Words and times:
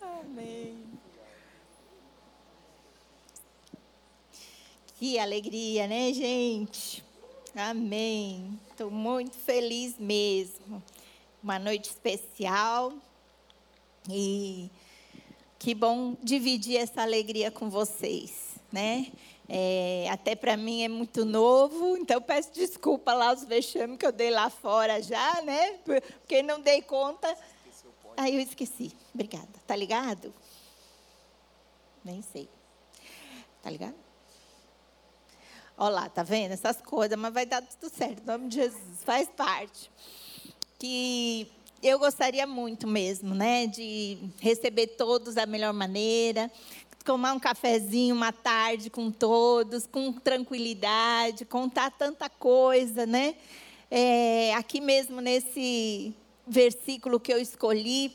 Amém. 0.00 0.86
Que 4.96 5.18
alegria, 5.18 5.88
né, 5.88 6.12
gente? 6.12 7.02
Amém. 7.56 8.56
Estou 8.70 8.88
muito 8.88 9.36
feliz 9.36 9.98
mesmo. 9.98 10.80
Uma 11.42 11.58
noite 11.58 11.86
especial 11.86 12.92
e 14.08 14.70
que 15.58 15.74
bom 15.74 16.16
dividir 16.22 16.76
essa 16.76 17.02
alegria 17.02 17.50
com 17.50 17.68
vocês, 17.68 18.60
né? 18.70 19.08
É, 19.48 20.06
até 20.08 20.36
para 20.36 20.56
mim 20.56 20.84
é 20.84 20.88
muito 20.88 21.24
novo, 21.24 21.96
então 21.96 22.22
peço 22.22 22.52
desculpa 22.52 23.12
lá 23.12 23.32
os 23.32 23.42
vexames 23.42 23.98
que 23.98 24.06
eu 24.06 24.12
dei 24.12 24.30
lá 24.30 24.48
fora 24.50 25.02
já, 25.02 25.42
né? 25.42 25.78
Porque 25.84 26.44
não 26.44 26.60
dei 26.60 26.80
conta 26.80 27.36
Aí 28.18 28.34
eu 28.34 28.40
esqueci. 28.40 28.90
Obrigada. 29.14 29.48
Tá 29.64 29.76
ligado? 29.76 30.34
Nem 32.04 32.20
sei. 32.20 32.48
Tá 33.62 33.70
ligado? 33.70 33.94
Olha 35.76 35.94
lá, 35.94 36.08
tá 36.08 36.24
vendo? 36.24 36.50
Essas 36.50 36.82
coisas, 36.82 37.16
mas 37.16 37.32
vai 37.32 37.46
dar 37.46 37.62
tudo 37.62 37.88
certo, 37.88 38.20
em 38.20 38.26
nome 38.26 38.48
de 38.48 38.56
Jesus. 38.56 39.04
Faz 39.04 39.28
parte. 39.28 39.88
Que 40.80 41.48
eu 41.80 41.96
gostaria 42.00 42.44
muito 42.44 42.88
mesmo, 42.88 43.36
né? 43.36 43.68
De 43.68 44.18
receber 44.40 44.88
todos 44.88 45.36
da 45.36 45.46
melhor 45.46 45.72
maneira, 45.72 46.50
tomar 47.04 47.34
um 47.34 47.38
cafezinho 47.38 48.16
uma 48.16 48.32
tarde 48.32 48.90
com 48.90 49.12
todos, 49.12 49.86
com 49.86 50.12
tranquilidade, 50.12 51.44
contar 51.44 51.92
tanta 51.92 52.28
coisa, 52.28 53.06
né? 53.06 53.36
É, 53.88 54.54
aqui 54.54 54.80
mesmo 54.80 55.20
nesse 55.20 56.12
versículo 56.48 57.20
que 57.20 57.32
eu 57.32 57.38
escolhi 57.38 58.12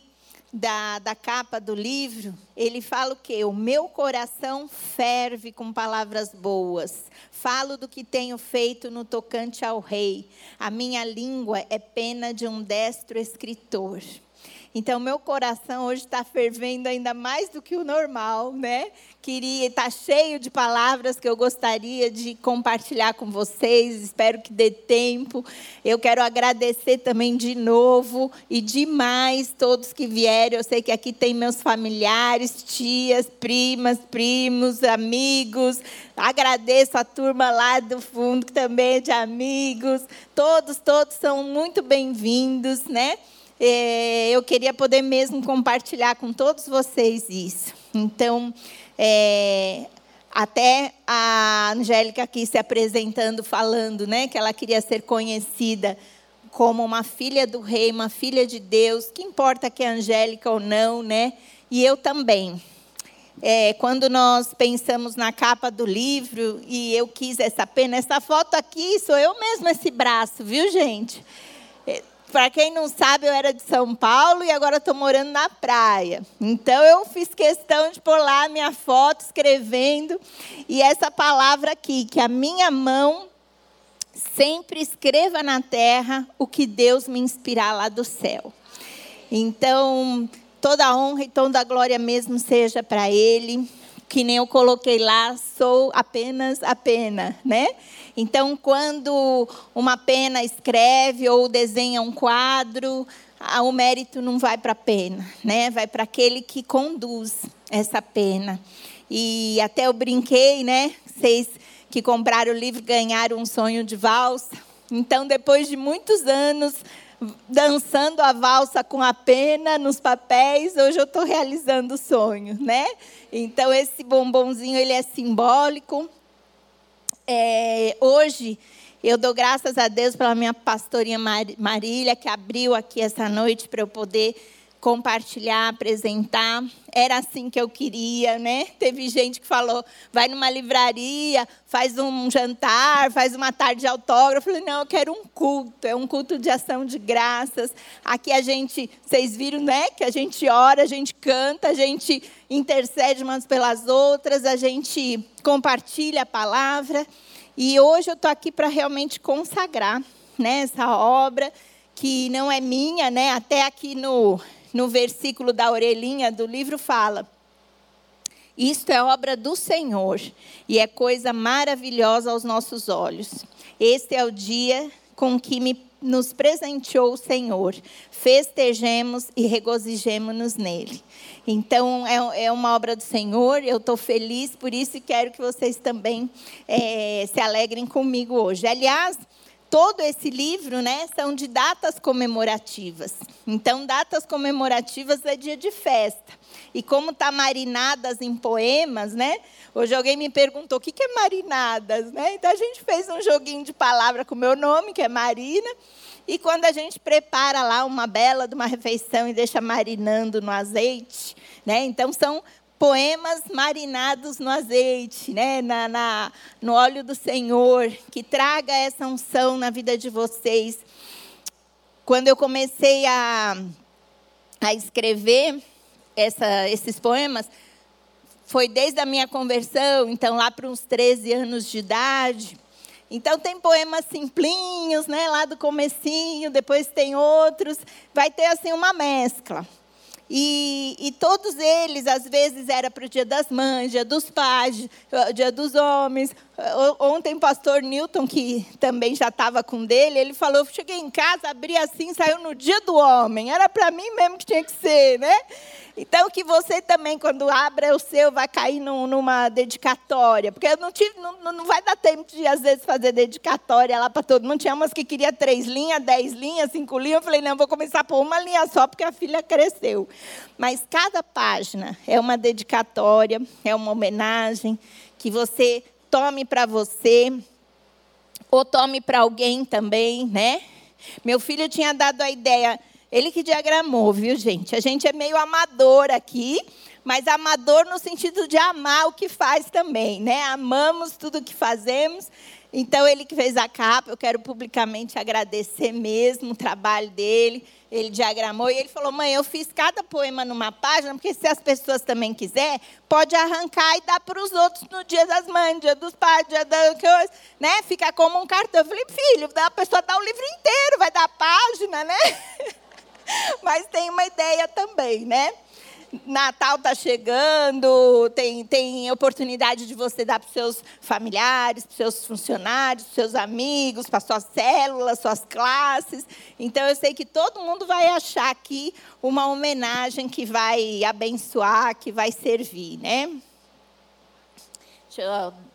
da, 0.51 0.99
da 0.99 1.15
capa 1.15 1.59
do 1.59 1.73
livro, 1.73 2.33
ele 2.55 2.79
fala 2.79 3.13
o 3.13 3.17
quê? 3.17 3.43
O 3.43 3.51
meu 3.51 3.87
coração 3.89 4.67
ferve 4.67 5.51
com 5.51 5.73
palavras 5.73 6.29
boas. 6.31 7.05
Falo 7.31 7.75
do 7.75 7.87
que 7.87 8.03
tenho 8.03 8.37
feito 8.37 8.91
no 8.91 9.03
tocante 9.03 9.65
ao 9.65 9.79
rei. 9.79 10.29
A 10.59 10.69
minha 10.69 11.03
língua 11.03 11.65
é 11.69 11.79
pena 11.79 12.31
de 12.31 12.47
um 12.47 12.61
destro 12.61 13.17
escritor. 13.17 13.99
Então, 14.75 14.99
meu 14.99 15.19
coração 15.19 15.85
hoje 15.85 16.01
está 16.01 16.23
fervendo 16.23 16.89
ainda 16.89 17.13
mais 17.13 17.47
do 17.49 17.61
que 17.61 17.75
o 17.75 17.83
normal, 17.83 18.51
né? 18.51 18.87
Queria 19.21 19.67
estar 19.67 19.83
tá 19.83 19.89
cheio 19.91 20.39
de 20.39 20.49
palavras 20.49 21.19
que 21.19 21.29
eu 21.29 21.37
gostaria 21.37 22.09
de 22.09 22.33
compartilhar 22.33 23.13
com 23.13 23.29
vocês. 23.29 24.01
Espero 24.01 24.41
que 24.41 24.51
dê 24.51 24.71
tempo. 24.71 25.45
Eu 25.85 25.99
quero 25.99 26.23
agradecer 26.23 26.97
também 26.97 27.37
de 27.37 27.53
novo 27.53 28.31
e 28.49 28.61
demais 28.61 29.53
todos 29.55 29.93
que 29.93 30.07
vieram. 30.07 30.57
Eu 30.57 30.63
sei 30.63 30.81
que 30.81 30.91
aqui 30.91 31.13
tem 31.13 31.35
meus 31.35 31.61
familiares, 31.61 32.63
tias, 32.63 33.27
primas, 33.29 33.99
primos, 33.99 34.83
amigos. 34.83 35.79
Agradeço 36.17 36.97
a 36.97 37.05
turma 37.05 37.51
lá 37.51 37.79
do 37.79 38.01
fundo 38.01 38.47
que 38.47 38.51
também 38.51 38.95
é 38.95 38.99
de 38.99 39.11
amigos. 39.11 40.01
Todos, 40.33 40.77
todos 40.77 41.15
são 41.17 41.43
muito 41.43 41.83
bem-vindos, 41.83 42.85
né? 42.85 43.19
É, 43.59 44.31
eu 44.31 44.43
queria 44.43 44.73
poder 44.73 45.01
mesmo 45.01 45.43
compartilhar 45.43 46.15
com 46.15 46.33
todos 46.33 46.67
vocês 46.67 47.25
isso. 47.29 47.73
Então, 47.93 48.53
é, 48.97 49.85
até 50.31 50.93
a 51.05 51.73
Angélica 51.75 52.23
aqui 52.23 52.45
se 52.45 52.57
apresentando, 52.57 53.43
falando, 53.43 54.07
né, 54.07 54.27
que 54.27 54.37
ela 54.37 54.51
queria 54.51 54.81
ser 54.81 55.03
conhecida 55.03 55.97
como 56.49 56.83
uma 56.83 57.03
filha 57.03 57.47
do 57.47 57.59
rei, 57.59 57.91
uma 57.91 58.09
filha 58.09 58.45
de 58.45 58.59
Deus, 58.59 59.09
que 59.13 59.23
importa 59.23 59.69
que 59.69 59.83
é 59.83 59.89
Angélica 59.89 60.49
ou 60.49 60.59
não, 60.59 61.01
né? 61.01 61.33
E 61.69 61.83
eu 61.83 61.97
também. 61.97 62.61
É, 63.41 63.73
quando 63.73 64.07
nós 64.07 64.53
pensamos 64.53 65.15
na 65.15 65.31
capa 65.31 65.71
do 65.71 65.85
livro 65.85 66.61
e 66.67 66.95
eu 66.95 67.07
quis 67.07 67.39
essa 67.39 67.65
pena, 67.65 67.97
essa 67.97 68.21
foto 68.21 68.53
aqui 68.53 68.99
sou 68.99 69.17
eu 69.17 69.37
mesma 69.39 69.71
esse 69.71 69.89
braço, 69.89 70.43
viu, 70.43 70.71
gente? 70.71 71.23
Para 72.33 72.49
quem 72.49 72.71
não 72.71 72.89
sabe, 72.89 73.27
eu 73.27 73.31
era 73.31 73.53
de 73.53 73.61
São 73.61 73.93
Paulo 73.93 74.43
e 74.43 74.49
agora 74.49 74.77
estou 74.77 74.95
morando 74.95 75.29
na 75.29 75.47
praia. 75.49 76.25
Então 76.41 76.83
eu 76.83 77.05
fiz 77.05 77.27
questão 77.27 77.91
de 77.91 78.01
pôr 78.01 78.17
lá 78.17 78.45
a 78.45 78.49
minha 78.49 78.71
foto 78.71 79.21
escrevendo 79.21 80.19
e 80.67 80.81
essa 80.81 81.11
palavra 81.11 81.73
aqui, 81.73 82.05
que 82.05 82.19
a 82.19 82.27
minha 82.27 82.71
mão 82.71 83.27
sempre 84.35 84.81
escreva 84.81 85.43
na 85.43 85.61
terra 85.61 86.27
o 86.39 86.47
que 86.47 86.65
Deus 86.65 87.07
me 87.07 87.19
inspirar 87.19 87.71
lá 87.71 87.87
do 87.87 88.03
céu. 88.03 88.51
Então, 89.31 90.27
toda 90.59 90.87
a 90.87 90.97
honra 90.97 91.25
e 91.25 91.29
toda 91.29 91.59
a 91.59 91.63
glória 91.63 91.99
mesmo 91.99 92.39
seja 92.39 92.81
para 92.81 93.11
Ele. 93.11 93.69
Que 94.09 94.23
nem 94.23 94.37
eu 94.37 94.47
coloquei 94.47 94.97
lá, 94.97 95.35
sou 95.55 95.91
apenas 95.93 96.63
a 96.63 96.75
pena, 96.75 97.35
né? 97.45 97.67
Então, 98.15 98.55
quando 98.55 99.47
uma 99.73 99.97
pena 99.97 100.43
escreve 100.43 101.27
ou 101.27 101.47
desenha 101.47 102.01
um 102.01 102.11
quadro, 102.11 103.07
o 103.61 103.71
mérito 103.71 104.21
não 104.21 104.37
vai 104.37 104.57
para 104.57 104.73
a 104.73 104.75
pena, 104.75 105.27
né? 105.43 105.69
Vai 105.71 105.87
para 105.87 106.03
aquele 106.03 106.41
que 106.41 106.61
conduz 106.61 107.45
essa 107.71 108.01
pena. 108.01 108.59
E 109.09 109.59
até 109.61 109.87
eu 109.87 109.93
brinquei, 109.93 110.63
né? 110.63 110.93
Vocês 111.05 111.49
que 111.89 112.01
compraram 112.01 112.51
o 112.51 112.55
livro 112.55 112.81
ganharam 112.81 113.37
um 113.37 113.45
sonho 113.45 113.83
de 113.83 113.95
valsa. 113.95 114.55
Então, 114.91 115.25
depois 115.27 115.67
de 115.67 115.75
muitos 115.75 116.21
anos 116.27 116.75
dançando 117.47 118.21
a 118.21 118.33
valsa 118.33 118.83
com 118.83 119.01
a 119.01 119.13
pena 119.13 119.77
nos 119.77 119.99
papéis, 119.99 120.75
hoje 120.75 120.99
eu 120.99 121.05
estou 121.05 121.23
realizando 121.23 121.93
o 121.93 121.97
sonho, 121.97 122.57
né? 122.59 122.85
Então, 123.31 123.73
esse 123.73 124.03
bombonzinho 124.03 124.77
ele 124.77 124.91
é 124.91 125.01
simbólico, 125.01 126.09
é, 127.27 127.95
hoje 128.01 128.57
eu 129.03 129.17
dou 129.17 129.33
graças 129.33 129.77
a 129.77 129.87
Deus 129.87 130.15
pela 130.15 130.33
minha 130.33 130.53
pastorinha 130.53 131.19
Marília, 131.19 132.15
que 132.15 132.29
abriu 132.29 132.73
aqui 132.73 133.01
essa 133.01 133.27
noite 133.27 133.67
para 133.67 133.81
eu 133.81 133.87
poder 133.87 134.35
compartilhar, 134.83 135.69
apresentar. 135.69 136.61
Era 136.91 137.19
assim 137.19 137.49
que 137.49 137.59
eu 137.59 137.69
queria, 137.69 138.37
né? 138.37 138.65
Teve 138.77 139.07
gente 139.07 139.39
que 139.39 139.47
falou: 139.47 139.81
vai 140.11 140.27
numa 140.27 140.49
livraria, 140.49 141.47
faz 141.65 141.97
um 141.97 142.29
jantar, 142.29 143.09
faz 143.09 143.33
uma 143.33 143.53
tarde 143.53 143.79
de 143.79 143.87
autógrafo. 143.87 144.49
Eu 144.49 144.55
falei: 144.55 144.69
não, 144.69 144.81
eu 144.81 144.85
quero 144.85 145.13
um 145.13 145.23
culto, 145.23 145.87
é 145.87 145.95
um 145.95 146.05
culto 146.05 146.37
de 146.37 146.49
ação 146.49 146.85
de 146.85 146.99
graças. 146.99 147.73
Aqui 148.03 148.33
a 148.33 148.41
gente, 148.41 148.89
vocês 149.05 149.37
viram, 149.37 149.61
né? 149.61 149.89
Que 149.91 150.03
a 150.03 150.11
gente 150.11 150.49
ora, 150.49 150.83
a 150.83 150.85
gente 150.85 151.15
canta, 151.15 151.69
a 151.69 151.73
gente 151.73 152.21
intercede 152.49 153.23
umas 153.23 153.45
pelas 153.45 153.87
outras, 153.87 154.43
a 154.43 154.57
gente 154.57 155.23
compartilha 155.41 156.23
a 156.23 156.25
palavra. 156.25 157.07
E 157.55 157.79
hoje 157.79 158.09
eu 158.09 158.15
estou 158.15 158.29
aqui 158.29 158.51
para 158.51 158.67
realmente 158.67 159.17
consagrar 159.17 160.03
né, 160.37 160.63
essa 160.63 160.89
obra 160.89 161.53
que 161.95 162.27
não 162.29 162.51
é 162.51 162.59
minha, 162.59 163.09
né? 163.09 163.31
Até 163.31 163.61
aqui 163.61 163.95
no 163.95 164.41
no 164.73 164.87
versículo 164.87 165.53
da 165.53 165.71
orelhinha 165.71 166.31
do 166.31 166.45
livro 166.45 166.77
fala: 166.77 167.29
Isto 168.57 168.91
é 168.91 169.01
obra 169.03 169.37
do 169.37 169.55
Senhor 169.55 170.19
e 170.67 170.79
é 170.79 170.87
coisa 170.87 171.31
maravilhosa 171.31 172.31
aos 172.31 172.43
nossos 172.43 172.89
olhos. 172.89 173.45
Este 173.79 174.15
é 174.15 174.25
o 174.25 174.31
dia 174.31 174.91
com 175.15 175.39
que 175.39 175.59
me, 175.59 175.79
nos 176.01 176.33
presenteou 176.33 177.13
o 177.13 177.17
Senhor. 177.17 177.75
Festejemos 178.11 179.27
e 179.35 179.45
regozijemos-nos 179.45 180.55
nele. 180.55 181.01
Então, 181.45 182.07
é, 182.07 182.45
é, 182.45 182.51
uma 182.51 182.75
obra 182.75 182.95
do 182.95 183.03
Senhor, 183.03 183.63
eu 183.63 183.77
estou 183.77 183.97
feliz 183.97 184.51
por 184.55 184.73
isso 184.73 184.97
e 184.97 185.01
quero 185.01 185.31
que 185.31 185.41
vocês 185.41 185.75
também 185.75 186.29
é, 186.67 187.27
se 187.31 187.39
alegrem 187.39 187.85
comigo 187.85 188.35
hoje. 188.35 188.65
Aliás, 188.65 189.17
todo 189.73 190.01
esse 190.01 190.29
livro, 190.29 190.83
né, 190.83 191.07
são 191.15 191.33
de 191.33 191.47
datas 191.47 191.97
comemorativas. 191.97 193.15
Então, 193.47 193.87
datas 193.87 194.23
comemorativas 194.23 195.25
é 195.25 195.35
dia 195.35 195.57
de 195.57 195.71
festa. 195.71 196.31
E 196.75 196.83
como 196.83 197.09
está 197.09 197.31
marinadas 197.31 198.21
em 198.21 198.35
poemas, 198.35 199.15
né? 199.15 199.35
Hoje 199.73 199.95
alguém 199.95 200.15
me 200.15 200.29
perguntou 200.29 200.77
o 200.77 200.79
que, 200.79 200.91
que 200.91 201.03
é 201.03 201.15
marinadas, 201.15 202.11
né? 202.11 202.35
Então 202.35 202.51
a 202.51 202.55
gente 202.55 202.83
fez 202.83 203.09
um 203.09 203.19
joguinho 203.19 203.63
de 203.63 203.73
palavra 203.73 204.23
com 204.23 204.35
o 204.35 204.37
meu 204.37 204.55
nome, 204.55 204.93
que 204.93 205.01
é 205.01 205.09
Marina. 205.09 205.69
E 206.27 206.37
quando 206.37 206.65
a 206.65 206.71
gente 206.71 206.99
prepara 206.99 207.63
lá 207.63 207.83
uma 207.83 208.05
bela 208.05 208.47
de 208.47 208.53
uma 208.53 208.67
refeição 208.67 209.27
e 209.27 209.33
deixa 209.33 209.59
marinando 209.59 210.39
no 210.39 210.51
azeite, 210.51 211.35
né? 211.65 211.83
Então 211.83 212.13
são 212.13 212.43
poemas 212.83 213.43
marinados 213.49 214.39
no 214.39 214.49
azeite, 214.49 215.33
né? 215.33 215.61
na, 215.61 215.87
na, 215.87 216.31
no 216.61 216.73
óleo 216.73 217.01
do 217.01 217.15
Senhor, 217.15 217.89
que 218.11 218.21
traga 218.21 218.73
essa 218.73 219.07
unção 219.07 219.57
na 219.57 219.69
vida 219.69 219.97
de 219.97 220.09
vocês. 220.09 220.79
Quando 222.03 222.27
eu 222.27 222.35
comecei 222.35 223.05
a, 223.05 223.55
a 224.59 224.73
escrever 224.73 225.63
essa, 226.13 226.67
esses 226.67 226.99
poemas, 226.99 227.49
foi 228.45 228.67
desde 228.67 228.99
a 228.99 229.05
minha 229.05 229.29
conversão, 229.29 230.09
então 230.09 230.35
lá 230.35 230.51
para 230.51 230.67
uns 230.67 230.81
13 230.81 231.31
anos 231.31 231.71
de 231.71 231.77
idade. 231.77 232.59
Então 233.09 233.39
tem 233.39 233.61
poemas 233.61 234.03
simplinhos, 234.11 235.07
né, 235.07 235.29
lá 235.29 235.45
do 235.45 235.55
comecinho, 235.55 236.51
depois 236.51 236.87
tem 236.87 237.15
outros, 237.15 237.77
vai 238.13 238.29
ter 238.29 238.47
assim 238.47 238.73
uma 238.73 238.91
mescla. 238.91 239.65
E, 240.29 240.95
e, 240.99 241.11
todos 241.11 241.57
eles, 241.57 242.07
às 242.07 242.23
vezes, 242.23 242.69
era 242.69 242.89
para 242.89 243.05
o 243.05 243.09
dia 243.09 243.25
das 243.25 243.49
mães, 243.49 243.91
dia 243.91 244.05
dos 244.05 244.29
pais, 244.29 244.87
dia 245.33 245.51
dos 245.51 245.75
homens. 245.75 246.33
Ontem, 246.99 247.35
o 247.35 247.39
pastor 247.39 247.81
Newton, 247.81 248.25
que 248.25 248.65
também 248.79 249.15
já 249.15 249.27
estava 249.27 249.63
com 249.63 249.85
dele, 249.85 250.17
ele 250.17 250.33
falou: 250.33 250.65
cheguei 250.65 250.97
em 250.97 251.09
casa, 251.09 251.49
abri 251.49 251.75
assim, 251.77 252.13
saiu 252.13 252.39
no 252.39 252.55
dia 252.55 252.79
do 252.81 252.95
homem. 252.95 253.51
Era 253.51 253.67
para 253.67 253.91
mim 253.91 254.09
mesmo 254.15 254.37
que 254.37 254.45
tinha 254.45 254.63
que 254.63 254.71
ser, 254.71 255.19
né? 255.19 255.35
Então, 255.95 256.27
que 256.29 256.43
você 256.43 256.81
também, 256.81 257.19
quando 257.19 257.47
abra 257.47 257.95
o 257.95 257.99
seu, 257.99 258.31
vai 258.31 258.47
cair 258.47 258.79
num, 258.79 259.05
numa 259.05 259.47
dedicatória. 259.47 260.51
Porque 260.51 260.65
eu 260.65 260.77
não, 260.77 260.91
tive, 260.91 261.19
não, 261.19 261.53
não 261.53 261.65
vai 261.65 261.83
dar 261.83 261.95
tempo 261.95 262.25
de, 262.35 262.47
às 262.47 262.61
vezes, 262.61 262.83
fazer 262.83 263.11
dedicatória 263.11 263.99
lá 263.99 264.09
para 264.09 264.23
todo 264.23 264.47
mundo. 264.47 264.59
Tinha 264.59 264.73
umas 264.73 264.91
que 264.91 265.05
queria 265.05 265.31
três 265.31 265.67
linhas, 265.67 266.01
dez 266.01 266.33
linhas, 266.33 266.71
cinco 266.71 266.97
linhas. 266.97 267.17
Eu 267.17 267.21
falei, 267.21 267.41
não, 267.41 267.55
vou 267.55 267.67
começar 267.67 268.03
por 268.03 268.19
uma 268.19 268.39
linha 268.39 268.65
só, 268.67 268.87
porque 268.87 269.03
a 269.03 269.11
filha 269.11 269.43
cresceu. 269.43 270.09
Mas 270.57 270.83
cada 270.89 271.21
página 271.21 271.95
é 272.07 272.19
uma 272.19 272.37
dedicatória, 272.37 273.39
é 273.63 273.75
uma 273.75 273.91
homenagem 273.91 274.79
que 275.19 275.29
você 275.29 275.83
tome 276.09 276.43
para 276.43 276.65
você, 276.65 277.31
ou 278.49 278.65
tome 278.65 278.99
para 278.99 279.19
alguém 279.19 279.63
também, 279.63 280.25
né? 280.25 280.61
Meu 281.23 281.39
filho 281.39 281.69
tinha 281.69 281.93
dado 281.93 282.21
a 282.21 282.31
ideia 282.31 282.79
ele 283.13 283.31
que 283.31 283.43
diagramou, 283.43 284.11
viu, 284.11 284.35
gente? 284.35 284.75
A 284.75 284.79
gente 284.79 285.07
é 285.07 285.13
meio 285.13 285.37
amador 285.37 286.09
aqui, 286.09 286.59
mas 287.03 287.27
amador 287.27 287.85
no 287.85 287.99
sentido 287.99 288.47
de 288.47 288.57
amar 288.57 289.05
o 289.05 289.13
que 289.13 289.29
faz 289.29 289.69
também, 289.69 290.19
né? 290.19 290.41
Amamos 290.45 291.11
tudo 291.15 291.37
o 291.37 291.43
que 291.43 291.53
fazemos. 291.53 292.27
Então, 292.75 293.07
ele 293.07 293.23
que 293.23 293.35
fez 293.35 293.55
a 293.55 293.69
capa, 293.69 294.09
eu 294.09 294.17
quero 294.17 294.39
publicamente 294.39 295.19
agradecer 295.19 295.91
mesmo 295.91 296.53
o 296.53 296.55
trabalho 296.55 297.11
dele. 297.11 297.63
Ele 297.91 298.09
diagramou 298.09 298.71
e 298.71 298.79
ele 298.79 298.89
falou: 298.89 299.11
Mãe, 299.11 299.31
eu 299.35 299.43
fiz 299.43 299.67
cada 299.71 300.03
poema 300.03 300.43
numa 300.43 300.71
página, 300.71 301.13
porque 301.13 301.35
se 301.35 301.47
as 301.47 301.59
pessoas 301.59 302.01
também 302.01 302.33
quiser, 302.33 302.81
pode 303.07 303.35
arrancar 303.35 303.95
e 303.95 304.01
dar 304.01 304.19
para 304.21 304.41
os 304.41 304.51
outros 304.51 304.89
no 304.89 305.03
dia 305.03 305.27
das 305.27 305.45
mães, 305.45 305.79
dia 305.79 305.93
dos 305.93 306.15
pais, 306.15 306.47
dia 306.47 306.65
da 306.65 306.77
né? 307.59 307.83
Fica 307.83 308.11
como 308.11 308.41
um 308.41 308.47
cartão. 308.47 308.81
Eu 308.81 308.85
falei: 308.85 309.05
Filho, 309.07 309.47
a 309.55 309.69
pessoa 309.69 310.01
dá 310.01 310.17
o 310.17 310.23
livro 310.23 310.43
inteiro, 310.43 310.97
vai 310.97 311.11
dar 311.11 311.25
a 311.25 311.29
página, 311.29 312.03
né? 312.05 312.17
Mas 313.61 313.85
tem 313.87 314.09
uma 314.09 314.25
ideia 314.25 314.67
também, 314.67 315.25
né? 315.25 315.51
Natal 316.27 316.75
está 316.75 316.93
chegando, 316.93 318.29
tem, 318.35 318.63
tem 318.63 319.09
oportunidade 319.09 319.87
de 319.87 319.95
você 319.95 320.23
dar 320.23 320.39
para 320.39 320.47
os 320.47 320.53
seus 320.53 320.83
familiares, 321.01 321.85
para 321.85 321.91
os 321.91 321.97
seus 321.97 322.25
funcionários, 322.27 323.03
para 323.03 323.09
os 323.09 323.15
seus 323.15 323.35
amigos, 323.35 324.07
para 324.07 324.19
suas 324.19 324.47
células, 324.53 325.19
suas 325.19 325.43
classes. 325.49 326.25
Então, 326.59 326.87
eu 326.87 326.95
sei 326.95 327.15
que 327.15 327.25
todo 327.25 327.61
mundo 327.61 327.87
vai 327.87 328.07
achar 328.07 328.51
aqui 328.51 328.93
uma 329.23 329.47
homenagem 329.47 330.29
que 330.29 330.45
vai 330.45 331.03
abençoar, 331.03 331.95
que 331.95 332.11
vai 332.11 332.31
servir, 332.31 332.99
né? 332.99 333.29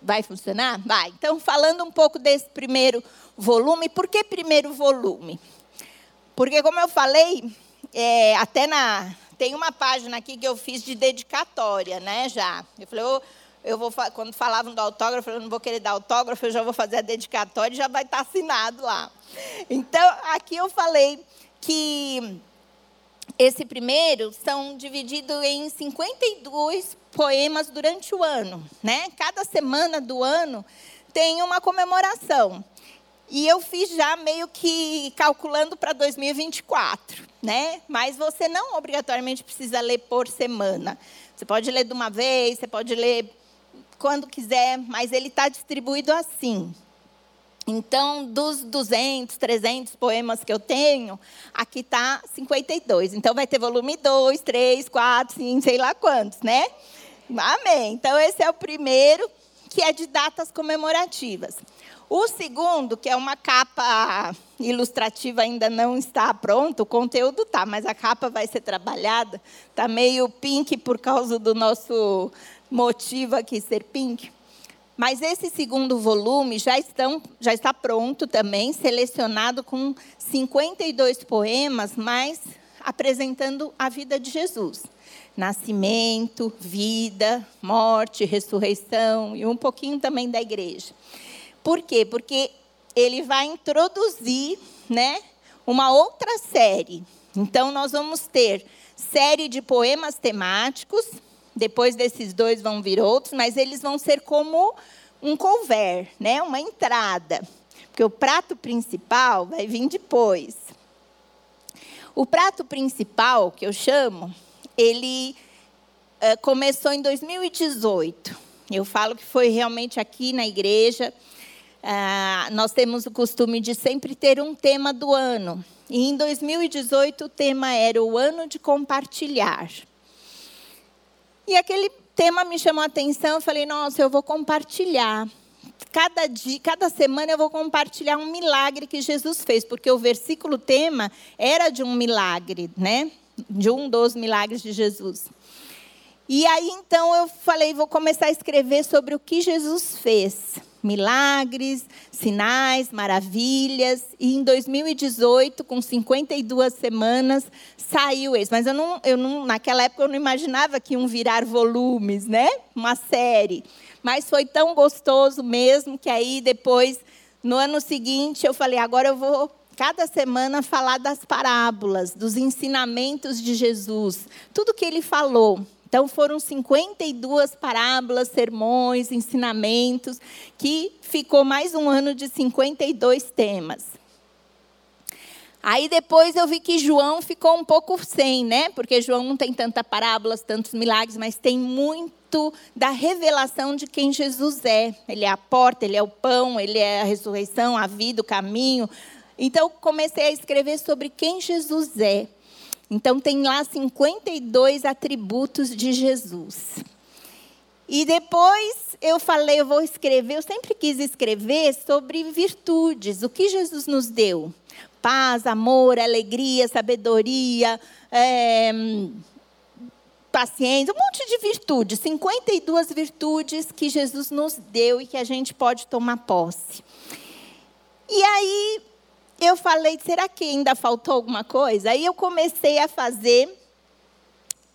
Vai 0.01 0.23
funcionar? 0.23 0.81
Vai. 0.85 1.09
Então, 1.11 1.39
falando 1.41 1.85
um 1.85 1.91
pouco 1.91 2.19
desse 2.19 2.49
primeiro 2.51 3.03
volume, 3.37 3.89
por 3.89 4.07
que 4.07 4.23
primeiro 4.25 4.73
volume? 4.73 5.39
Porque, 6.39 6.63
como 6.63 6.79
eu 6.79 6.87
falei, 6.87 7.51
é, 7.93 8.37
até 8.37 8.69
na. 8.69 9.13
Tem 9.37 9.57
uma 9.57 9.73
página 9.73 10.19
aqui 10.19 10.37
que 10.37 10.47
eu 10.47 10.57
fiz 10.57 10.85
de 10.85 10.95
dedicatória, 10.95 11.99
né? 11.99 12.29
Já. 12.29 12.65
Eu 12.79 12.87
falei, 12.87 13.05
eu, 13.05 13.23
eu 13.65 13.77
vou, 13.77 13.93
quando 14.15 14.33
falavam 14.33 14.73
do 14.73 14.79
autógrafo, 14.81 15.29
eu 15.31 15.41
não 15.41 15.49
vou 15.49 15.59
querer 15.59 15.81
dar 15.81 15.91
autógrafo, 15.91 16.47
eu 16.47 16.53
já 16.53 16.63
vou 16.63 16.73
fazer 16.73 16.99
a 16.99 17.01
dedicatória 17.01 17.75
e 17.75 17.77
já 17.77 17.89
vai 17.89 18.05
estar 18.05 18.21
assinado 18.21 18.83
lá. 18.83 19.11
Então, 19.69 20.17
aqui 20.33 20.55
eu 20.55 20.71
falei 20.71 21.21
que 21.61 22.41
esse 23.37 23.65
primeiro 23.65 24.33
são 24.33 24.77
divididos 24.77 25.43
em 25.43 25.69
52 25.69 26.97
poemas 27.11 27.67
durante 27.67 28.15
o 28.15 28.23
ano, 28.23 28.65
né? 28.81 29.09
Cada 29.17 29.43
semana 29.43 30.01
do 30.01 30.23
ano 30.23 30.65
tem 31.13 31.43
uma 31.43 31.61
comemoração. 31.61 32.65
E 33.31 33.47
eu 33.47 33.61
fiz 33.61 33.91
já 33.91 34.17
meio 34.17 34.49
que 34.49 35.13
calculando 35.17 35.77
para 35.77 35.93
2024, 35.93 37.25
né? 37.43 37.83
Mas 37.87 38.17
você 38.17 38.49
não 38.49 38.77
obrigatoriamente 38.77 39.45
precisa 39.45 39.81
ler 39.81 39.99
por 39.99 40.27
semana. 40.27 40.99
Você 41.37 41.45
pode 41.45 41.71
ler 41.71 41.85
de 41.85 41.93
uma 41.93 42.09
vez, 42.09 42.59
você 42.59 42.67
pode 42.67 42.95
ler 42.95 43.31
quando 43.99 44.27
quiser, 44.27 44.79
mas 44.79 45.13
ele 45.13 45.29
está 45.29 45.49
distribuído 45.49 46.13
assim. 46.13 46.75
Então, 47.67 48.25
dos 48.25 48.63
200, 48.63 49.37
300 49.37 49.95
poemas 49.95 50.43
que 50.43 50.51
eu 50.51 50.59
tenho, 50.59 51.21
aqui 51.53 51.81
está 51.81 52.23
52. 52.35 53.13
Então, 53.13 53.35
vai 53.35 53.47
ter 53.47 53.59
volume 53.59 53.99
2, 53.99 54.41
3, 54.41 54.89
4, 54.89 55.35
5, 55.37 55.63
sei 55.63 55.77
lá 55.77 55.95
quantos, 55.95 56.41
né? 56.41 56.67
Amém. 57.37 57.93
Então, 57.93 58.19
esse 58.19 58.43
é 58.43 58.49
o 58.49 58.55
primeiro, 58.55 59.31
que 59.69 59.83
é 59.83 59.93
de 59.93 60.07
datas 60.07 60.51
comemorativas. 60.51 61.57
O 62.11 62.27
segundo, 62.27 62.97
que 62.97 63.11
é 63.11 63.15
uma 63.15 63.37
capa 63.37 64.35
ilustrativa, 64.59 65.43
ainda 65.43 65.69
não 65.69 65.97
está 65.97 66.33
pronto, 66.33 66.81
o 66.81 66.87
conteúdo 66.87 67.43
está, 67.43 67.67
mas 67.67 67.85
a 67.85 67.95
capa 67.95 68.31
vai 68.31 68.47
ser 68.47 68.63
trabalhada. 68.63 69.41
Está 69.69 69.87
meio 69.87 70.27
pink 70.29 70.79
por 70.79 70.99
causa 70.99 71.39
do 71.39 71.55
nosso 71.55 72.33
motivo 72.71 73.37
aqui 73.37 73.61
ser 73.61 73.85
pink. 73.85 74.33
Mas 74.97 75.21
esse 75.21 75.51
segundo 75.51 75.99
volume 75.99 76.59
já, 76.59 76.79
estão, 76.79 77.23
já 77.39 77.53
está 77.53 77.75
pronto 77.75 78.27
também, 78.27 78.73
selecionado 78.73 79.63
com 79.63 79.95
52 80.19 81.23
poemas, 81.25 81.93
mas 81.95 82.41
apresentando 82.81 83.73
a 83.79 83.91
vida 83.91 84.19
de 84.19 84.31
Jesus. 84.31 84.85
Nascimento, 85.37 86.51
vida, 86.59 87.47
morte, 87.61 88.25
ressurreição 88.25 89.37
e 89.37 89.45
um 89.45 89.55
pouquinho 89.55 90.01
também 90.01 90.29
da 90.31 90.41
igreja. 90.41 90.95
Por 91.69 91.83
quê? 91.83 92.07
Porque 92.07 92.51
ele 92.97 93.21
vai 93.21 93.45
introduzir, 93.45 94.59
né, 94.89 95.21
uma 95.67 95.93
outra 95.93 96.39
série. 96.39 97.05
Então 97.37 97.71
nós 97.71 97.93
vamos 97.93 98.21
ter 98.21 98.65
série 98.97 99.51
de 99.51 99.61
poemas 99.61 100.15
temáticos. 100.15 101.05
Depois 101.55 101.95
desses 101.95 102.33
dois 102.33 102.63
vão 102.63 102.81
vir 102.81 102.99
outros, 102.99 103.35
mas 103.35 103.55
eles 103.59 103.83
vão 103.83 103.99
ser 103.99 104.23
como 104.23 104.75
um 105.21 105.37
cover, 105.37 106.09
né, 106.19 106.41
uma 106.41 106.59
entrada. 106.59 107.47
Porque 107.89 108.03
o 108.03 108.09
prato 108.09 108.57
principal 108.57 109.45
vai 109.45 109.67
vir 109.67 109.87
depois. 109.89 110.57
O 112.15 112.25
prato 112.25 112.65
principal, 112.65 113.53
que 113.53 113.67
eu 113.67 113.75
chamo, 113.75 114.35
ele 114.75 115.37
uh, 116.23 116.41
começou 116.41 116.93
em 116.93 117.03
2018. 117.03 118.35
Eu 118.71 118.87
falo 118.87 119.15
que 119.15 119.25
foi 119.25 119.49
realmente 119.49 120.01
aqui 120.01 120.33
na 120.33 120.47
igreja. 120.47 121.13
Ah, 121.83 122.49
nós 122.53 122.73
temos 122.73 123.07
o 123.07 123.11
costume 123.11 123.61
de 123.61 123.75
sempre 123.75 124.15
ter 124.15 124.41
um 124.41 124.55
tema 124.55 124.93
do 124.93 125.15
ano. 125.15 125.65
E 125.89 126.09
em 126.09 126.17
2018 126.17 127.25
o 127.25 127.29
tema 127.29 127.73
era 127.73 128.03
o 128.03 128.19
ano 128.19 128.47
de 128.47 128.59
compartilhar. 128.59 129.71
E 131.47 131.57
aquele 131.57 131.91
tema 132.15 132.45
me 132.45 132.59
chamou 132.59 132.83
a 132.83 132.87
atenção, 132.87 133.37
eu 133.37 133.41
falei, 133.41 133.65
nossa, 133.65 134.03
eu 134.03 134.11
vou 134.11 134.23
compartilhar. 134.23 135.27
Cada 135.91 136.27
dia, 136.27 136.61
cada 136.61 136.91
semana 136.91 137.33
eu 137.33 137.39
vou 137.39 137.49
compartilhar 137.49 138.19
um 138.19 138.31
milagre 138.31 138.87
que 138.87 139.01
Jesus 139.01 139.43
fez, 139.43 139.65
porque 139.65 139.91
o 139.91 139.99
versículo 139.99 140.59
tema 140.59 141.11
era 141.39 141.71
de 141.71 141.83
um 141.83 141.95
milagre, 141.95 142.71
né? 142.77 143.11
De 143.49 143.71
um 143.71 143.89
dos 143.89 144.15
milagres 144.15 144.61
de 144.61 144.73
Jesus. 144.73 145.27
E 146.29 146.47
aí 146.47 146.69
então 146.69 147.15
eu 147.15 147.29
falei, 147.29 147.73
vou 147.73 147.87
começar 147.87 148.27
a 148.27 148.31
escrever 148.31 148.85
sobre 148.85 149.15
o 149.15 149.19
que 149.19 149.41
Jesus 149.41 149.99
fez 149.99 150.61
milagres, 150.83 151.85
sinais, 152.11 152.91
maravilhas. 152.91 154.05
E 154.19 154.35
em 154.35 154.43
2018, 154.43 155.65
com 155.65 155.81
52 155.81 156.75
semanas, 156.75 157.45
saiu 157.77 158.37
esse. 158.37 158.51
Mas 158.51 158.67
eu 158.67 158.75
não, 158.75 159.01
eu 159.05 159.17
não, 159.17 159.45
naquela 159.45 159.83
época 159.83 160.05
eu 160.05 160.09
não 160.09 160.15
imaginava 160.15 160.81
que 160.81 160.95
iam 160.95 161.07
virar 161.07 161.45
volumes, 161.45 162.27
né? 162.27 162.49
Uma 162.75 162.95
série. 162.95 163.65
Mas 164.03 164.29
foi 164.29 164.45
tão 164.45 164.75
gostoso 164.75 165.43
mesmo 165.43 165.99
que 165.99 166.09
aí 166.09 166.41
depois, 166.41 167.01
no 167.43 167.57
ano 167.57 167.81
seguinte, 167.81 168.47
eu 168.47 168.55
falei, 168.55 168.79
agora 168.79 169.09
eu 169.09 169.17
vou 169.17 169.51
cada 169.77 170.09
semana 170.09 170.61
falar 170.61 170.99
das 170.99 171.25
parábolas, 171.25 172.13
dos 172.13 172.37
ensinamentos 172.37 173.41
de 173.41 173.55
Jesus, 173.55 174.27
tudo 174.53 174.75
que 174.75 174.85
ele 174.85 175.01
falou. 175.01 175.65
Então 175.89 176.07
foram 176.07 176.39
52 176.39 177.55
parábolas, 177.55 178.29
sermões, 178.29 179.11
ensinamentos, 179.11 180.21
que 180.59 180.93
ficou 181.01 181.45
mais 181.45 181.75
um 181.75 181.89
ano 181.89 182.15
de 182.15 182.29
52 182.29 183.31
temas. 183.31 183.87
Aí 185.63 185.89
depois 185.89 186.37
eu 186.37 186.47
vi 186.47 186.61
que 186.61 186.79
João 186.79 187.23
ficou 187.23 187.57
um 187.57 187.65
pouco 187.65 187.99
sem, 188.05 188.45
né? 188.45 188.69
Porque 188.69 189.01
João 189.01 189.25
não 189.25 189.35
tem 189.35 189.51
tanta 189.51 189.83
parábolas, 189.83 190.43
tantos 190.43 190.75
milagres, 190.75 191.17
mas 191.17 191.37
tem 191.37 191.59
muito 191.59 192.53
da 192.77 192.91
revelação 192.91 193.75
de 193.75 193.87
quem 193.87 194.13
Jesus 194.13 194.63
é. 194.67 194.95
Ele 195.09 195.25
é 195.25 195.31
a 195.31 195.39
porta, 195.39 195.87
ele 195.87 195.97
é 195.97 196.03
o 196.03 196.09
pão, 196.09 196.61
ele 196.61 196.79
é 196.79 197.01
a 197.01 197.05
ressurreição, 197.05 197.79
a 197.79 197.87
vida, 197.87 198.21
o 198.21 198.25
caminho. 198.25 198.89
Então 199.39 199.71
comecei 199.71 200.25
a 200.25 200.33
escrever 200.33 200.79
sobre 200.79 201.09
quem 201.09 201.41
Jesus 201.41 201.99
é. 201.99 202.29
Então 202.91 203.21
tem 203.21 203.43
lá 203.43 203.63
52 203.65 204.85
atributos 204.85 205.75
de 205.75 205.93
Jesus. 205.93 206.77
E 207.89 208.05
depois 208.05 208.97
eu 209.01 209.19
falei, 209.19 209.61
eu 209.61 209.67
vou 209.67 209.81
escrever, 209.81 210.37
eu 210.37 210.43
sempre 210.43 210.75
quis 210.75 210.99
escrever 210.99 211.75
sobre 211.87 212.25
virtudes, 212.25 213.23
o 213.23 213.29
que 213.29 213.49
Jesus 213.49 213.87
nos 213.87 214.09
deu. 214.09 214.53
Paz, 215.01 215.47
amor, 215.47 215.99
alegria, 215.99 216.69
sabedoria, 216.69 217.81
é, 218.11 218.73
paciência, 220.31 220.93
um 220.93 220.99
monte 220.99 221.27
de 221.29 221.39
virtudes, 221.39 221.99
52 222.01 222.93
virtudes 222.93 223.73
que 223.75 223.89
Jesus 223.89 224.31
nos 224.31 224.55
deu 224.71 225.01
e 225.01 225.07
que 225.07 225.17
a 225.17 225.25
gente 225.25 225.55
pode 225.55 225.87
tomar 225.87 226.19
posse. 226.19 226.85
E 228.09 228.23
aí 228.23 228.83
eu 229.41 229.57
falei, 229.57 229.99
será 230.05 230.29
que 230.29 230.45
ainda 230.45 230.75
faltou 230.75 231.15
alguma 231.15 231.45
coisa? 231.45 231.91
Aí 231.91 232.05
eu 232.05 232.15
comecei 232.15 232.79
a 232.79 232.89
fazer 232.89 233.49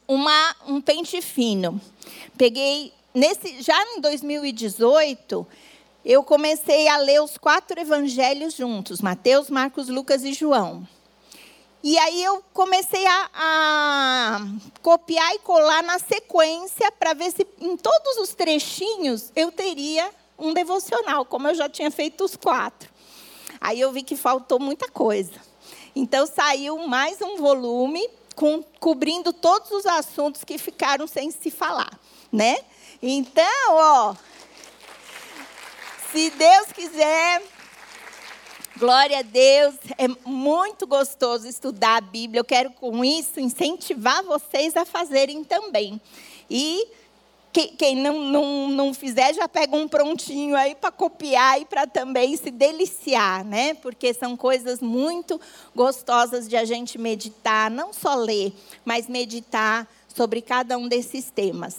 uma, 0.08 0.56
um 0.68 0.82
pente 0.82 1.22
fino. 1.22 1.80
Peguei, 2.38 2.94
nesse, 3.14 3.62
já 3.62 3.80
em 3.96 4.02
2018, 4.02 5.46
eu 6.06 6.24
comecei 6.24 6.88
a 6.88 6.98
ler 6.98 7.22
os 7.22 7.38
quatro 7.38 7.80
evangelhos 7.80 8.56
juntos: 8.56 9.02
Mateus, 9.02 9.50
Marcos, 9.50 9.90
Lucas 9.90 10.24
e 10.24 10.34
João. 10.34 10.88
E 11.84 11.98
aí 11.98 12.24
eu 12.24 12.42
comecei 12.54 13.06
a, 13.06 13.30
a 13.34 14.48
copiar 14.82 15.36
e 15.36 15.40
colar 15.40 15.84
na 15.84 16.00
sequência 16.00 16.90
para 16.94 17.14
ver 17.14 17.32
se 17.32 17.46
em 17.60 17.76
todos 17.76 18.18
os 18.20 18.34
trechinhos 18.34 19.34
eu 19.36 19.52
teria 19.52 20.10
um 20.40 20.54
devocional, 20.54 21.26
como 21.26 21.50
eu 21.50 21.56
já 21.56 21.68
tinha 21.68 21.92
feito 21.92 22.24
os 22.24 22.38
quatro. 22.38 22.93
Aí 23.64 23.80
eu 23.80 23.94
vi 23.94 24.04
que 24.04 24.18
faltou 24.18 24.60
muita 24.60 24.90
coisa. 24.90 25.32
Então 25.96 26.28
saiu 26.28 26.86
mais 26.86 27.22
um 27.22 27.38
volume 27.38 28.06
com, 28.36 28.62
cobrindo 28.78 29.32
todos 29.32 29.72
os 29.72 29.86
assuntos 29.86 30.44
que 30.44 30.58
ficaram 30.58 31.08
sem 31.08 31.32
se 31.32 31.50
falar, 31.50 31.98
né? 32.30 32.58
Então, 33.02 33.46
ó, 33.70 34.16
se 36.12 36.30
Deus 36.32 36.74
quiser, 36.74 37.42
glória 38.76 39.20
a 39.20 39.22
Deus, 39.22 39.76
é 39.98 40.10
muito 40.26 40.86
gostoso 40.86 41.48
estudar 41.48 42.00
a 42.00 42.02
Bíblia. 42.02 42.42
Eu 42.42 42.46
quero 42.46 42.70
com 42.72 43.04
isso 43.06 43.40
incentivar 43.40 44.26
vocês 44.26 44.76
a 44.76 44.84
fazerem 44.84 45.42
também. 45.42 46.02
E 46.50 46.86
quem 47.54 47.96
não, 47.96 48.20
não, 48.20 48.68
não 48.68 48.94
fizer 48.94 49.34
já 49.34 49.48
pega 49.48 49.76
um 49.76 49.88
prontinho 49.88 50.56
aí 50.56 50.74
para 50.74 50.92
copiar 50.92 51.62
e 51.62 51.66
para 51.66 51.86
também 51.86 52.36
se 52.36 52.50
deliciar, 52.50 53.46
né? 53.46 53.76
Porque 53.76 54.14
são 54.14 54.36
coisas 54.36 54.82
muito 54.82 55.40
gostosas 55.76 56.48
de 56.48 56.58
a 56.58 56.66
gente 56.66 56.98
meditar, 56.98 57.70
não 57.70 57.94
só 57.94 58.16
ler, 58.16 58.52
mas 58.84 59.08
meditar 59.08 59.88
sobre 60.08 60.42
cada 60.42 60.78
um 60.78 60.88
desses 60.88 61.30
temas. 61.30 61.78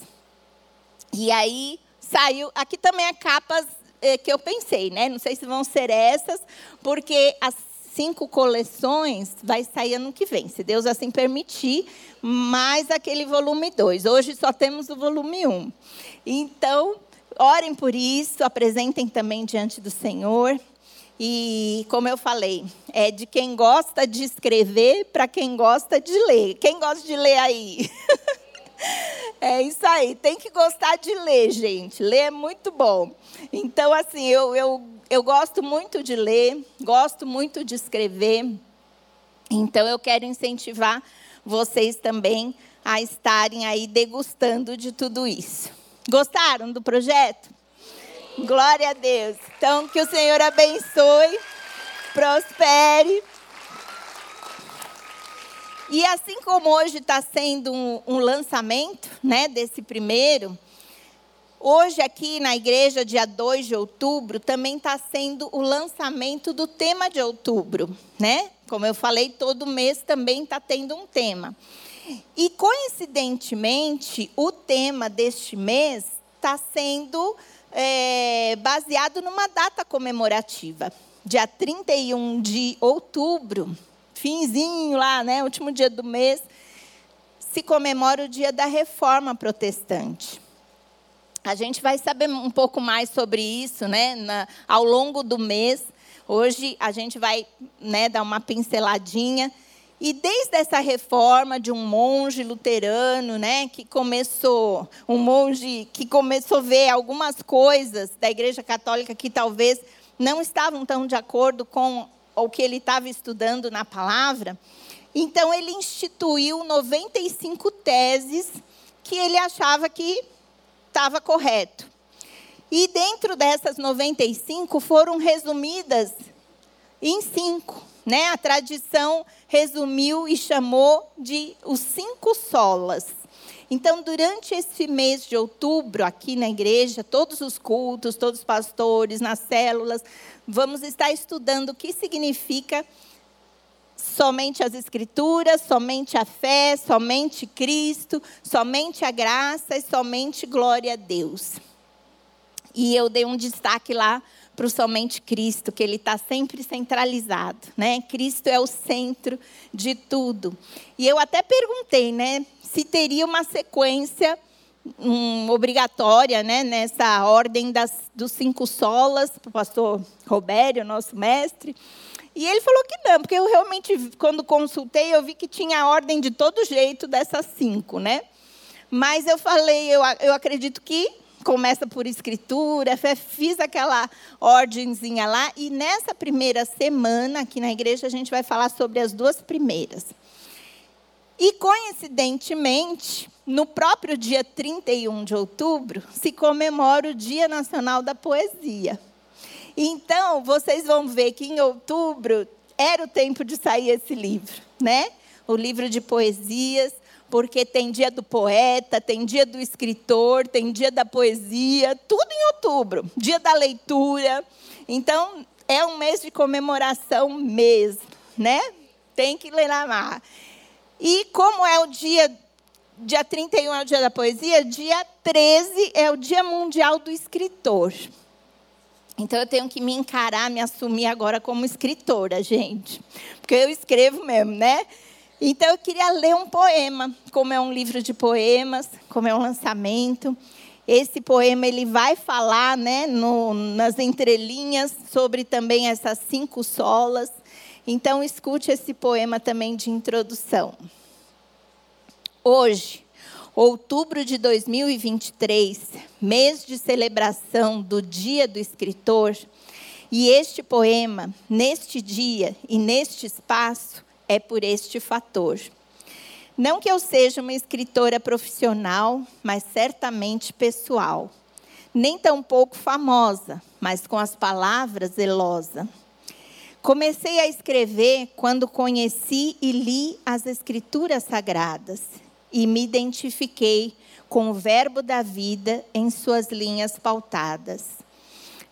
E 1.12 1.30
aí 1.32 1.80
saiu, 2.00 2.50
aqui 2.54 2.78
também 2.78 3.06
a 3.06 3.14
capas 3.14 3.66
eh, 4.00 4.16
que 4.16 4.32
eu 4.32 4.38
pensei, 4.38 4.90
né? 4.90 5.08
Não 5.08 5.18
sei 5.18 5.34
se 5.34 5.44
vão 5.44 5.64
ser 5.64 5.90
essas, 5.90 6.40
porque 6.82 7.36
as 7.40 7.54
cinco 7.94 8.26
coleções 8.26 9.36
vai 9.42 9.64
sair 9.64 9.94
ano 9.94 10.12
que 10.12 10.26
vem, 10.26 10.48
se 10.48 10.64
Deus 10.64 10.84
assim 10.84 11.10
permitir, 11.10 11.86
mais 12.20 12.90
aquele 12.90 13.24
volume 13.24 13.70
2. 13.70 14.04
Hoje 14.04 14.34
só 14.34 14.52
temos 14.52 14.88
o 14.88 14.96
volume 14.96 15.46
1. 15.46 15.50
Um. 15.50 15.72
Então, 16.26 16.96
orem 17.38 17.74
por 17.74 17.94
isso, 17.94 18.42
apresentem 18.42 19.08
também 19.08 19.44
diante 19.44 19.80
do 19.80 19.90
Senhor. 19.90 20.58
E, 21.18 21.86
como 21.88 22.08
eu 22.08 22.16
falei, 22.16 22.64
é 22.92 23.12
de 23.12 23.24
quem 23.24 23.54
gosta 23.54 24.04
de 24.04 24.24
escrever 24.24 25.04
para 25.06 25.28
quem 25.28 25.56
gosta 25.56 26.00
de 26.00 26.12
ler. 26.26 26.54
Quem 26.54 26.80
gosta 26.80 27.06
de 27.06 27.16
ler 27.16 27.38
aí? 27.38 27.90
É 29.40 29.60
isso 29.60 29.86
aí, 29.86 30.14
tem 30.14 30.36
que 30.36 30.50
gostar 30.50 30.96
de 30.96 31.14
ler, 31.14 31.50
gente. 31.50 32.02
Ler 32.02 32.16
é 32.16 32.30
muito 32.30 32.70
bom. 32.70 33.10
Então, 33.52 33.92
assim, 33.92 34.26
eu, 34.26 34.56
eu 34.56 34.82
eu 35.14 35.22
gosto 35.22 35.62
muito 35.62 36.02
de 36.02 36.16
ler, 36.16 36.66
gosto 36.80 37.24
muito 37.24 37.64
de 37.64 37.76
escrever. 37.76 38.52
Então 39.48 39.86
eu 39.86 39.96
quero 39.96 40.24
incentivar 40.24 41.00
vocês 41.46 41.94
também 41.94 42.52
a 42.84 43.00
estarem 43.00 43.64
aí 43.64 43.86
degustando 43.86 44.76
de 44.76 44.90
tudo 44.90 45.24
isso. 45.24 45.70
Gostaram 46.10 46.72
do 46.72 46.82
projeto? 46.82 47.48
Glória 48.40 48.90
a 48.90 48.92
Deus. 48.92 49.36
Então 49.56 49.86
que 49.86 50.00
o 50.00 50.10
Senhor 50.10 50.40
abençoe, 50.40 51.38
prospere. 52.12 53.22
E 55.90 56.04
assim 56.06 56.40
como 56.40 56.70
hoje 56.70 56.98
está 56.98 57.22
sendo 57.22 57.72
um, 57.72 58.02
um 58.04 58.18
lançamento, 58.18 59.08
né, 59.22 59.46
desse 59.46 59.80
primeiro, 59.80 60.58
Hoje, 61.66 62.02
aqui 62.02 62.40
na 62.40 62.54
igreja, 62.54 63.06
dia 63.06 63.24
2 63.24 63.64
de 63.64 63.74
outubro, 63.74 64.38
também 64.38 64.76
está 64.76 64.98
sendo 64.98 65.48
o 65.50 65.62
lançamento 65.62 66.52
do 66.52 66.66
tema 66.66 67.08
de 67.08 67.22
outubro, 67.22 67.96
né? 68.20 68.50
Como 68.68 68.84
eu 68.84 68.92
falei, 68.92 69.30
todo 69.30 69.66
mês 69.66 70.02
também 70.06 70.42
está 70.42 70.60
tendo 70.60 70.94
um 70.94 71.06
tema. 71.06 71.56
E, 72.36 72.50
coincidentemente, 72.50 74.30
o 74.36 74.52
tema 74.52 75.08
deste 75.08 75.56
mês 75.56 76.04
está 76.36 76.58
sendo 76.58 77.34
é, 77.72 78.56
baseado 78.56 79.22
numa 79.22 79.46
data 79.46 79.86
comemorativa. 79.86 80.92
Dia 81.24 81.46
31 81.46 82.42
de 82.42 82.76
outubro, 82.78 83.74
finzinho 84.12 84.98
lá, 84.98 85.24
né? 85.24 85.42
Último 85.42 85.72
dia 85.72 85.88
do 85.88 86.04
mês, 86.04 86.42
se 87.40 87.62
comemora 87.62 88.24
o 88.26 88.28
dia 88.28 88.52
da 88.52 88.66
reforma 88.66 89.34
protestante. 89.34 90.43
A 91.44 91.54
gente 91.54 91.82
vai 91.82 91.98
saber 91.98 92.26
um 92.26 92.50
pouco 92.50 92.80
mais 92.80 93.10
sobre 93.10 93.42
isso 93.42 93.86
né, 93.86 94.14
na, 94.14 94.48
ao 94.66 94.82
longo 94.82 95.22
do 95.22 95.38
mês. 95.38 95.84
Hoje 96.26 96.74
a 96.80 96.90
gente 96.90 97.18
vai 97.18 97.46
né, 97.78 98.08
dar 98.08 98.22
uma 98.22 98.40
pinceladinha. 98.40 99.52
E 100.00 100.14
desde 100.14 100.56
essa 100.56 100.80
reforma 100.80 101.60
de 101.60 101.70
um 101.70 101.86
monge 101.86 102.42
luterano, 102.42 103.36
né, 103.36 103.68
que 103.68 103.84
começou, 103.84 104.88
um 105.06 105.18
monge 105.18 105.86
que 105.92 106.06
começou 106.06 106.58
a 106.58 106.62
ver 106.62 106.88
algumas 106.88 107.42
coisas 107.42 108.10
da 108.18 108.30
Igreja 108.30 108.62
Católica 108.62 109.14
que 109.14 109.28
talvez 109.28 109.78
não 110.18 110.40
estavam 110.40 110.86
tão 110.86 111.06
de 111.06 111.14
acordo 111.14 111.66
com 111.66 112.08
o 112.34 112.48
que 112.48 112.62
ele 112.62 112.76
estava 112.76 113.06
estudando 113.06 113.70
na 113.70 113.84
palavra, 113.84 114.58
então 115.14 115.52
ele 115.54 115.70
instituiu 115.72 116.64
95 116.64 117.70
teses 117.70 118.50
que 119.04 119.14
ele 119.14 119.36
achava 119.36 119.88
que 119.88 120.24
estava 120.94 121.20
correto. 121.20 121.90
E 122.70 122.86
dentro 122.86 123.34
dessas 123.34 123.76
95 123.76 124.78
foram 124.78 125.18
resumidas 125.18 126.12
em 127.02 127.20
cinco. 127.20 127.82
Né? 128.06 128.28
A 128.28 128.36
tradição 128.36 129.26
resumiu 129.48 130.28
e 130.28 130.36
chamou 130.36 131.10
de 131.18 131.56
os 131.64 131.80
cinco 131.80 132.32
solas. 132.34 133.06
Então, 133.68 134.02
durante 134.02 134.54
esse 134.54 134.86
mês 134.86 135.26
de 135.26 135.36
outubro, 135.36 136.04
aqui 136.04 136.36
na 136.36 136.48
igreja, 136.48 137.02
todos 137.02 137.40
os 137.40 137.58
cultos, 137.58 138.14
todos 138.14 138.40
os 138.40 138.44
pastores, 138.44 139.20
nas 139.20 139.40
células, 139.40 140.04
vamos 140.46 140.82
estar 140.82 141.10
estudando 141.10 141.70
o 141.70 141.74
que 141.74 141.92
significa 141.92 142.86
somente 144.14 144.62
as 144.62 144.74
Escrituras, 144.74 145.62
somente 145.62 146.16
a 146.16 146.24
fé, 146.24 146.76
somente 146.76 147.46
Cristo, 147.46 148.22
somente 148.42 149.04
a 149.04 149.10
graça 149.10 149.76
e 149.76 149.82
somente 149.82 150.46
glória 150.46 150.92
a 150.92 150.96
Deus. 150.96 151.52
E 152.74 152.94
eu 152.94 153.08
dei 153.08 153.24
um 153.24 153.36
destaque 153.36 153.92
lá 153.92 154.22
para 154.54 154.66
o 154.66 154.70
somente 154.70 155.20
Cristo, 155.20 155.72
que 155.72 155.82
ele 155.82 155.96
está 155.96 156.16
sempre 156.16 156.62
centralizado, 156.62 157.58
né? 157.76 158.00
Cristo 158.02 158.46
é 158.46 158.58
o 158.58 158.66
centro 158.66 159.38
de 159.72 159.94
tudo. 159.94 160.56
E 160.96 161.08
eu 161.08 161.18
até 161.18 161.42
perguntei, 161.42 162.12
né, 162.12 162.46
se 162.62 162.84
teria 162.84 163.24
uma 163.24 163.42
sequência 163.42 164.38
um, 164.98 165.50
obrigatória, 165.50 166.42
né, 166.42 166.62
nessa 166.62 167.24
ordem 167.26 167.72
das, 167.72 167.92
dos 168.14 168.32
cinco 168.32 168.66
solas, 168.66 169.30
para 169.30 169.48
o 169.48 169.52
pastor 169.52 170.00
Robério, 170.26 170.84
nosso 170.84 171.16
mestre. 171.16 171.74
E 172.34 172.46
ele 172.46 172.60
falou 172.60 172.82
que 172.84 173.08
não, 173.08 173.20
porque 173.20 173.34
eu 173.34 173.46
realmente, 173.46 174.10
quando 174.18 174.42
consultei, 174.42 175.14
eu 175.14 175.22
vi 175.22 175.34
que 175.34 175.46
tinha 175.46 175.86
ordem 175.86 176.20
de 176.20 176.30
todo 176.30 176.64
jeito 176.64 177.06
dessas 177.06 177.46
cinco, 177.56 178.00
né? 178.00 178.22
Mas 178.90 179.26
eu 179.26 179.38
falei, 179.38 179.88
eu, 179.88 180.02
eu 180.20 180.32
acredito 180.34 180.82
que 180.82 181.08
começa 181.44 181.86
por 181.86 182.06
escritura, 182.06 182.96
fiz 182.96 183.60
aquela 183.60 184.08
ordemzinha 184.40 185.26
lá, 185.26 185.52
e 185.56 185.68
nessa 185.68 186.14
primeira 186.14 186.64
semana 186.64 187.40
aqui 187.40 187.60
na 187.60 187.70
igreja 187.70 188.06
a 188.06 188.10
gente 188.10 188.30
vai 188.30 188.42
falar 188.42 188.70
sobre 188.70 188.98
as 188.98 189.12
duas 189.12 189.40
primeiras. 189.42 190.06
E 191.38 191.52
coincidentemente, 191.54 193.28
no 193.46 193.66
próprio 193.66 194.16
dia 194.16 194.42
31 194.42 195.24
de 195.24 195.34
outubro, 195.34 196.02
se 196.12 196.32
comemora 196.32 197.10
o 197.10 197.14
Dia 197.14 197.46
Nacional 197.46 198.02
da 198.02 198.14
Poesia. 198.14 198.98
Então, 199.76 200.42
vocês 200.44 200.84
vão 200.84 201.08
ver 201.08 201.32
que 201.32 201.46
em 201.46 201.60
outubro 201.60 202.46
era 202.76 203.04
o 203.04 203.08
tempo 203.08 203.44
de 203.44 203.56
sair 203.56 203.90
esse 203.90 204.14
livro, 204.14 204.60
né? 204.80 205.10
o 205.46 205.56
livro 205.56 205.88
de 205.88 206.00
poesias, 206.00 206.92
porque 207.30 207.64
tem 207.64 207.90
dia 207.90 208.10
do 208.10 208.22
poeta, 208.22 209.00
tem 209.00 209.24
dia 209.24 209.44
do 209.44 209.58
escritor, 209.58 210.46
tem 210.46 210.72
dia 210.72 210.90
da 210.90 211.04
poesia, 211.04 211.96
tudo 212.08 212.28
em 212.30 212.46
outubro, 212.54 213.10
dia 213.16 213.38
da 213.38 213.52
leitura. 213.54 214.44
Então, 214.86 215.44
é 215.66 215.84
um 215.84 215.98
mês 215.98 216.20
de 216.20 216.30
comemoração 216.30 217.28
mesmo, 217.28 218.02
né? 218.36 218.60
Tem 219.14 219.36
que 219.36 219.50
lembrar. 219.50 220.22
E 221.00 221.24
como 221.32 221.66
é 221.66 221.80
o 221.80 221.86
dia, 221.86 222.30
dia 222.98 223.24
31 223.24 223.74
é 223.74 223.82
o 223.82 223.84
dia 223.84 224.00
da 224.00 224.10
poesia, 224.10 224.64
dia 224.64 225.04
13 225.22 225.92
é 225.94 226.10
o 226.10 226.16
dia 226.16 226.42
mundial 226.42 226.98
do 226.98 227.10
escritor. 227.10 227.92
Então 229.16 229.38
eu 229.38 229.46
tenho 229.46 229.68
que 229.68 229.80
me 229.80 229.92
encarar, 229.92 230.50
me 230.50 230.60
assumir 230.60 231.06
agora 231.06 231.40
como 231.40 231.64
escritora, 231.64 232.42
gente. 232.42 233.00
Porque 233.40 233.54
eu 233.54 233.68
escrevo 233.68 234.24
mesmo, 234.24 234.52
né? 234.52 234.84
Então 235.40 235.68
eu 235.68 235.78
queria 235.78 236.10
ler 236.10 236.34
um 236.34 236.48
poema, 236.48 237.14
como 237.30 237.52
é 237.52 237.60
um 237.60 237.72
livro 237.72 238.02
de 238.02 238.12
poemas, 238.12 238.88
como 239.08 239.28
é 239.28 239.34
um 239.34 239.38
lançamento. 239.38 240.36
Esse 240.86 241.20
poema 241.20 241.66
ele 241.66 241.84
vai 241.84 242.16
falar, 242.16 242.76
né, 242.76 243.06
no, 243.06 243.54
nas 243.54 243.98
entrelinhas 243.98 244.94
sobre 245.10 245.44
também 245.44 245.88
essas 245.88 246.18
cinco 246.28 246.64
solas. 246.64 247.30
Então 247.86 248.22
escute 248.22 248.70
esse 248.70 248.92
poema 248.92 249.38
também 249.38 249.76
de 249.76 249.90
introdução. 249.90 250.74
Hoje 252.42 253.03
outubro 253.54 254.24
de 254.24 254.36
2023, 254.36 255.80
mês 256.20 256.64
de 256.66 256.76
celebração 256.76 257.80
do 257.80 258.02
Dia 258.02 258.48
do 258.48 258.58
Escritor, 258.58 259.36
e 260.10 260.28
este 260.28 260.62
poema, 260.62 261.32
neste 261.48 262.02
dia 262.02 262.56
e 262.68 262.78
neste 262.78 263.26
espaço, 263.26 264.04
é 264.28 264.40
por 264.40 264.64
este 264.64 264.98
fator. 264.98 265.60
Não 266.58 266.80
que 266.80 266.90
eu 266.90 266.98
seja 266.98 267.40
uma 267.40 267.52
escritora 267.52 268.18
profissional, 268.18 269.22
mas 269.42 269.64
certamente 269.72 270.52
pessoal. 270.52 271.30
Nem 271.92 272.18
tão 272.18 272.42
pouco 272.42 272.76
famosa, 272.76 273.62
mas 273.80 274.06
com 274.06 274.18
as 274.18 274.34
palavras 274.34 275.12
zelosa. 275.12 275.88
Comecei 276.82 277.40
a 277.40 277.46
escrever 277.46 278.28
quando 278.36 278.68
conheci 278.68 279.56
e 279.60 279.72
li 279.72 280.18
as 280.26 280.44
Escrituras 280.44 281.24
Sagradas 281.24 282.02
e 282.54 282.68
me 282.68 282.84
identifiquei 282.84 283.96
com 284.28 284.48
o 284.48 284.54
Verbo 284.54 285.02
da 285.02 285.22
vida 285.22 285.84
em 285.92 286.08
suas 286.08 286.52
linhas 286.52 286.96
pautadas. 287.00 287.84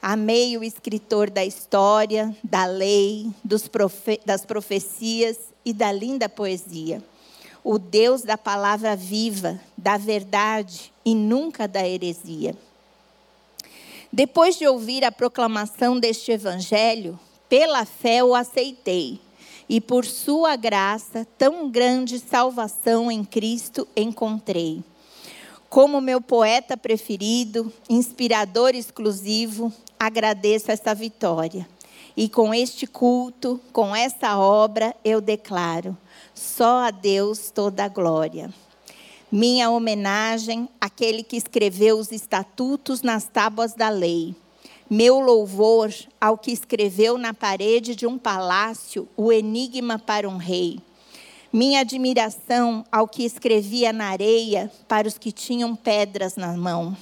Amei 0.01 0.57
o 0.57 0.62
escritor 0.62 1.29
da 1.29 1.45
história, 1.45 2.35
da 2.45 2.65
lei, 2.65 3.29
profe 3.73 4.21
das 4.25 4.47
profecias 4.47 5.37
e 5.65 5.73
da 5.73 5.91
linda 5.91 6.29
poesia. 6.29 7.03
O 7.65 7.77
Deus 7.77 8.23
da 8.23 8.39
palavra 8.39 8.95
viva, 8.95 9.61
da 9.77 9.97
verdade 9.97 10.93
e 11.05 11.12
nunca 11.12 11.67
da 11.67 11.87
heresia. 11.87 12.57
Depois 14.12 14.57
de 14.57 14.67
ouvir 14.67 15.05
a 15.05 15.11
proclamação 15.11 15.99
deste 15.99 16.31
evangelho, 16.31 17.19
pela 17.49 17.85
fé 17.85 18.23
o 18.23 18.33
aceitei 18.33 19.21
e 19.73 19.81
por 19.81 20.05
sua 20.05 20.55
graça, 20.55 21.26
tão 21.38 21.71
grande 21.71 22.19
salvação 22.19 23.11
em 23.11 23.25
Cristo 23.25 23.88
encontrei. 23.97 24.85
Como 25.71 25.99
meu 25.99 26.21
poeta 26.21 26.76
preferido, 26.76 27.73
inspirador 27.88 28.75
exclusivo, 28.75 29.73
agradeço 29.99 30.71
essa 30.71 30.95
vitória. 30.95 31.67
E 32.14 32.29
com 32.29 32.52
este 32.52 32.87
culto, 32.87 33.59
com 33.73 33.97
essa 33.97 34.37
obra, 34.37 34.95
eu 35.02 35.23
declaro: 35.23 35.97
só 36.35 36.81
a 36.81 36.91
Deus 36.91 37.50
toda 37.50 37.87
a 37.87 37.88
glória. 37.88 38.52
Minha 39.31 39.71
homenagem 39.71 40.69
àquele 40.79 41.23
que 41.23 41.38
escreveu 41.38 41.99
os 41.99 42.12
estatutos 42.12 43.00
nas 43.00 43.25
tábuas 43.25 43.73
da 43.73 43.88
lei 43.88 44.37
meu 44.88 45.21
louvor 45.21 45.92
ao 46.21 46.37
que 46.37 46.53
escreveu 46.53 47.16
na 47.16 47.33
parede 47.33 47.95
de 47.95 48.07
um 48.07 48.18
palácio 48.18 49.09
o 49.16 49.33
enigma 49.33 49.99
para 49.99 50.29
um 50.29 50.37
rei. 50.37 50.79
Minha 51.53 51.81
admiração 51.81 52.85
ao 52.90 53.07
que 53.07 53.25
escrevia 53.25 53.92
na 53.92 54.07
areia 54.07 54.71
para 54.88 55.09
os 55.09 55.18
que 55.18 55.33
tinham 55.33 55.77
pedras 55.77 56.37
na 56.37 56.53
mão. 56.57 56.97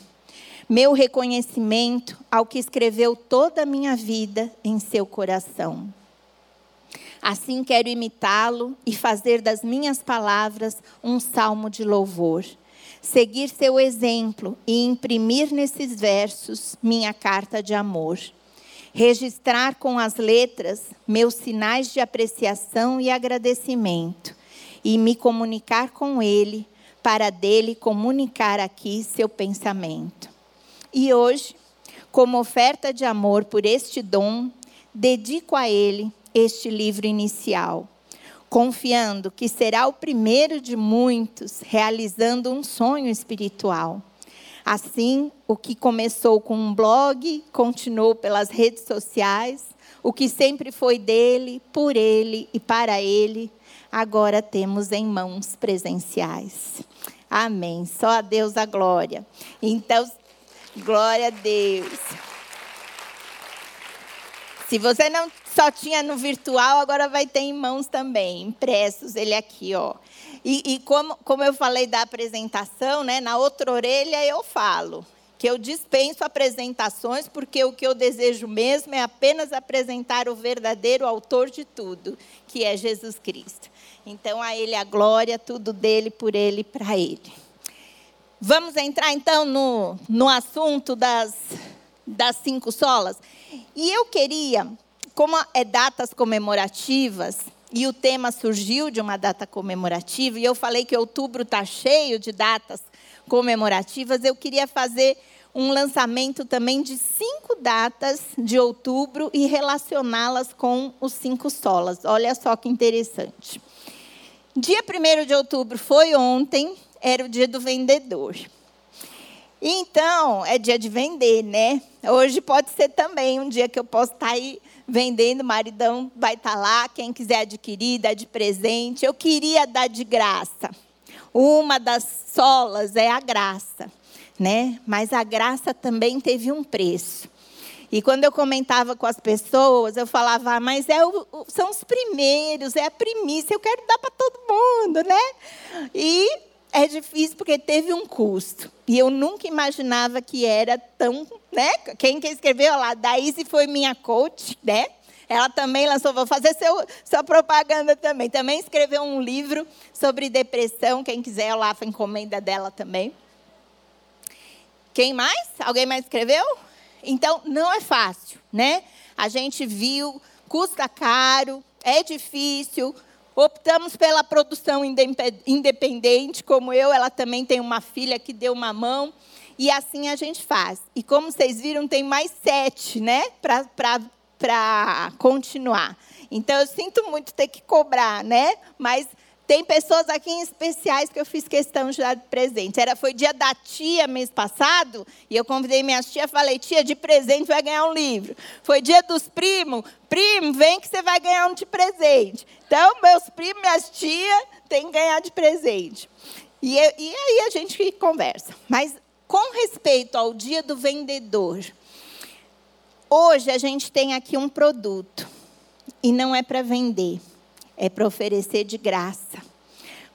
Meu 0.68 0.92
reconhecimento 0.92 2.18
ao 2.30 2.46
que 2.46 2.58
escreveu 2.58 3.16
toda 3.16 3.62
a 3.62 3.66
minha 3.66 3.96
vida 3.96 4.52
em 4.62 4.78
seu 4.78 5.04
coração. 5.04 5.92
Assim 7.20 7.62
quero 7.62 7.88
imitá-lo 7.88 8.76
e 8.86 8.94
fazer 8.94 9.42
das 9.42 9.62
minhas 9.62 10.02
palavras 10.02 10.76
um 11.02 11.20
salmo 11.20 11.68
de 11.68 11.84
louvor 11.84 12.44
seguir 13.00 13.48
seu 13.48 13.78
exemplo 13.80 14.56
e 14.66 14.84
imprimir 14.84 15.52
nesses 15.52 15.98
versos 15.98 16.76
minha 16.82 17.12
carta 17.12 17.62
de 17.62 17.74
amor. 17.74 18.18
Registrar 18.92 19.76
com 19.76 19.98
as 19.98 20.16
letras 20.16 20.82
meus 21.06 21.34
sinais 21.34 21.92
de 21.92 22.00
apreciação 22.00 23.00
e 23.00 23.10
agradecimento 23.10 24.34
e 24.84 24.98
me 24.98 25.14
comunicar 25.14 25.90
com 25.90 26.22
ele 26.22 26.66
para 27.02 27.30
dele 27.30 27.74
comunicar 27.74 28.58
aqui 28.60 29.04
seu 29.04 29.28
pensamento. 29.28 30.28
E 30.92 31.14
hoje, 31.14 31.54
como 32.10 32.38
oferta 32.38 32.92
de 32.92 33.04
amor 33.04 33.44
por 33.44 33.64
este 33.64 34.02
dom, 34.02 34.50
dedico 34.92 35.54
a 35.54 35.68
ele 35.68 36.12
este 36.34 36.68
livro 36.68 37.06
inicial 37.06 37.88
confiando 38.50 39.30
que 39.30 39.48
será 39.48 39.86
o 39.86 39.92
primeiro 39.92 40.60
de 40.60 40.74
muitos 40.74 41.60
realizando 41.64 42.50
um 42.50 42.64
sonho 42.64 43.06
espiritual. 43.06 44.02
Assim, 44.64 45.30
o 45.46 45.56
que 45.56 45.76
começou 45.76 46.40
com 46.40 46.56
um 46.56 46.74
blog, 46.74 47.44
continuou 47.52 48.14
pelas 48.14 48.50
redes 48.50 48.84
sociais, 48.84 49.64
o 50.02 50.12
que 50.12 50.28
sempre 50.28 50.72
foi 50.72 50.98
dele, 50.98 51.62
por 51.72 51.96
ele 51.96 52.48
e 52.52 52.58
para 52.58 53.00
ele, 53.00 53.50
agora 53.90 54.42
temos 54.42 54.90
em 54.90 55.06
mãos 55.06 55.54
presenciais. 55.54 56.82
Amém. 57.30 57.86
Só 57.86 58.08
a 58.08 58.20
Deus 58.20 58.56
a 58.56 58.66
glória. 58.66 59.24
Então, 59.62 60.10
glória 60.78 61.28
a 61.28 61.30
Deus. 61.30 61.98
Se 64.68 64.78
você 64.78 65.08
não 65.08 65.30
só 65.54 65.70
tinha 65.70 66.02
no 66.02 66.16
virtual, 66.16 66.78
agora 66.78 67.08
vai 67.08 67.26
ter 67.26 67.40
em 67.40 67.52
mãos 67.52 67.86
também, 67.86 68.42
impressos, 68.42 69.16
ele 69.16 69.34
aqui, 69.34 69.74
ó. 69.74 69.94
E, 70.44 70.74
e 70.74 70.78
como, 70.80 71.16
como 71.24 71.42
eu 71.42 71.52
falei 71.52 71.86
da 71.86 72.02
apresentação, 72.02 73.02
né, 73.02 73.20
na 73.20 73.36
outra 73.36 73.70
orelha 73.70 74.24
eu 74.24 74.42
falo 74.42 75.04
que 75.40 75.48
eu 75.48 75.56
dispenso 75.56 76.22
apresentações, 76.22 77.26
porque 77.26 77.64
o 77.64 77.72
que 77.72 77.86
eu 77.86 77.94
desejo 77.94 78.46
mesmo 78.46 78.94
é 78.94 79.00
apenas 79.00 79.54
apresentar 79.54 80.28
o 80.28 80.34
verdadeiro 80.34 81.06
autor 81.06 81.48
de 81.48 81.64
tudo, 81.64 82.18
que 82.46 82.62
é 82.62 82.76
Jesus 82.76 83.18
Cristo. 83.18 83.70
Então, 84.04 84.42
a 84.42 84.54
Ele 84.54 84.74
a 84.74 84.84
glória, 84.84 85.38
tudo 85.38 85.72
dele, 85.72 86.10
por 86.10 86.34
Ele, 86.34 86.62
para 86.62 86.94
Ele. 86.94 87.32
Vamos 88.38 88.76
entrar 88.76 89.14
então 89.14 89.46
no, 89.46 89.98
no 90.06 90.28
assunto 90.28 90.94
das, 90.94 91.32
das 92.06 92.36
cinco 92.44 92.70
solas. 92.70 93.16
E 93.74 93.90
eu 93.90 94.04
queria 94.04 94.70
como 95.14 95.36
é 95.54 95.64
datas 95.64 96.12
comemorativas, 96.14 97.38
e 97.72 97.86
o 97.86 97.92
tema 97.92 98.32
surgiu 98.32 98.90
de 98.90 99.00
uma 99.00 99.16
data 99.16 99.46
comemorativa, 99.46 100.38
e 100.38 100.44
eu 100.44 100.54
falei 100.54 100.84
que 100.84 100.96
outubro 100.96 101.42
está 101.42 101.64
cheio 101.64 102.18
de 102.18 102.32
datas 102.32 102.82
comemorativas, 103.28 104.24
eu 104.24 104.34
queria 104.34 104.66
fazer 104.66 105.16
um 105.54 105.72
lançamento 105.72 106.44
também 106.44 106.82
de 106.82 106.96
cinco 106.96 107.56
datas 107.60 108.20
de 108.38 108.58
outubro 108.58 109.30
e 109.32 109.46
relacioná-las 109.46 110.52
com 110.52 110.92
os 111.00 111.12
cinco 111.12 111.50
solas. 111.50 112.04
Olha 112.04 112.34
só 112.34 112.54
que 112.56 112.68
interessante. 112.68 113.60
Dia 114.56 114.82
1 114.82 115.26
de 115.26 115.34
outubro 115.34 115.78
foi 115.78 116.14
ontem, 116.14 116.74
era 117.00 117.24
o 117.24 117.28
dia 117.28 117.48
do 117.48 117.60
vendedor. 117.60 118.36
Então, 119.62 120.44
é 120.46 120.56
dia 120.56 120.78
de 120.78 120.88
vender, 120.88 121.42
né? 121.42 121.82
Hoje 122.02 122.40
pode 122.40 122.70
ser 122.70 122.88
também 122.88 123.38
um 123.38 123.48
dia 123.48 123.68
que 123.68 123.78
eu 123.78 123.84
posso 123.84 124.12
estar 124.12 124.28
tá 124.28 124.32
aí 124.32 124.60
vendendo, 124.90 125.44
maridão 125.44 126.10
vai 126.16 126.34
estar 126.34 126.54
tá 126.54 126.58
lá, 126.58 126.88
quem 126.88 127.12
quiser 127.12 127.40
adquirir, 127.40 128.00
dá 128.00 128.12
de 128.12 128.26
presente. 128.26 129.04
Eu 129.04 129.14
queria 129.14 129.66
dar 129.66 129.88
de 129.88 130.04
graça. 130.04 130.70
Uma 131.32 131.78
das 131.78 132.06
solas 132.34 132.96
é 132.96 133.08
a 133.10 133.20
graça, 133.20 133.90
né? 134.38 134.80
Mas 134.86 135.12
a 135.12 135.22
graça 135.22 135.72
também 135.72 136.20
teve 136.20 136.50
um 136.50 136.64
preço. 136.64 137.28
E 137.92 138.00
quando 138.00 138.22
eu 138.22 138.30
comentava 138.30 138.94
com 138.94 139.06
as 139.06 139.18
pessoas, 139.18 139.96
eu 139.96 140.06
falava, 140.06 140.54
ah, 140.54 140.60
mas 140.60 140.88
é 140.88 141.04
o, 141.04 141.26
são 141.48 141.70
os 141.70 141.82
primeiros, 141.82 142.76
é 142.76 142.84
a 142.84 142.90
primícia, 142.90 143.54
eu 143.54 143.60
quero 143.60 143.82
dar 143.86 143.98
para 143.98 144.10
todo 144.10 144.40
mundo, 144.48 145.02
né? 145.02 145.90
E 145.92 146.49
é 146.72 146.86
difícil 146.86 147.36
porque 147.36 147.58
teve 147.58 147.92
um 147.92 148.06
custo. 148.06 148.70
E 148.86 148.98
eu 148.98 149.10
nunca 149.10 149.46
imaginava 149.46 150.20
que 150.20 150.44
era 150.44 150.78
tão, 150.78 151.26
né? 151.52 151.70
Quem 151.98 152.20
que 152.20 152.28
escreveu 152.28 152.76
lá, 152.76 152.94
Daíse 152.94 153.44
foi 153.44 153.66
minha 153.66 153.94
coach, 153.94 154.58
né? 154.62 154.86
Ela 155.28 155.48
também 155.48 155.86
lançou, 155.86 156.12
vou 156.12 156.26
fazer 156.26 156.54
seu, 156.54 156.84
sua 157.04 157.22
propaganda 157.22 157.94
também. 157.94 158.28
Também 158.28 158.58
escreveu 158.58 159.02
um 159.02 159.20
livro 159.20 159.66
sobre 159.92 160.28
depressão. 160.28 161.04
Quem 161.04 161.22
quiser, 161.22 161.54
lá 161.54 161.76
a 161.80 161.84
encomenda 161.84 162.40
dela 162.40 162.70
também. 162.70 163.14
Quem 164.92 165.12
mais? 165.12 165.48
Alguém 165.60 165.86
mais 165.86 166.04
escreveu? 166.04 166.44
Então, 167.02 167.42
não 167.44 167.72
é 167.72 167.80
fácil, 167.80 168.40
né? 168.52 168.82
A 169.16 169.28
gente 169.28 169.64
viu, 169.64 170.20
custa 170.48 170.88
caro, 170.88 171.62
é 171.84 172.02
difícil. 172.02 172.94
Optamos 173.42 173.96
pela 173.96 174.22
produção 174.22 174.82
independente, 174.84 176.44
como 176.44 176.74
eu, 176.74 176.92
ela 176.92 177.08
também 177.08 177.42
tem 177.44 177.58
uma 177.58 177.80
filha 177.80 178.18
que 178.18 178.34
deu 178.34 178.52
uma 178.52 178.70
mão. 178.72 179.14
E 179.58 179.70
assim 179.70 180.08
a 180.10 180.16
gente 180.16 180.42
faz. 180.42 180.80
E 180.94 181.02
como 181.02 181.32
vocês 181.32 181.58
viram, 181.58 181.88
tem 181.88 182.02
mais 182.02 182.30
sete, 182.42 183.00
né? 183.00 183.22
Para 183.40 185.12
continuar. 185.18 185.96
Então, 186.30 186.60
eu 186.60 186.66
sinto 186.66 187.10
muito 187.10 187.32
ter 187.32 187.48
que 187.48 187.62
cobrar, 187.62 188.22
né? 188.22 188.54
Mas 188.78 189.06
tem 189.50 189.64
pessoas 189.64 190.08
aqui 190.08 190.30
em 190.30 190.42
especiais 190.42 191.10
que 191.10 191.18
eu 191.18 191.26
fiz 191.26 191.48
questão 191.48 191.90
de 191.90 191.98
dar 191.98 192.14
de 192.14 192.22
presente. 192.30 192.78
Era, 192.78 192.94
foi 192.94 193.12
dia 193.12 193.32
da 193.32 193.52
tia 193.52 194.06
mês 194.06 194.30
passado, 194.30 195.04
e 195.28 195.36
eu 195.36 195.44
convidei 195.44 195.82
minha 195.82 196.00
tia, 196.04 196.28
falei, 196.28 196.56
tia, 196.56 196.84
de 196.84 196.94
presente 196.94 197.48
vai 197.48 197.60
ganhar 197.60 197.84
um 197.88 197.92
livro. 197.92 198.36
Foi 198.62 198.80
dia 198.80 199.02
dos 199.02 199.26
primos, 199.26 199.82
primo, 200.08 200.52
vem 200.52 200.78
que 200.78 200.86
você 200.86 201.02
vai 201.02 201.18
ganhar 201.18 201.48
um 201.48 201.54
de 201.54 201.66
presente. 201.66 202.46
Então, 202.64 203.02
meus 203.02 203.28
primos, 203.30 203.60
minhas 203.60 203.90
tias, 203.90 204.44
têm 204.68 204.86
que 204.86 204.92
ganhar 204.92 205.20
de 205.20 205.32
presente. 205.32 206.08
E, 206.62 206.76
e 206.76 207.14
aí 207.16 207.40
a 207.48 207.50
gente 207.50 207.90
conversa. 207.98 208.54
Mas 208.68 208.94
com 209.26 209.52
respeito 209.52 210.14
ao 210.14 210.32
dia 210.32 210.62
do 210.62 210.76
vendedor, 210.76 211.58
hoje 213.10 213.50
a 213.50 213.58
gente 213.58 213.90
tem 213.90 214.14
aqui 214.14 214.36
um 214.36 214.48
produto, 214.48 215.26
e 216.00 216.12
não 216.12 216.36
é 216.36 216.40
para 216.40 216.62
vender 216.62 217.20
é 217.80 217.88
para 217.88 218.06
oferecer 218.06 218.62
de 218.62 218.76
graça. 218.76 219.38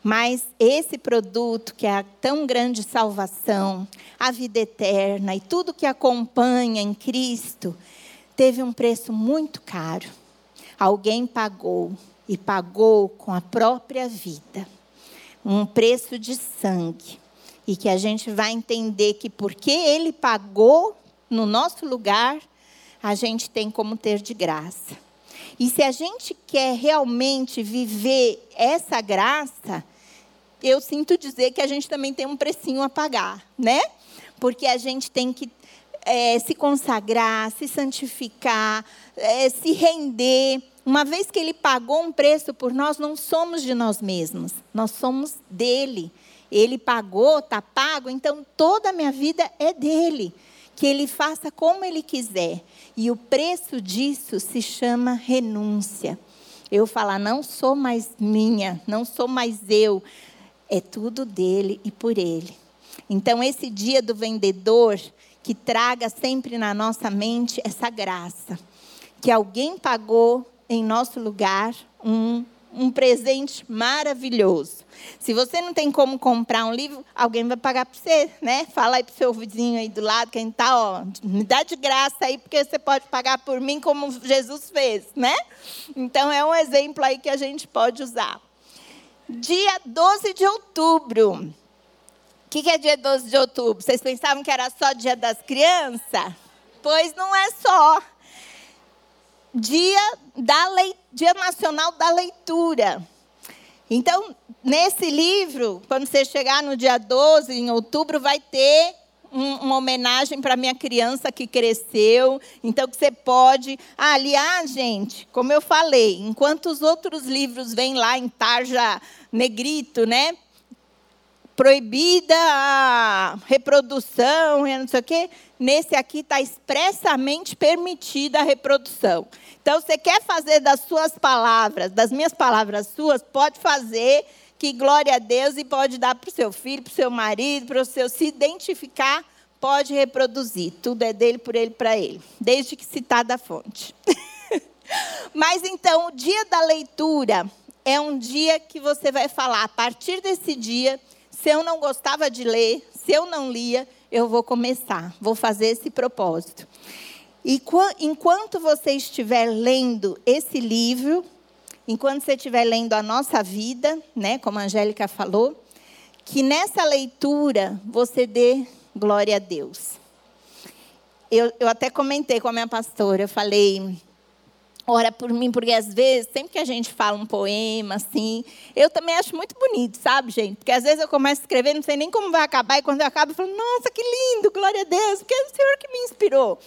Mas 0.03 0.45
esse 0.59 0.99
produto, 0.99 1.73
que 1.73 1.87
é 1.87 1.97
a 1.97 2.05
tão 2.21 2.45
grande 2.45 2.83
salvação, 2.83 3.87
a 4.19 4.29
vida 4.29 4.59
eterna 4.59 5.35
e 5.35 5.39
tudo 5.39 5.73
que 5.73 5.87
acompanha 5.87 6.79
em 6.79 6.93
Cristo, 6.93 7.75
teve 8.35 8.61
um 8.61 8.71
preço 8.71 9.11
muito 9.11 9.63
caro. 9.63 10.07
Alguém 10.79 11.25
pagou 11.25 11.91
e 12.29 12.37
pagou 12.37 13.09
com 13.09 13.33
a 13.33 13.41
própria 13.41 14.07
vida. 14.07 14.67
Um 15.43 15.65
preço 15.65 16.19
de 16.19 16.35
sangue. 16.35 17.19
E 17.65 17.75
que 17.75 17.89
a 17.89 17.97
gente 17.97 18.29
vai 18.29 18.51
entender 18.51 19.15
que 19.15 19.27
porque 19.27 19.71
ele 19.71 20.13
pagou 20.13 20.95
no 21.27 21.47
nosso 21.47 21.83
lugar, 21.83 22.37
a 23.01 23.15
gente 23.15 23.49
tem 23.49 23.71
como 23.71 23.97
ter 23.97 24.21
de 24.21 24.35
graça. 24.35 25.04
E 25.59 25.69
se 25.69 25.81
a 25.81 25.91
gente 25.91 26.35
quer 26.45 26.75
realmente 26.75 27.63
viver 27.63 28.45
essa 28.55 28.99
graça, 28.99 29.83
eu 30.61 30.81
sinto 30.81 31.17
dizer 31.17 31.51
que 31.51 31.61
a 31.61 31.67
gente 31.67 31.87
também 31.87 32.13
tem 32.13 32.25
um 32.25 32.35
precinho 32.35 32.81
a 32.81 32.89
pagar, 32.89 33.45
né? 33.57 33.81
Porque 34.39 34.67
a 34.67 34.77
gente 34.77 35.09
tem 35.09 35.31
que 35.31 35.49
é, 36.05 36.37
se 36.39 36.53
consagrar, 36.53 37.51
se 37.51 37.67
santificar, 37.67 38.83
é, 39.15 39.49
se 39.49 39.71
render. 39.71 40.61
Uma 40.85 41.05
vez 41.05 41.31
que 41.31 41.39
Ele 41.39 41.53
pagou 41.53 42.01
um 42.01 42.11
preço 42.11 42.53
por 42.53 42.73
nós, 42.73 42.97
não 42.97 43.15
somos 43.15 43.61
de 43.61 43.73
nós 43.73 44.01
mesmos, 44.01 44.51
nós 44.73 44.91
somos 44.91 45.35
dele. 45.49 46.11
Ele 46.51 46.77
pagou, 46.77 47.39
está 47.39 47.61
pago, 47.61 48.09
então 48.09 48.45
toda 48.57 48.89
a 48.89 48.93
minha 48.93 49.11
vida 49.11 49.49
é 49.57 49.73
dele 49.73 50.33
que 50.75 50.85
ele 50.85 51.07
faça 51.07 51.49
como 51.51 51.85
ele 51.85 52.03
quiser. 52.03 52.61
E 52.97 53.09
o 53.09 53.15
preço 53.15 53.79
disso 53.79 54.39
se 54.39 54.61
chama 54.61 55.13
renúncia. 55.13 56.19
Eu 56.71 56.85
falar, 56.85 57.19
não 57.19 57.41
sou 57.41 57.75
mais 57.75 58.09
minha, 58.19 58.81
não 58.87 59.05
sou 59.05 59.27
mais 59.27 59.59
eu, 59.69 60.03
é 60.69 60.81
tudo 60.81 61.25
dele 61.25 61.79
e 61.83 61.91
por 61.91 62.17
ele. 62.17 62.55
Então, 63.09 63.43
esse 63.43 63.69
dia 63.69 64.01
do 64.01 64.15
vendedor, 64.15 64.99
que 65.43 65.53
traga 65.53 66.09
sempre 66.09 66.57
na 66.57 66.73
nossa 66.73 67.09
mente 67.09 67.61
essa 67.63 67.89
graça, 67.89 68.57
que 69.21 69.29
alguém 69.29 69.77
pagou 69.77 70.45
em 70.67 70.83
nosso 70.83 71.19
lugar 71.19 71.75
um 72.03 72.43
um 72.75 72.91
presente 72.91 73.65
maravilhoso. 73.69 74.85
Se 75.19 75.33
você 75.33 75.61
não 75.61 75.73
tem 75.73 75.91
como 75.91 76.19
comprar 76.19 76.65
um 76.65 76.73
livro, 76.73 77.05
alguém 77.15 77.47
vai 77.47 77.57
pagar 77.57 77.85
para 77.85 77.97
você, 77.97 78.29
né? 78.41 78.65
Fala 78.73 78.97
aí 78.97 79.03
para 79.03 79.13
o 79.13 79.15
seu 79.15 79.33
vizinho 79.33 79.79
aí 79.79 79.89
do 79.89 80.01
lado, 80.01 80.31
quem 80.31 80.49
está, 80.49 80.77
ó, 80.77 81.03
me 81.23 81.43
dá 81.43 81.63
de 81.63 81.75
graça 81.75 82.17
aí, 82.21 82.37
porque 82.37 82.63
você 82.63 82.77
pode 82.77 83.07
pagar 83.07 83.39
por 83.39 83.59
mim 83.59 83.79
como 83.79 84.11
Jesus 84.11 84.69
fez, 84.69 85.05
né? 85.15 85.35
Então 85.95 86.31
é 86.31 86.43
um 86.43 86.53
exemplo 86.53 87.03
aí 87.03 87.17
que 87.17 87.29
a 87.29 87.37
gente 87.37 87.67
pode 87.67 88.03
usar. 88.03 88.39
Dia 89.27 89.79
12 89.85 90.33
de 90.33 90.45
outubro. 90.45 91.33
O 91.33 92.49
que, 92.49 92.61
que 92.63 92.69
é 92.69 92.77
dia 92.77 92.95
12 92.95 93.29
de 93.29 93.37
outubro? 93.37 93.83
Vocês 93.83 94.01
pensavam 94.01 94.43
que 94.43 94.51
era 94.51 94.69
só 94.69 94.93
dia 94.93 95.15
das 95.15 95.41
crianças? 95.41 96.33
Pois 96.81 97.15
não 97.15 97.35
é 97.35 97.51
só 97.51 98.01
dia, 99.55 100.17
da 100.35 100.69
lei, 100.69 100.93
dia 101.13 101.33
Nacional 101.33 101.93
da 101.93 102.09
Leitura. 102.11 103.01
Então, 103.89 104.35
nesse 104.63 105.09
livro, 105.09 105.81
quando 105.87 106.05
você 106.05 106.25
chegar 106.25 106.61
no 106.61 106.75
dia 106.75 106.97
12, 106.97 107.53
em 107.53 107.71
outubro, 107.71 108.19
vai 108.19 108.39
ter 108.39 108.95
um, 109.31 109.55
uma 109.55 109.77
homenagem 109.77 110.41
para 110.41 110.57
minha 110.57 110.75
criança 110.75 111.31
que 111.31 111.47
cresceu. 111.47 112.41
Então, 112.63 112.87
que 112.87 112.97
você 112.97 113.11
pode. 113.11 113.77
Ah, 113.97 114.13
aliás, 114.13 114.71
gente, 114.71 115.27
como 115.31 115.53
eu 115.53 115.61
falei, 115.61 116.19
enquanto 116.19 116.67
os 116.67 116.81
outros 116.81 117.25
livros 117.25 117.73
vêm 117.73 117.93
lá 117.93 118.17
em 118.17 118.27
tarja 118.27 119.01
negrito, 119.31 120.05
né? 120.05 120.35
proibida 121.55 122.35
a 122.37 123.39
reprodução, 123.45 124.65
não 124.65 124.87
sei 124.87 124.99
o 124.99 125.03
quê. 125.03 125.29
Nesse 125.59 125.95
aqui 125.95 126.19
está 126.19 126.41
expressamente 126.41 127.55
permitida 127.55 128.39
a 128.39 128.43
reprodução. 128.43 129.27
Então, 129.61 129.79
você 129.79 129.97
quer 129.97 130.21
fazer 130.21 130.59
das 130.59 130.81
suas 130.81 131.17
palavras, 131.17 131.91
das 131.91 132.11
minhas 132.11 132.33
palavras 132.33 132.87
suas, 132.87 133.21
pode 133.21 133.59
fazer, 133.59 134.25
que 134.59 134.73
glória 134.73 135.15
a 135.15 135.19
Deus, 135.19 135.57
e 135.57 135.63
pode 135.63 135.97
dar 135.97 136.15
para 136.15 136.29
o 136.29 136.33
seu 136.33 136.51
filho, 136.51 136.83
para 136.83 136.91
o 136.91 136.95
seu 136.95 137.09
marido, 137.09 137.67
para 137.67 137.81
o 137.81 137.85
seu 137.85 138.09
se 138.09 138.25
identificar, 138.25 139.23
pode 139.59 139.93
reproduzir. 139.93 140.73
Tudo 140.81 141.03
é 141.03 141.13
dele, 141.13 141.37
por 141.37 141.55
ele, 141.55 141.71
para 141.71 141.97
ele, 141.97 142.21
desde 142.39 142.75
que 142.75 142.85
citar 142.85 143.23
da 143.23 143.37
fonte. 143.37 143.95
Mas 145.33 145.63
então, 145.63 146.07
o 146.07 146.11
dia 146.11 146.45
da 146.45 146.61
leitura 146.61 147.49
é 147.83 147.99
um 147.99 148.17
dia 148.17 148.59
que 148.59 148.79
você 148.79 149.11
vai 149.11 149.29
falar, 149.29 149.63
a 149.63 149.69
partir 149.69 150.21
desse 150.21 150.55
dia, 150.55 150.99
se 151.31 151.49
eu 151.49 151.63
não 151.63 151.79
gostava 151.79 152.29
de 152.29 152.43
ler, 152.43 152.87
se 152.93 153.11
eu 153.11 153.25
não 153.25 153.51
lia, 153.51 153.87
eu 154.15 154.29
vou 154.29 154.41
começar, 154.41 155.13
vou 155.19 155.35
fazer 155.35 155.65
esse 155.65 155.89
propósito. 155.89 156.65
E 157.43 157.61
enquanto 157.99 158.61
você 158.61 158.91
estiver 158.91 159.49
lendo 159.49 160.17
esse 160.25 160.61
livro, 160.61 161.25
enquanto 161.85 162.23
você 162.23 162.35
estiver 162.35 162.63
lendo 162.63 162.93
a 162.93 163.03
nossa 163.03 163.43
vida, 163.43 164.01
né, 164.15 164.37
como 164.37 164.57
a 164.57 164.61
Angélica 164.61 165.05
falou, 165.09 165.61
que 166.23 166.41
nessa 166.41 166.85
leitura 166.85 167.77
você 167.83 168.25
dê 168.25 168.65
glória 168.95 169.35
a 169.35 169.39
Deus. 169.39 169.99
Eu, 171.29 171.51
eu 171.59 171.67
até 171.67 171.89
comentei 171.89 172.39
com 172.39 172.47
a 172.47 172.53
minha 172.53 172.69
pastora, 172.69 173.23
eu 173.23 173.27
falei, 173.27 173.97
ora 174.87 175.11
por 175.11 175.31
mim, 175.33 175.51
porque 175.51 175.71
às 175.71 175.93
vezes, 175.93 176.29
sempre 176.31 176.49
que 176.51 176.59
a 176.59 176.65
gente 176.65 176.93
fala 176.93 177.17
um 177.17 177.25
poema, 177.25 177.95
assim, 177.95 178.43
eu 178.75 178.89
também 178.89 179.15
acho 179.15 179.35
muito 179.35 179.55
bonito, 179.57 179.97
sabe, 179.97 180.31
gente? 180.31 180.57
Porque 180.57 180.71
às 180.71 180.83
vezes 180.83 180.99
eu 180.99 181.07
começo 181.07 181.41
a 181.41 181.43
escrever, 181.43 181.73
não 181.73 181.81
sei 181.81 181.97
nem 181.97 182.11
como 182.11 182.31
vai 182.31 182.41
acabar, 182.41 182.77
e 182.77 182.81
quando 182.81 183.01
eu 183.01 183.07
acabo, 183.07 183.31
eu 183.31 183.35
falo, 183.35 183.55
nossa, 183.55 183.89
que 183.91 184.01
lindo, 184.01 184.51
glória 184.51 184.81
a 184.81 184.85
Deus, 184.85 185.19
porque 185.19 185.33
é 185.33 185.43
o 185.43 185.55
Senhor 185.55 185.77
que 185.79 185.87
me 185.91 185.99
inspirou. 186.05 186.59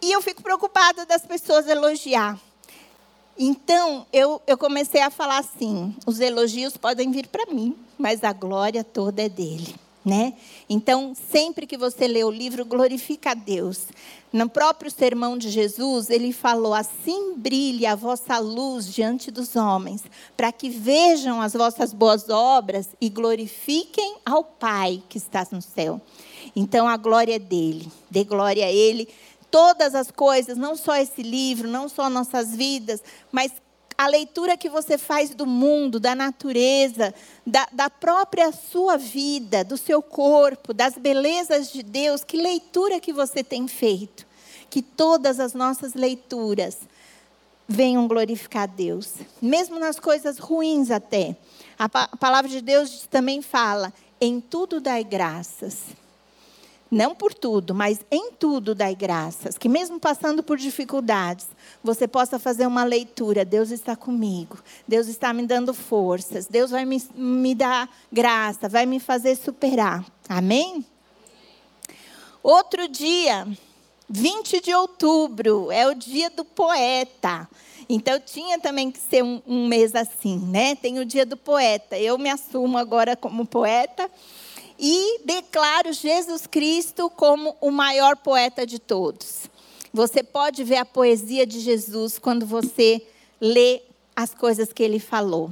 E 0.00 0.12
eu 0.12 0.22
fico 0.22 0.42
preocupada 0.42 1.04
das 1.04 1.26
pessoas 1.26 1.66
elogiar. 1.66 2.38
Então, 3.38 4.06
eu, 4.12 4.40
eu 4.46 4.56
comecei 4.56 5.00
a 5.00 5.10
falar 5.10 5.38
assim: 5.38 5.94
os 6.06 6.20
elogios 6.20 6.76
podem 6.76 7.10
vir 7.10 7.26
para 7.26 7.46
mim, 7.46 7.76
mas 7.98 8.24
a 8.24 8.32
glória 8.32 8.84
toda 8.84 9.22
é 9.22 9.28
dele 9.28 9.74
né? 10.06 10.34
Então, 10.70 11.16
sempre 11.32 11.66
que 11.66 11.76
você 11.76 12.06
lê 12.06 12.22
o 12.22 12.30
livro, 12.30 12.64
glorifica 12.64 13.32
a 13.32 13.34
Deus. 13.34 13.88
No 14.36 14.50
próprio 14.50 14.90
sermão 14.90 15.38
de 15.38 15.48
Jesus, 15.48 16.10
ele 16.10 16.30
falou: 16.30 16.74
Assim 16.74 17.32
brilhe 17.38 17.86
a 17.86 17.94
vossa 17.94 18.38
luz 18.38 18.84
diante 18.92 19.30
dos 19.30 19.56
homens, 19.56 20.04
para 20.36 20.52
que 20.52 20.68
vejam 20.68 21.40
as 21.40 21.54
vossas 21.54 21.94
boas 21.94 22.28
obras 22.28 22.88
e 23.00 23.08
glorifiquem 23.08 24.16
ao 24.26 24.44
Pai 24.44 25.02
que 25.08 25.16
está 25.16 25.46
no 25.50 25.62
céu. 25.62 26.02
Então, 26.54 26.86
a 26.86 26.98
glória 26.98 27.36
é 27.36 27.38
dele, 27.38 27.90
dê 28.10 28.24
glória 28.24 28.66
a 28.66 28.70
ele. 28.70 29.08
Todas 29.50 29.94
as 29.94 30.10
coisas, 30.10 30.58
não 30.58 30.76
só 30.76 30.96
esse 30.96 31.22
livro, 31.22 31.66
não 31.66 31.88
só 31.88 32.10
nossas 32.10 32.54
vidas, 32.54 33.02
mas 33.32 33.52
a 33.96 34.06
leitura 34.06 34.58
que 34.58 34.68
você 34.68 34.98
faz 34.98 35.30
do 35.30 35.46
mundo, 35.46 35.98
da 35.98 36.14
natureza, 36.14 37.14
da, 37.46 37.66
da, 37.72 37.88
própria 37.88 38.52
sua 38.52 38.98
vida, 38.98 39.64
do 39.64 39.78
seu 39.78 40.02
corpo, 40.02 40.74
das 40.74 40.98
belezas 40.98 41.72
de 41.72 41.82
Deus, 41.82 42.22
que 42.22 42.36
leitura 42.36 43.00
que 43.00 43.14
você 43.14 43.42
tem 43.42 43.66
feito? 43.66 44.25
Que 44.70 44.82
todas 44.82 45.40
as 45.40 45.54
nossas 45.54 45.94
leituras 45.94 46.78
venham 47.68 48.06
glorificar 48.06 48.68
Deus, 48.68 49.14
mesmo 49.42 49.78
nas 49.78 49.98
coisas 49.98 50.38
ruins 50.38 50.90
até. 50.90 51.36
A, 51.78 51.84
a 51.84 52.16
palavra 52.16 52.50
de 52.50 52.60
Deus 52.60 53.06
também 53.10 53.42
fala: 53.42 53.92
em 54.20 54.40
tudo 54.40 54.80
dai 54.80 55.04
graças. 55.04 55.84
Não 56.88 57.16
por 57.16 57.34
tudo, 57.34 57.74
mas 57.74 57.98
em 58.10 58.30
tudo 58.30 58.72
dai 58.72 58.94
graças. 58.94 59.58
Que 59.58 59.68
mesmo 59.68 59.98
passando 59.98 60.40
por 60.40 60.56
dificuldades, 60.56 61.48
você 61.82 62.06
possa 62.06 62.38
fazer 62.38 62.64
uma 62.64 62.84
leitura. 62.84 63.44
Deus 63.44 63.72
está 63.72 63.96
comigo. 63.96 64.58
Deus 64.86 65.08
está 65.08 65.32
me 65.32 65.44
dando 65.44 65.74
forças. 65.74 66.46
Deus 66.46 66.70
vai 66.70 66.84
me, 66.84 67.02
me 67.16 67.56
dar 67.56 67.90
graça, 68.12 68.68
vai 68.68 68.86
me 68.86 69.00
fazer 69.00 69.34
superar. 69.34 70.06
Amém? 70.28 70.86
Outro 72.40 72.86
dia, 72.86 73.48
20 74.08 74.60
de 74.60 74.74
outubro, 74.74 75.70
é 75.70 75.86
o 75.86 75.94
dia 75.94 76.30
do 76.30 76.44
poeta. 76.44 77.48
Então 77.88 78.18
tinha 78.20 78.58
também 78.58 78.90
que 78.90 78.98
ser 78.98 79.22
um, 79.22 79.40
um, 79.46 79.66
mês 79.66 79.94
assim, 79.94 80.38
né? 80.38 80.74
Tem 80.74 80.98
o 80.98 81.04
dia 81.04 81.24
do 81.24 81.36
poeta. 81.36 81.98
Eu 81.98 82.18
me 82.18 82.28
assumo 82.28 82.78
agora 82.78 83.16
como 83.16 83.46
poeta 83.46 84.10
e 84.78 85.20
declaro 85.24 85.92
Jesus 85.92 86.46
Cristo 86.46 87.08
como 87.10 87.56
o 87.60 87.70
maior 87.70 88.16
poeta 88.16 88.66
de 88.66 88.78
todos. 88.78 89.48
Você 89.92 90.22
pode 90.22 90.62
ver 90.64 90.76
a 90.76 90.84
poesia 90.84 91.46
de 91.46 91.60
Jesus 91.60 92.18
quando 92.18 92.44
você 92.44 93.00
lê 93.40 93.82
as 94.14 94.34
coisas 94.34 94.72
que 94.72 94.82
ele 94.82 94.98
falou. 94.98 95.50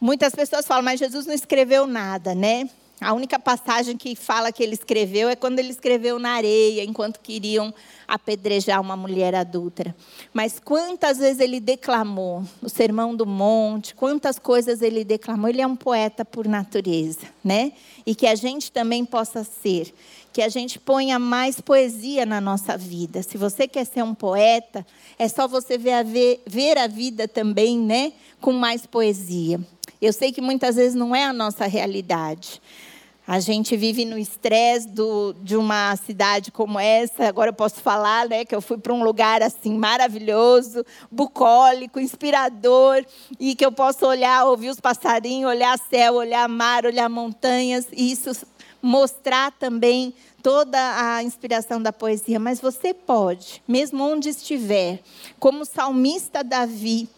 Muitas 0.00 0.34
pessoas 0.34 0.66
falam, 0.66 0.82
mas 0.82 0.98
Jesus 0.98 1.26
não 1.26 1.34
escreveu 1.34 1.86
nada, 1.86 2.34
né? 2.34 2.68
A 3.00 3.14
única 3.14 3.38
passagem 3.38 3.96
que 3.96 4.14
fala 4.14 4.52
que 4.52 4.62
ele 4.62 4.74
escreveu 4.74 5.30
é 5.30 5.34
quando 5.34 5.58
ele 5.58 5.70
escreveu 5.70 6.18
na 6.18 6.32
areia, 6.32 6.84
enquanto 6.84 7.18
queriam 7.18 7.72
apedrejar 8.06 8.78
uma 8.78 8.94
mulher 8.94 9.34
adúltera. 9.34 9.96
Mas 10.34 10.60
quantas 10.62 11.16
vezes 11.16 11.40
ele 11.40 11.60
declamou 11.60 12.44
o 12.60 12.68
Sermão 12.68 13.16
do 13.16 13.24
Monte, 13.24 13.94
quantas 13.94 14.38
coisas 14.38 14.82
ele 14.82 15.02
declamou. 15.02 15.48
Ele 15.48 15.62
é 15.62 15.66
um 15.66 15.76
poeta 15.76 16.26
por 16.26 16.46
natureza, 16.46 17.20
né? 17.42 17.72
E 18.04 18.14
que 18.14 18.26
a 18.26 18.34
gente 18.34 18.70
também 18.70 19.06
possa 19.06 19.44
ser, 19.44 19.94
que 20.30 20.42
a 20.42 20.50
gente 20.50 20.78
ponha 20.78 21.18
mais 21.18 21.58
poesia 21.58 22.26
na 22.26 22.40
nossa 22.40 22.76
vida. 22.76 23.22
Se 23.22 23.38
você 23.38 23.66
quer 23.66 23.86
ser 23.86 24.02
um 24.02 24.14
poeta, 24.14 24.86
é 25.18 25.26
só 25.26 25.48
você 25.48 25.78
ver 25.78 25.92
a, 25.94 26.02
ver, 26.02 26.42
ver 26.46 26.76
a 26.76 26.86
vida 26.86 27.26
também, 27.26 27.78
né? 27.78 28.12
Com 28.42 28.52
mais 28.52 28.84
poesia. 28.84 29.58
Eu 30.02 30.12
sei 30.12 30.32
que 30.32 30.40
muitas 30.42 30.76
vezes 30.76 30.94
não 30.94 31.16
é 31.16 31.24
a 31.24 31.32
nossa 31.32 31.66
realidade. 31.66 32.60
A 33.30 33.38
gente 33.38 33.76
vive 33.76 34.04
no 34.04 34.18
estresse 34.18 34.88
de 35.40 35.56
uma 35.56 35.94
cidade 35.94 36.50
como 36.50 36.80
essa. 36.80 37.28
Agora 37.28 37.50
eu 37.50 37.54
posso 37.54 37.76
falar, 37.76 38.28
né, 38.28 38.44
que 38.44 38.52
eu 38.52 38.60
fui 38.60 38.76
para 38.76 38.92
um 38.92 39.04
lugar 39.04 39.40
assim 39.40 39.72
maravilhoso, 39.78 40.84
bucólico, 41.08 42.00
inspirador, 42.00 43.06
e 43.38 43.54
que 43.54 43.64
eu 43.64 43.70
posso 43.70 44.04
olhar, 44.04 44.46
ouvir 44.46 44.68
os 44.68 44.80
passarinhos, 44.80 45.48
olhar 45.48 45.78
céu, 45.78 46.14
olhar 46.14 46.48
mar, 46.48 46.84
olhar 46.84 47.08
montanhas, 47.08 47.86
e 47.92 48.10
isso 48.10 48.32
mostrar 48.82 49.52
também 49.52 50.12
toda 50.42 50.76
a 50.96 51.22
inspiração 51.22 51.80
da 51.80 51.92
poesia. 51.92 52.40
Mas 52.40 52.60
você 52.60 52.92
pode, 52.92 53.62
mesmo 53.68 54.02
onde 54.02 54.28
estiver, 54.28 54.98
como 55.38 55.64
salmista 55.64 56.42
Davi, 56.42 57.08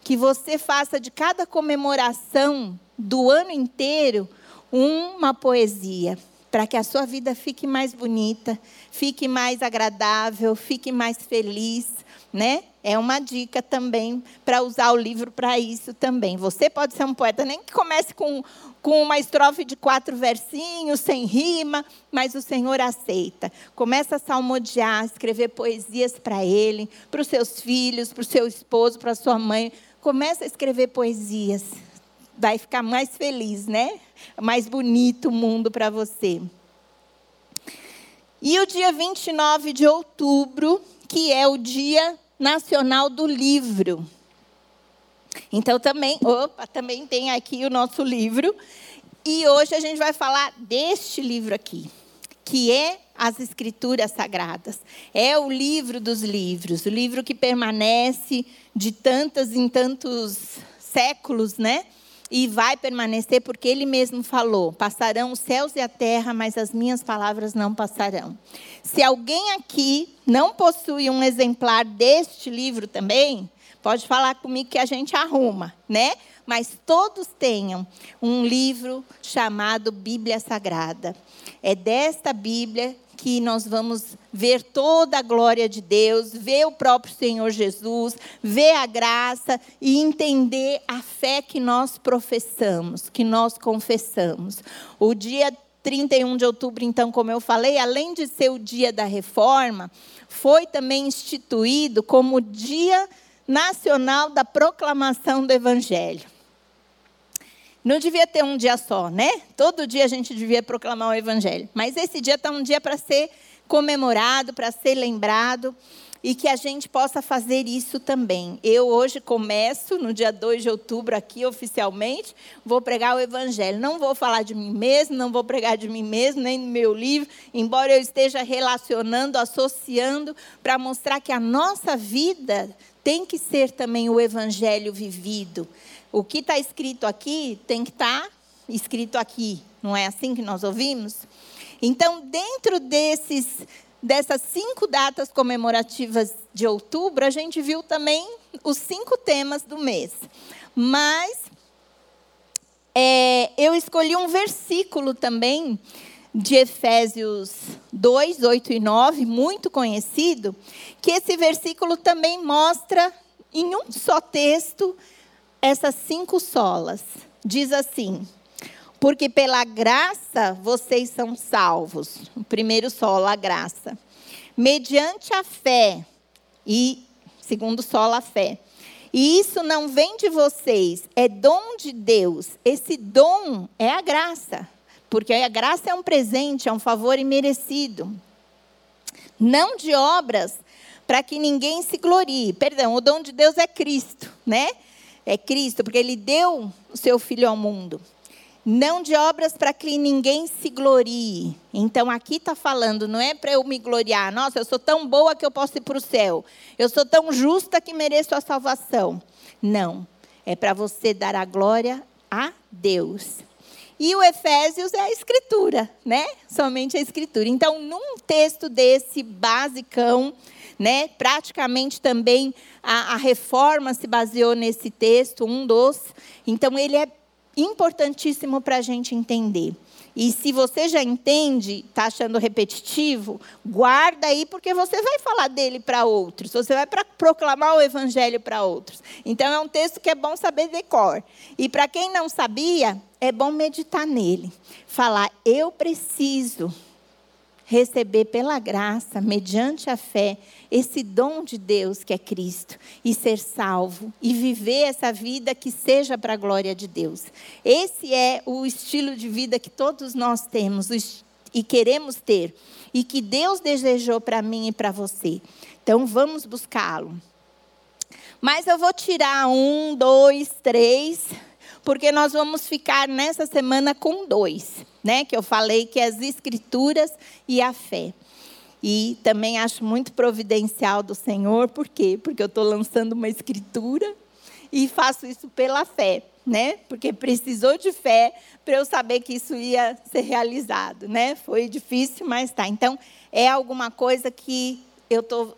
que 0.00 0.16
você 0.16 0.58
faça 0.58 1.00
de 1.00 1.10
cada 1.10 1.44
comemoração 1.44 2.78
do 2.96 3.28
ano 3.28 3.50
inteiro 3.50 4.28
uma 4.76 5.32
poesia, 5.32 6.18
para 6.50 6.66
que 6.66 6.76
a 6.76 6.82
sua 6.82 7.06
vida 7.06 7.34
fique 7.34 7.66
mais 7.66 7.94
bonita, 7.94 8.58
fique 8.90 9.26
mais 9.26 9.62
agradável, 9.62 10.54
fique 10.54 10.92
mais 10.92 11.16
feliz, 11.16 11.86
né? 12.30 12.62
É 12.84 12.98
uma 12.98 13.18
dica 13.18 13.62
também 13.62 14.22
para 14.44 14.62
usar 14.62 14.92
o 14.92 14.96
livro 14.96 15.30
para 15.30 15.58
isso 15.58 15.94
também. 15.94 16.36
Você 16.36 16.68
pode 16.68 16.92
ser 16.92 17.04
um 17.04 17.14
poeta, 17.14 17.42
nem 17.42 17.62
que 17.62 17.72
comece 17.72 18.12
com, 18.12 18.44
com 18.82 19.02
uma 19.02 19.18
estrofe 19.18 19.64
de 19.64 19.76
quatro 19.76 20.14
versinhos, 20.14 21.00
sem 21.00 21.24
rima, 21.24 21.82
mas 22.12 22.34
o 22.34 22.42
Senhor 22.42 22.78
aceita. 22.78 23.50
Começa 23.74 24.16
a 24.16 24.18
salmodiar, 24.18 25.06
escrever 25.06 25.48
poesias 25.48 26.18
para 26.18 26.44
Ele, 26.44 26.86
para 27.10 27.22
os 27.22 27.28
seus 27.28 27.62
filhos, 27.62 28.12
para 28.12 28.20
o 28.20 28.26
seu 28.26 28.46
esposo, 28.46 28.98
para 28.98 29.12
a 29.12 29.16
sua 29.16 29.38
mãe. 29.38 29.72
Começa 30.02 30.44
a 30.44 30.46
escrever 30.46 30.88
poesias 30.88 31.64
vai 32.38 32.58
ficar 32.58 32.82
mais 32.82 33.16
feliz, 33.16 33.66
né? 33.66 33.98
Mais 34.40 34.68
bonito 34.68 35.28
o 35.28 35.32
mundo 35.32 35.70
para 35.70 35.90
você. 35.90 36.40
E 38.40 38.58
o 38.60 38.66
dia 38.66 38.92
29 38.92 39.72
de 39.72 39.86
outubro, 39.86 40.80
que 41.08 41.32
é 41.32 41.46
o 41.48 41.56
Dia 41.56 42.18
Nacional 42.38 43.08
do 43.08 43.26
Livro. 43.26 44.06
Então 45.52 45.78
também, 45.78 46.18
opa, 46.22 46.66
também 46.66 47.06
tem 47.06 47.30
aqui 47.30 47.64
o 47.64 47.70
nosso 47.70 48.02
livro. 48.02 48.54
E 49.24 49.46
hoje 49.48 49.74
a 49.74 49.80
gente 49.80 49.98
vai 49.98 50.12
falar 50.12 50.52
deste 50.58 51.20
livro 51.20 51.54
aqui, 51.54 51.90
que 52.44 52.70
é 52.70 53.00
as 53.16 53.40
Escrituras 53.40 54.12
Sagradas. 54.12 54.78
É 55.12 55.38
o 55.38 55.50
livro 55.50 56.00
dos 56.00 56.22
livros, 56.22 56.84
o 56.86 56.90
livro 56.90 57.24
que 57.24 57.34
permanece 57.34 58.46
de 58.74 58.92
tantas 58.92 59.52
em 59.52 59.68
tantos 59.68 60.58
séculos, 60.78 61.58
né? 61.58 61.84
E 62.30 62.46
vai 62.46 62.76
permanecer, 62.76 63.40
porque 63.40 63.68
ele 63.68 63.86
mesmo 63.86 64.22
falou: 64.22 64.72
passarão 64.72 65.32
os 65.32 65.38
céus 65.38 65.74
e 65.76 65.80
a 65.80 65.88
terra, 65.88 66.34
mas 66.34 66.56
as 66.56 66.72
minhas 66.72 67.02
palavras 67.02 67.54
não 67.54 67.74
passarão. 67.74 68.36
Se 68.82 69.02
alguém 69.02 69.52
aqui 69.52 70.14
não 70.26 70.54
possui 70.54 71.08
um 71.08 71.22
exemplar 71.22 71.84
deste 71.84 72.50
livro 72.50 72.86
também, 72.86 73.48
pode 73.82 74.06
falar 74.06 74.34
comigo 74.36 74.70
que 74.70 74.78
a 74.78 74.86
gente 74.86 75.14
arruma, 75.14 75.74
né? 75.88 76.14
Mas 76.44 76.78
todos 76.86 77.26
tenham 77.26 77.86
um 78.22 78.44
livro 78.44 79.04
chamado 79.20 79.90
Bíblia 79.90 80.38
Sagrada. 80.38 81.14
É 81.62 81.74
desta 81.74 82.32
Bíblia 82.32 82.96
que 83.16 83.40
nós 83.40 83.66
vamos 83.66 84.16
ver 84.32 84.62
toda 84.62 85.18
a 85.18 85.22
glória 85.22 85.68
de 85.68 85.80
Deus, 85.80 86.32
ver 86.32 86.66
o 86.66 86.72
próprio 86.72 87.14
Senhor 87.14 87.50
Jesus, 87.50 88.16
ver 88.42 88.72
a 88.72 88.86
graça 88.86 89.60
e 89.80 89.98
entender 89.98 90.82
a 90.86 91.00
fé 91.00 91.40
que 91.40 91.58
nós 91.58 91.96
professamos, 91.96 93.08
que 93.08 93.24
nós 93.24 93.56
confessamos. 93.56 94.62
O 94.98 95.14
dia 95.14 95.50
31 95.82 96.36
de 96.36 96.44
outubro, 96.44 96.84
então, 96.84 97.10
como 97.10 97.30
eu 97.30 97.40
falei, 97.40 97.78
além 97.78 98.12
de 98.12 98.26
ser 98.26 98.50
o 98.50 98.58
dia 98.58 98.92
da 98.92 99.04
reforma, 99.04 99.90
foi 100.28 100.66
também 100.66 101.06
instituído 101.06 102.02
como 102.02 102.40
Dia 102.40 103.08
Nacional 103.46 104.30
da 104.30 104.44
Proclamação 104.44 105.46
do 105.46 105.52
Evangelho. 105.52 106.35
Não 107.86 108.00
devia 108.00 108.26
ter 108.26 108.42
um 108.42 108.56
dia 108.56 108.76
só, 108.76 109.08
né? 109.08 109.30
Todo 109.56 109.86
dia 109.86 110.04
a 110.04 110.08
gente 110.08 110.34
devia 110.34 110.60
proclamar 110.60 111.10
o 111.10 111.14
Evangelho. 111.14 111.68
Mas 111.72 111.96
esse 111.96 112.20
dia 112.20 112.34
está 112.34 112.50
um 112.50 112.60
dia 112.60 112.80
para 112.80 112.96
ser 112.96 113.30
comemorado, 113.68 114.52
para 114.52 114.72
ser 114.72 114.96
lembrado 114.96 115.72
e 116.20 116.34
que 116.34 116.48
a 116.48 116.56
gente 116.56 116.88
possa 116.88 117.22
fazer 117.22 117.68
isso 117.68 118.00
também. 118.00 118.58
Eu 118.60 118.88
hoje 118.88 119.20
começo, 119.20 119.98
no 119.98 120.12
dia 120.12 120.32
2 120.32 120.64
de 120.64 120.68
outubro, 120.68 121.14
aqui 121.14 121.46
oficialmente, 121.46 122.34
vou 122.64 122.80
pregar 122.80 123.14
o 123.14 123.20
Evangelho. 123.20 123.78
Não 123.78 124.00
vou 124.00 124.16
falar 124.16 124.42
de 124.42 124.52
mim 124.52 124.72
mesmo, 124.72 125.14
não 125.14 125.30
vou 125.30 125.44
pregar 125.44 125.76
de 125.76 125.88
mim 125.88 126.02
mesmo, 126.02 126.42
nem 126.42 126.58
no 126.58 126.66
meu 126.66 126.92
livro, 126.92 127.28
embora 127.54 127.92
eu 127.92 128.00
esteja 128.00 128.42
relacionando, 128.42 129.38
associando, 129.38 130.34
para 130.60 130.76
mostrar 130.76 131.20
que 131.20 131.30
a 131.30 131.38
nossa 131.38 131.96
vida 131.96 132.76
tem 133.04 133.24
que 133.24 133.38
ser 133.38 133.70
também 133.70 134.10
o 134.10 134.20
Evangelho 134.20 134.92
vivido. 134.92 135.68
O 136.12 136.24
que 136.24 136.38
está 136.38 136.58
escrito 136.58 137.06
aqui 137.06 137.58
tem 137.66 137.84
que 137.84 137.90
estar 137.90 138.22
tá 138.22 138.30
escrito 138.68 139.16
aqui. 139.16 139.62
Não 139.82 139.96
é 139.96 140.06
assim 140.06 140.34
que 140.34 140.42
nós 140.42 140.64
ouvimos? 140.64 141.16
Então, 141.80 142.22
dentro 142.22 142.80
desses, 142.80 143.66
dessas 144.02 144.42
cinco 144.42 144.86
datas 144.86 145.30
comemorativas 145.30 146.34
de 146.52 146.66
outubro, 146.66 147.24
a 147.24 147.30
gente 147.30 147.60
viu 147.60 147.82
também 147.82 148.26
os 148.64 148.78
cinco 148.78 149.16
temas 149.18 149.62
do 149.62 149.78
mês. 149.78 150.12
Mas 150.74 151.38
é, 152.94 153.50
eu 153.58 153.74
escolhi 153.74 154.16
um 154.16 154.28
versículo 154.28 155.14
também 155.14 155.78
de 156.34 156.54
Efésios 156.54 157.52
2, 157.92 158.42
8 158.42 158.72
e 158.74 158.80
9, 158.80 159.24
muito 159.24 159.70
conhecido, 159.70 160.54
que 161.00 161.10
esse 161.10 161.36
versículo 161.36 161.96
também 161.96 162.42
mostra 162.44 163.12
em 163.54 163.74
um 163.74 163.90
só 163.90 164.20
texto 164.20 164.96
essas 165.60 165.94
cinco 165.94 166.40
solas. 166.40 167.02
Diz 167.44 167.72
assim: 167.72 168.26
Porque 169.00 169.28
pela 169.28 169.64
graça 169.64 170.52
vocês 170.62 171.10
são 171.10 171.36
salvos. 171.36 172.30
O 172.36 172.44
primeiro 172.44 172.90
solo, 172.90 173.26
a 173.26 173.36
graça. 173.36 173.98
Mediante 174.56 175.32
a 175.34 175.44
fé. 175.44 176.04
E 176.66 177.04
segundo 177.40 177.82
solo, 177.82 178.14
a 178.14 178.20
fé. 178.20 178.58
E 179.12 179.38
isso 179.38 179.62
não 179.62 179.88
vem 179.88 180.16
de 180.16 180.28
vocês, 180.28 181.04
é 181.14 181.28
dom 181.28 181.76
de 181.78 181.92
Deus. 181.92 182.48
Esse 182.64 182.96
dom 182.96 183.68
é 183.78 183.88
a 183.88 184.02
graça. 184.02 184.68
Porque 185.08 185.32
a 185.32 185.48
graça 185.48 185.90
é 185.90 185.94
um 185.94 186.02
presente, 186.02 186.68
é 186.68 186.72
um 186.72 186.78
favor 186.78 187.18
imerecido. 187.18 188.12
Não 189.38 189.76
de 189.76 189.94
obras, 189.94 190.58
para 191.06 191.22
que 191.22 191.38
ninguém 191.38 191.82
se 191.82 191.96
glorie. 191.96 192.52
Perdão, 192.52 192.94
o 192.94 193.00
dom 193.00 193.22
de 193.22 193.32
Deus 193.32 193.56
é 193.56 193.66
Cristo, 193.66 194.30
né? 194.44 194.68
É 195.26 195.36
Cristo, 195.36 195.82
porque 195.82 195.98
ele 195.98 196.14
deu 196.14 196.72
o 196.88 196.96
seu 196.96 197.18
filho 197.18 197.48
ao 197.48 197.56
mundo. 197.56 198.00
Não 198.64 199.02
de 199.02 199.14
obras 199.14 199.52
para 199.56 199.72
que 199.72 199.98
ninguém 199.98 200.46
se 200.46 200.70
glorie. 200.70 201.56
Então 201.74 202.10
aqui 202.10 202.36
está 202.36 202.54
falando, 202.54 203.06
não 203.06 203.20
é 203.20 203.34
para 203.34 203.52
eu 203.52 203.62
me 203.62 203.78
gloriar. 203.78 204.32
Nossa, 204.32 204.58
eu 204.58 204.64
sou 204.64 204.78
tão 204.78 205.06
boa 205.06 205.36
que 205.36 205.44
eu 205.44 205.50
posso 205.50 205.78
ir 205.78 205.82
para 205.82 205.98
o 205.98 206.00
céu. 206.00 206.44
Eu 206.78 206.88
sou 206.88 207.04
tão 207.04 207.32
justa 207.32 207.80
que 207.80 207.92
mereço 207.92 208.34
a 208.34 208.40
salvação. 208.40 209.20
Não. 209.60 210.06
É 210.44 210.54
para 210.54 210.72
você 210.72 211.12
dar 211.12 211.34
a 211.34 211.44
glória 211.44 212.02
a 212.30 212.52
Deus. 212.70 213.38
E 213.98 214.14
o 214.14 214.22
Efésios 214.22 214.92
é 214.92 215.00
a 215.00 215.10
escritura, 215.10 215.90
né? 216.04 216.26
Somente 216.48 216.96
a 216.96 217.00
escritura. 217.00 217.48
Então, 217.48 217.80
num 217.80 218.16
texto 218.26 218.68
desse 218.68 219.22
basicão, 219.22 220.34
né? 220.78 221.08
Praticamente 221.08 222.00
também 222.00 222.54
a, 222.82 223.14
a 223.14 223.16
reforma 223.16 223.94
se 223.94 224.06
baseou 224.06 224.54
nesse 224.54 224.90
texto, 224.90 225.44
um 225.44 225.66
dos. 225.66 226.00
Então, 226.46 226.78
ele 226.78 226.96
é 226.96 227.08
importantíssimo 227.56 228.60
para 228.60 228.76
a 228.76 228.82
gente 228.82 229.14
entender. 229.14 229.74
E 230.14 230.32
se 230.32 230.50
você 230.50 230.88
já 230.88 231.02
entende, 231.02 231.84
está 231.86 232.06
achando 232.06 232.38
repetitivo, 232.38 233.38
guarda 233.64 234.26
aí, 234.26 234.46
porque 234.46 234.72
você 234.72 235.00
vai 235.02 235.18
falar 235.18 235.48
dele 235.48 235.78
para 235.78 236.06
outros. 236.06 236.52
Você 236.52 236.72
vai 236.72 236.86
pra 236.86 237.04
proclamar 237.04 237.76
o 237.76 237.82
evangelho 237.82 238.40
para 238.40 238.62
outros. 238.64 239.02
Então, 239.24 239.46
é 239.52 239.60
um 239.60 239.68
texto 239.68 240.00
que 240.00 240.08
é 240.08 240.14
bom 240.14 240.34
saber 240.34 240.68
decor. 240.68 241.22
E 241.58 241.68
para 241.68 241.86
quem 241.86 242.10
não 242.12 242.30
sabia, 242.30 243.00
é 243.20 243.30
bom 243.30 243.50
meditar 243.50 244.06
nele. 244.06 244.50
Falar, 244.86 245.30
eu 245.44 245.70
preciso 245.70 246.72
receber 247.66 248.26
pela 248.26 248.60
graça, 248.60 249.20
mediante 249.20 249.90
a 249.90 249.96
fé, 249.96 250.38
esse 250.70 251.02
dom 251.02 251.42
de 251.42 251.58
Deus 251.58 252.04
que 252.04 252.14
é 252.14 252.18
Cristo, 252.18 252.78
e 253.04 253.12
ser 253.12 253.38
salvo, 253.38 254.12
e 254.22 254.32
viver 254.32 254.84
essa 254.84 255.12
vida 255.12 255.52
que 255.52 255.72
seja 255.72 256.16
para 256.16 256.34
a 256.34 256.36
glória 256.36 256.74
de 256.76 256.86
Deus. 256.86 257.24
Esse 257.64 258.14
é 258.14 258.40
o 258.46 258.64
estilo 258.64 259.16
de 259.16 259.28
vida 259.28 259.58
que 259.58 259.68
todos 259.68 260.14
nós 260.14 260.46
temos 260.46 260.90
e 261.52 261.62
queremos 261.64 262.14
ter, 262.14 262.54
e 262.94 263.02
que 263.02 263.20
Deus 263.20 263.58
desejou 263.58 264.20
para 264.20 264.40
mim 264.40 264.68
e 264.68 264.72
para 264.72 264.92
você. 264.92 265.42
Então 265.82 266.06
vamos 266.06 266.46
buscá-lo. 266.46 267.20
Mas 268.40 268.68
eu 268.68 268.78
vou 268.78 268.92
tirar 268.92 269.48
um, 269.48 269.96
dois, 269.96 270.52
três 270.62 271.26
porque 271.86 272.10
nós 272.10 272.32
vamos 272.32 272.66
ficar 272.66 273.06
nessa 273.06 273.46
semana 273.46 273.94
com 273.94 274.26
dois, 274.26 274.84
né? 275.04 275.24
Que 275.24 275.36
eu 275.36 275.42
falei 275.42 275.86
que 275.86 276.00
é 276.00 276.06
as 276.06 276.20
escrituras 276.20 277.12
e 277.46 277.62
a 277.62 277.72
fé. 277.72 278.12
E 278.82 279.16
também 279.22 279.56
acho 279.56 279.84
muito 279.84 280.12
providencial 280.12 281.00
do 281.00 281.14
Senhor, 281.14 281.68
por 281.68 281.86
quê? 281.86 282.18
Porque 282.20 282.42
eu 282.42 282.46
estou 282.48 282.64
lançando 282.64 283.12
uma 283.12 283.28
escritura 283.28 284.16
e 284.72 284.88
faço 284.88 285.26
isso 285.26 285.46
pela 285.46 285.84
fé, 285.84 286.24
né? 286.44 286.72
Porque 286.88 287.12
precisou 287.12 287.78
de 287.78 287.92
fé 287.92 288.34
para 288.64 288.78
eu 288.78 288.84
saber 288.84 289.20
que 289.20 289.34
isso 289.34 289.54
ia 289.54 289.96
ser 290.10 290.22
realizado, 290.22 291.06
né? 291.06 291.36
Foi 291.36 291.68
difícil, 291.68 292.26
mas 292.26 292.50
tá. 292.50 292.66
Então, 292.66 292.98
é 293.30 293.46
alguma 293.46 293.92
coisa 293.92 294.28
que 294.28 294.82
eu 295.08 295.20
estou 295.20 295.56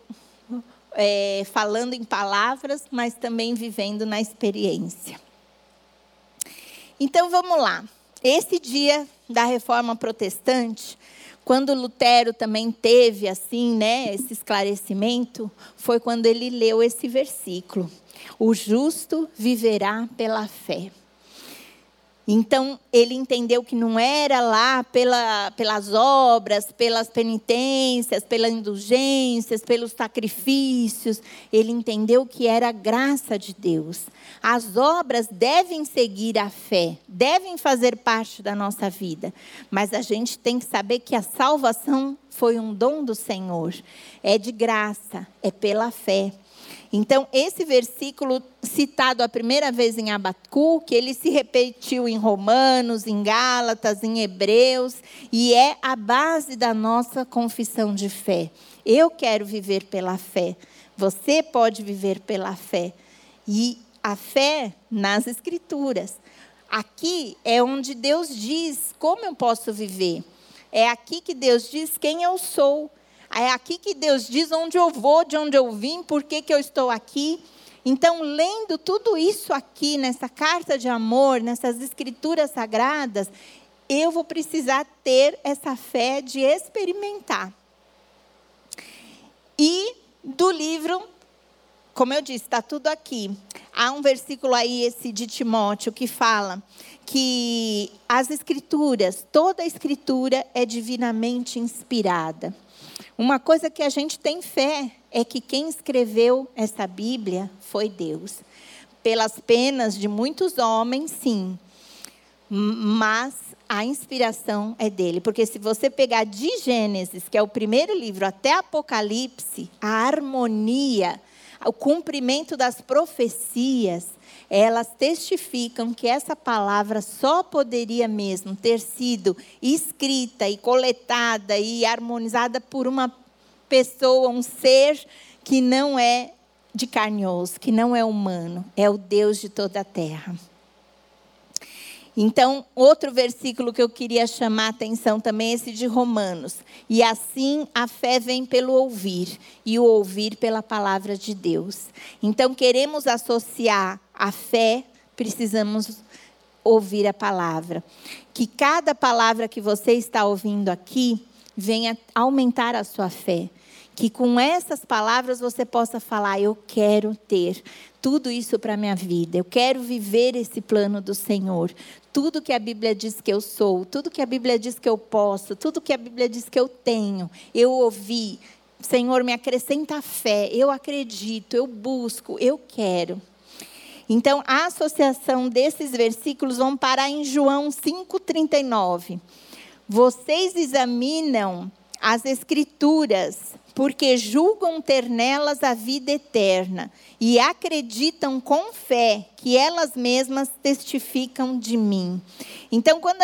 é, 0.91 1.41
falando 1.51 1.95
em 1.95 2.03
palavras, 2.03 2.83
mas 2.91 3.15
também 3.15 3.55
vivendo 3.55 4.05
na 4.05 4.21
experiência. 4.21 5.28
Então 6.99 7.29
vamos 7.29 7.57
lá. 7.57 7.83
Esse 8.23 8.59
dia 8.59 9.07
da 9.29 9.45
reforma 9.45 9.95
protestante, 9.95 10.97
quando 11.45 11.73
Lutero 11.73 12.33
também 12.33 12.71
teve 12.71 13.27
assim, 13.27 13.75
né, 13.75 14.13
esse 14.13 14.33
esclarecimento, 14.33 15.49
foi 15.77 15.99
quando 15.99 16.25
ele 16.25 16.49
leu 16.49 16.83
esse 16.83 17.07
versículo: 17.07 17.89
O 18.37 18.53
justo 18.53 19.29
viverá 19.37 20.07
pela 20.17 20.47
fé. 20.47 20.91
Então, 22.31 22.79
ele 22.93 23.15
entendeu 23.15 23.63
que 23.63 23.73
não 23.75 23.97
era 23.97 24.39
lá 24.39 24.83
pela, 24.83 25.49
pelas 25.57 25.91
obras, 25.91 26.71
pelas 26.71 27.09
penitências, 27.09 28.23
pelas 28.23 28.51
indulgências, 28.51 29.63
pelos 29.63 29.93
sacrifícios. 29.93 31.23
Ele 31.51 31.71
entendeu 31.71 32.27
que 32.27 32.45
era 32.45 32.69
a 32.69 32.71
graça 32.71 33.35
de 33.39 33.51
Deus. 33.51 34.01
As 34.43 34.77
obras 34.77 35.27
devem 35.31 35.83
seguir 35.83 36.37
a 36.37 36.51
fé, 36.51 36.99
devem 37.07 37.57
fazer 37.57 37.97
parte 37.97 38.43
da 38.43 38.53
nossa 38.53 38.91
vida. 38.91 39.33
Mas 39.71 39.91
a 39.91 40.03
gente 40.03 40.37
tem 40.37 40.59
que 40.59 40.65
saber 40.65 40.99
que 40.99 41.15
a 41.15 41.23
salvação 41.23 42.15
foi 42.29 42.59
um 42.59 42.75
dom 42.75 43.03
do 43.03 43.15
Senhor. 43.15 43.73
É 44.21 44.37
de 44.37 44.51
graça, 44.51 45.25
é 45.41 45.49
pela 45.49 45.89
fé. 45.89 46.31
Então, 46.91 47.27
esse 47.31 47.63
versículo 47.65 48.41
citado 48.61 49.21
a 49.21 49.29
primeira 49.29 49.71
vez 49.71 49.97
em 49.97 50.11
Abacuque, 50.11 50.95
ele 50.95 51.13
se 51.13 51.29
repetiu 51.29 52.07
em 52.07 52.17
Romanos, 52.17 53.07
em 53.07 53.23
Gálatas, 53.23 54.03
em 54.03 54.21
Hebreus, 54.21 54.95
e 55.31 55.53
é 55.53 55.77
a 55.81 55.95
base 55.95 56.55
da 56.55 56.73
nossa 56.73 57.25
confissão 57.25 57.93
de 57.93 58.09
fé. 58.09 58.49
Eu 58.85 59.09
quero 59.09 59.45
viver 59.45 59.85
pela 59.85 60.17
fé. 60.17 60.55
Você 60.97 61.43
pode 61.43 61.83
viver 61.83 62.19
pela 62.19 62.55
fé. 62.55 62.93
E 63.47 63.77
a 64.03 64.15
fé 64.15 64.73
nas 64.89 65.27
Escrituras. 65.27 66.15
Aqui 66.69 67.37
é 67.43 67.63
onde 67.63 67.95
Deus 67.95 68.29
diz 68.35 68.93
como 68.99 69.25
eu 69.25 69.35
posso 69.35 69.73
viver. 69.73 70.23
É 70.71 70.87
aqui 70.87 71.19
que 71.19 71.33
Deus 71.33 71.69
diz 71.69 71.97
quem 71.97 72.23
eu 72.23 72.37
sou. 72.37 72.91
É 73.33 73.51
aqui 73.51 73.77
que 73.77 73.93
Deus 73.93 74.27
diz 74.27 74.51
onde 74.51 74.77
eu 74.77 74.89
vou, 74.89 75.23
de 75.23 75.37
onde 75.37 75.57
eu 75.57 75.71
vim, 75.71 76.01
por 76.03 76.23
que, 76.23 76.41
que 76.41 76.53
eu 76.53 76.59
estou 76.59 76.89
aqui. 76.89 77.41
Então, 77.85 78.21
lendo 78.21 78.77
tudo 78.77 79.17
isso 79.17 79.53
aqui, 79.53 79.97
nessa 79.97 80.27
carta 80.27 80.77
de 80.77 80.89
amor, 80.89 81.41
nessas 81.41 81.81
escrituras 81.81 82.51
sagradas, 82.51 83.29
eu 83.87 84.11
vou 84.11 84.23
precisar 84.23 84.85
ter 85.03 85.39
essa 85.43 85.75
fé 85.75 86.21
de 86.21 86.41
experimentar. 86.41 87.53
E 89.57 89.95
do 90.23 90.51
livro, 90.51 91.01
como 91.93 92.13
eu 92.13 92.21
disse, 92.21 92.45
está 92.45 92.61
tudo 92.61 92.87
aqui. 92.87 93.31
Há 93.73 93.91
um 93.91 94.01
versículo 94.01 94.53
aí, 94.53 94.83
esse 94.83 95.11
de 95.11 95.25
Timóteo, 95.25 95.91
que 95.91 96.07
fala 96.07 96.61
que 97.05 97.91
as 98.07 98.29
escrituras, 98.29 99.25
toda 99.31 99.63
a 99.63 99.65
escritura 99.65 100.45
é 100.53 100.65
divinamente 100.65 101.57
inspirada. 101.57 102.55
Uma 103.19 103.37
coisa 103.37 103.69
que 103.69 103.83
a 103.83 103.89
gente 103.89 104.17
tem 104.17 104.41
fé 104.41 104.89
é 105.11 105.25
que 105.25 105.41
quem 105.41 105.67
escreveu 105.67 106.47
essa 106.55 106.87
Bíblia 106.87 107.51
foi 107.59 107.89
Deus. 107.89 108.35
Pelas 109.03 109.37
penas 109.45 109.97
de 109.97 110.07
muitos 110.07 110.57
homens, 110.57 111.11
sim. 111.11 111.59
Mas 112.49 113.33
a 113.67 113.83
inspiração 113.83 114.73
é 114.79 114.89
dele. 114.89 115.19
Porque 115.19 115.45
se 115.45 115.59
você 115.59 115.89
pegar 115.89 116.23
de 116.23 116.59
Gênesis, 116.59 117.27
que 117.29 117.37
é 117.37 117.41
o 117.41 117.47
primeiro 117.47 117.93
livro, 117.93 118.25
até 118.25 118.53
Apocalipse, 118.53 119.69
a 119.81 120.07
harmonia, 120.07 121.19
o 121.65 121.73
cumprimento 121.73 122.55
das 122.55 122.79
profecias, 122.79 124.07
elas 124.49 124.87
testificam 124.97 125.93
que 125.93 126.07
essa 126.07 126.35
palavra 126.35 127.01
só 127.01 127.43
poderia 127.43 128.07
mesmo 128.07 128.55
ter 128.55 128.79
sido 128.79 129.35
escrita 129.61 130.47
e 130.47 130.57
coletada 130.57 131.57
e 131.57 131.85
harmonizada 131.85 132.61
por 132.61 132.87
uma 132.87 133.13
pessoa, 133.67 134.29
um 134.29 134.41
ser 134.41 135.05
que 135.43 135.61
não 135.61 135.99
é 135.99 136.31
de 136.73 136.87
carne 136.87 137.23
e 137.23 137.27
osso, 137.27 137.59
que 137.59 137.71
não 137.71 137.95
é 137.95 138.03
humano, 138.03 138.63
é 138.75 138.89
o 138.89 138.97
Deus 138.97 139.39
de 139.39 139.49
toda 139.49 139.81
a 139.81 139.83
terra. 139.83 140.35
Então, 142.21 142.65
outro 142.75 143.13
versículo 143.13 143.71
que 143.71 143.81
eu 143.81 143.87
queria 143.87 144.27
chamar 144.27 144.65
a 144.65 144.69
atenção 144.71 145.21
também 145.21 145.51
é 145.51 145.53
esse 145.53 145.71
de 145.71 145.85
Romanos. 145.85 146.57
E 146.89 147.01
assim 147.01 147.65
a 147.73 147.87
fé 147.87 148.19
vem 148.19 148.45
pelo 148.45 148.73
ouvir, 148.73 149.39
e 149.65 149.79
o 149.79 149.85
ouvir 149.85 150.35
pela 150.35 150.61
palavra 150.61 151.15
de 151.15 151.33
Deus. 151.33 151.85
Então, 152.21 152.53
queremos 152.53 153.07
associar 153.07 154.01
a 154.13 154.33
fé, 154.33 154.83
precisamos 155.15 155.99
ouvir 156.61 157.07
a 157.07 157.13
palavra. 157.13 157.81
Que 158.33 158.45
cada 158.45 158.93
palavra 158.93 159.47
que 159.47 159.61
você 159.61 159.93
está 159.93 160.25
ouvindo 160.25 160.67
aqui 160.67 161.25
venha 161.55 161.97
aumentar 162.13 162.75
a 162.75 162.83
sua 162.83 163.09
fé. 163.09 163.49
Que 163.95 164.09
com 164.09 164.37
essas 164.37 164.83
palavras 164.83 165.39
você 165.39 165.63
possa 165.63 166.01
falar: 166.01 166.41
Eu 166.41 166.57
quero 166.67 167.15
ter 167.15 167.63
tudo 168.01 168.31
isso 168.31 168.57
para 168.57 168.73
a 168.73 168.77
minha 168.77 168.95
vida. 168.95 169.37
Eu 169.37 169.43
quero 169.43 169.81
viver 169.81 170.35
esse 170.35 170.61
plano 170.61 171.01
do 171.01 171.13
Senhor. 171.13 171.71
Tudo 172.13 172.41
que 172.41 172.53
a 172.53 172.59
Bíblia 172.59 172.95
diz 172.95 173.21
que 173.21 173.31
eu 173.31 173.41
sou, 173.41 173.85
tudo 173.85 174.09
que 174.09 174.21
a 174.21 174.25
Bíblia 174.25 174.57
diz 174.57 174.79
que 174.79 174.89
eu 174.89 174.97
posso, 174.97 175.55
tudo 175.55 175.81
que 175.81 175.93
a 175.93 175.97
Bíblia 175.97 176.27
diz 176.27 176.47
que 176.49 176.59
eu 176.59 176.67
tenho, 176.67 177.29
eu 177.53 177.71
ouvi. 177.71 178.39
Senhor, 178.81 179.23
me 179.23 179.33
acrescenta 179.33 180.01
fé. 180.01 180.49
Eu 180.51 180.71
acredito, 180.71 181.53
eu 181.55 181.67
busco, 181.67 182.37
eu 182.39 182.57
quero. 182.57 183.21
Então, 184.07 184.41
a 184.47 184.65
associação 184.65 185.47
desses 185.49 185.91
versículos 185.91 186.57
vão 186.57 186.75
parar 186.75 187.09
em 187.09 187.23
João 187.23 187.69
5,39. 187.69 189.19
Vocês 189.87 190.55
examinam 190.55 191.71
as 192.01 192.25
Escrituras, 192.25 193.53
porque 193.79 194.17
julgam 194.17 194.81
ter 194.81 195.07
nelas 195.07 195.63
a 195.63 195.73
vida 195.73 196.11
eterna 196.11 196.91
e 197.17 197.39
acreditam 197.39 198.41
com 198.41 198.73
fé 198.73 199.25
que 199.37 199.55
elas 199.55 199.95
mesmas 199.95 200.51
testificam 200.61 201.57
de 201.57 201.77
mim. 201.77 202.21
Então, 202.69 202.99
quando 202.99 203.21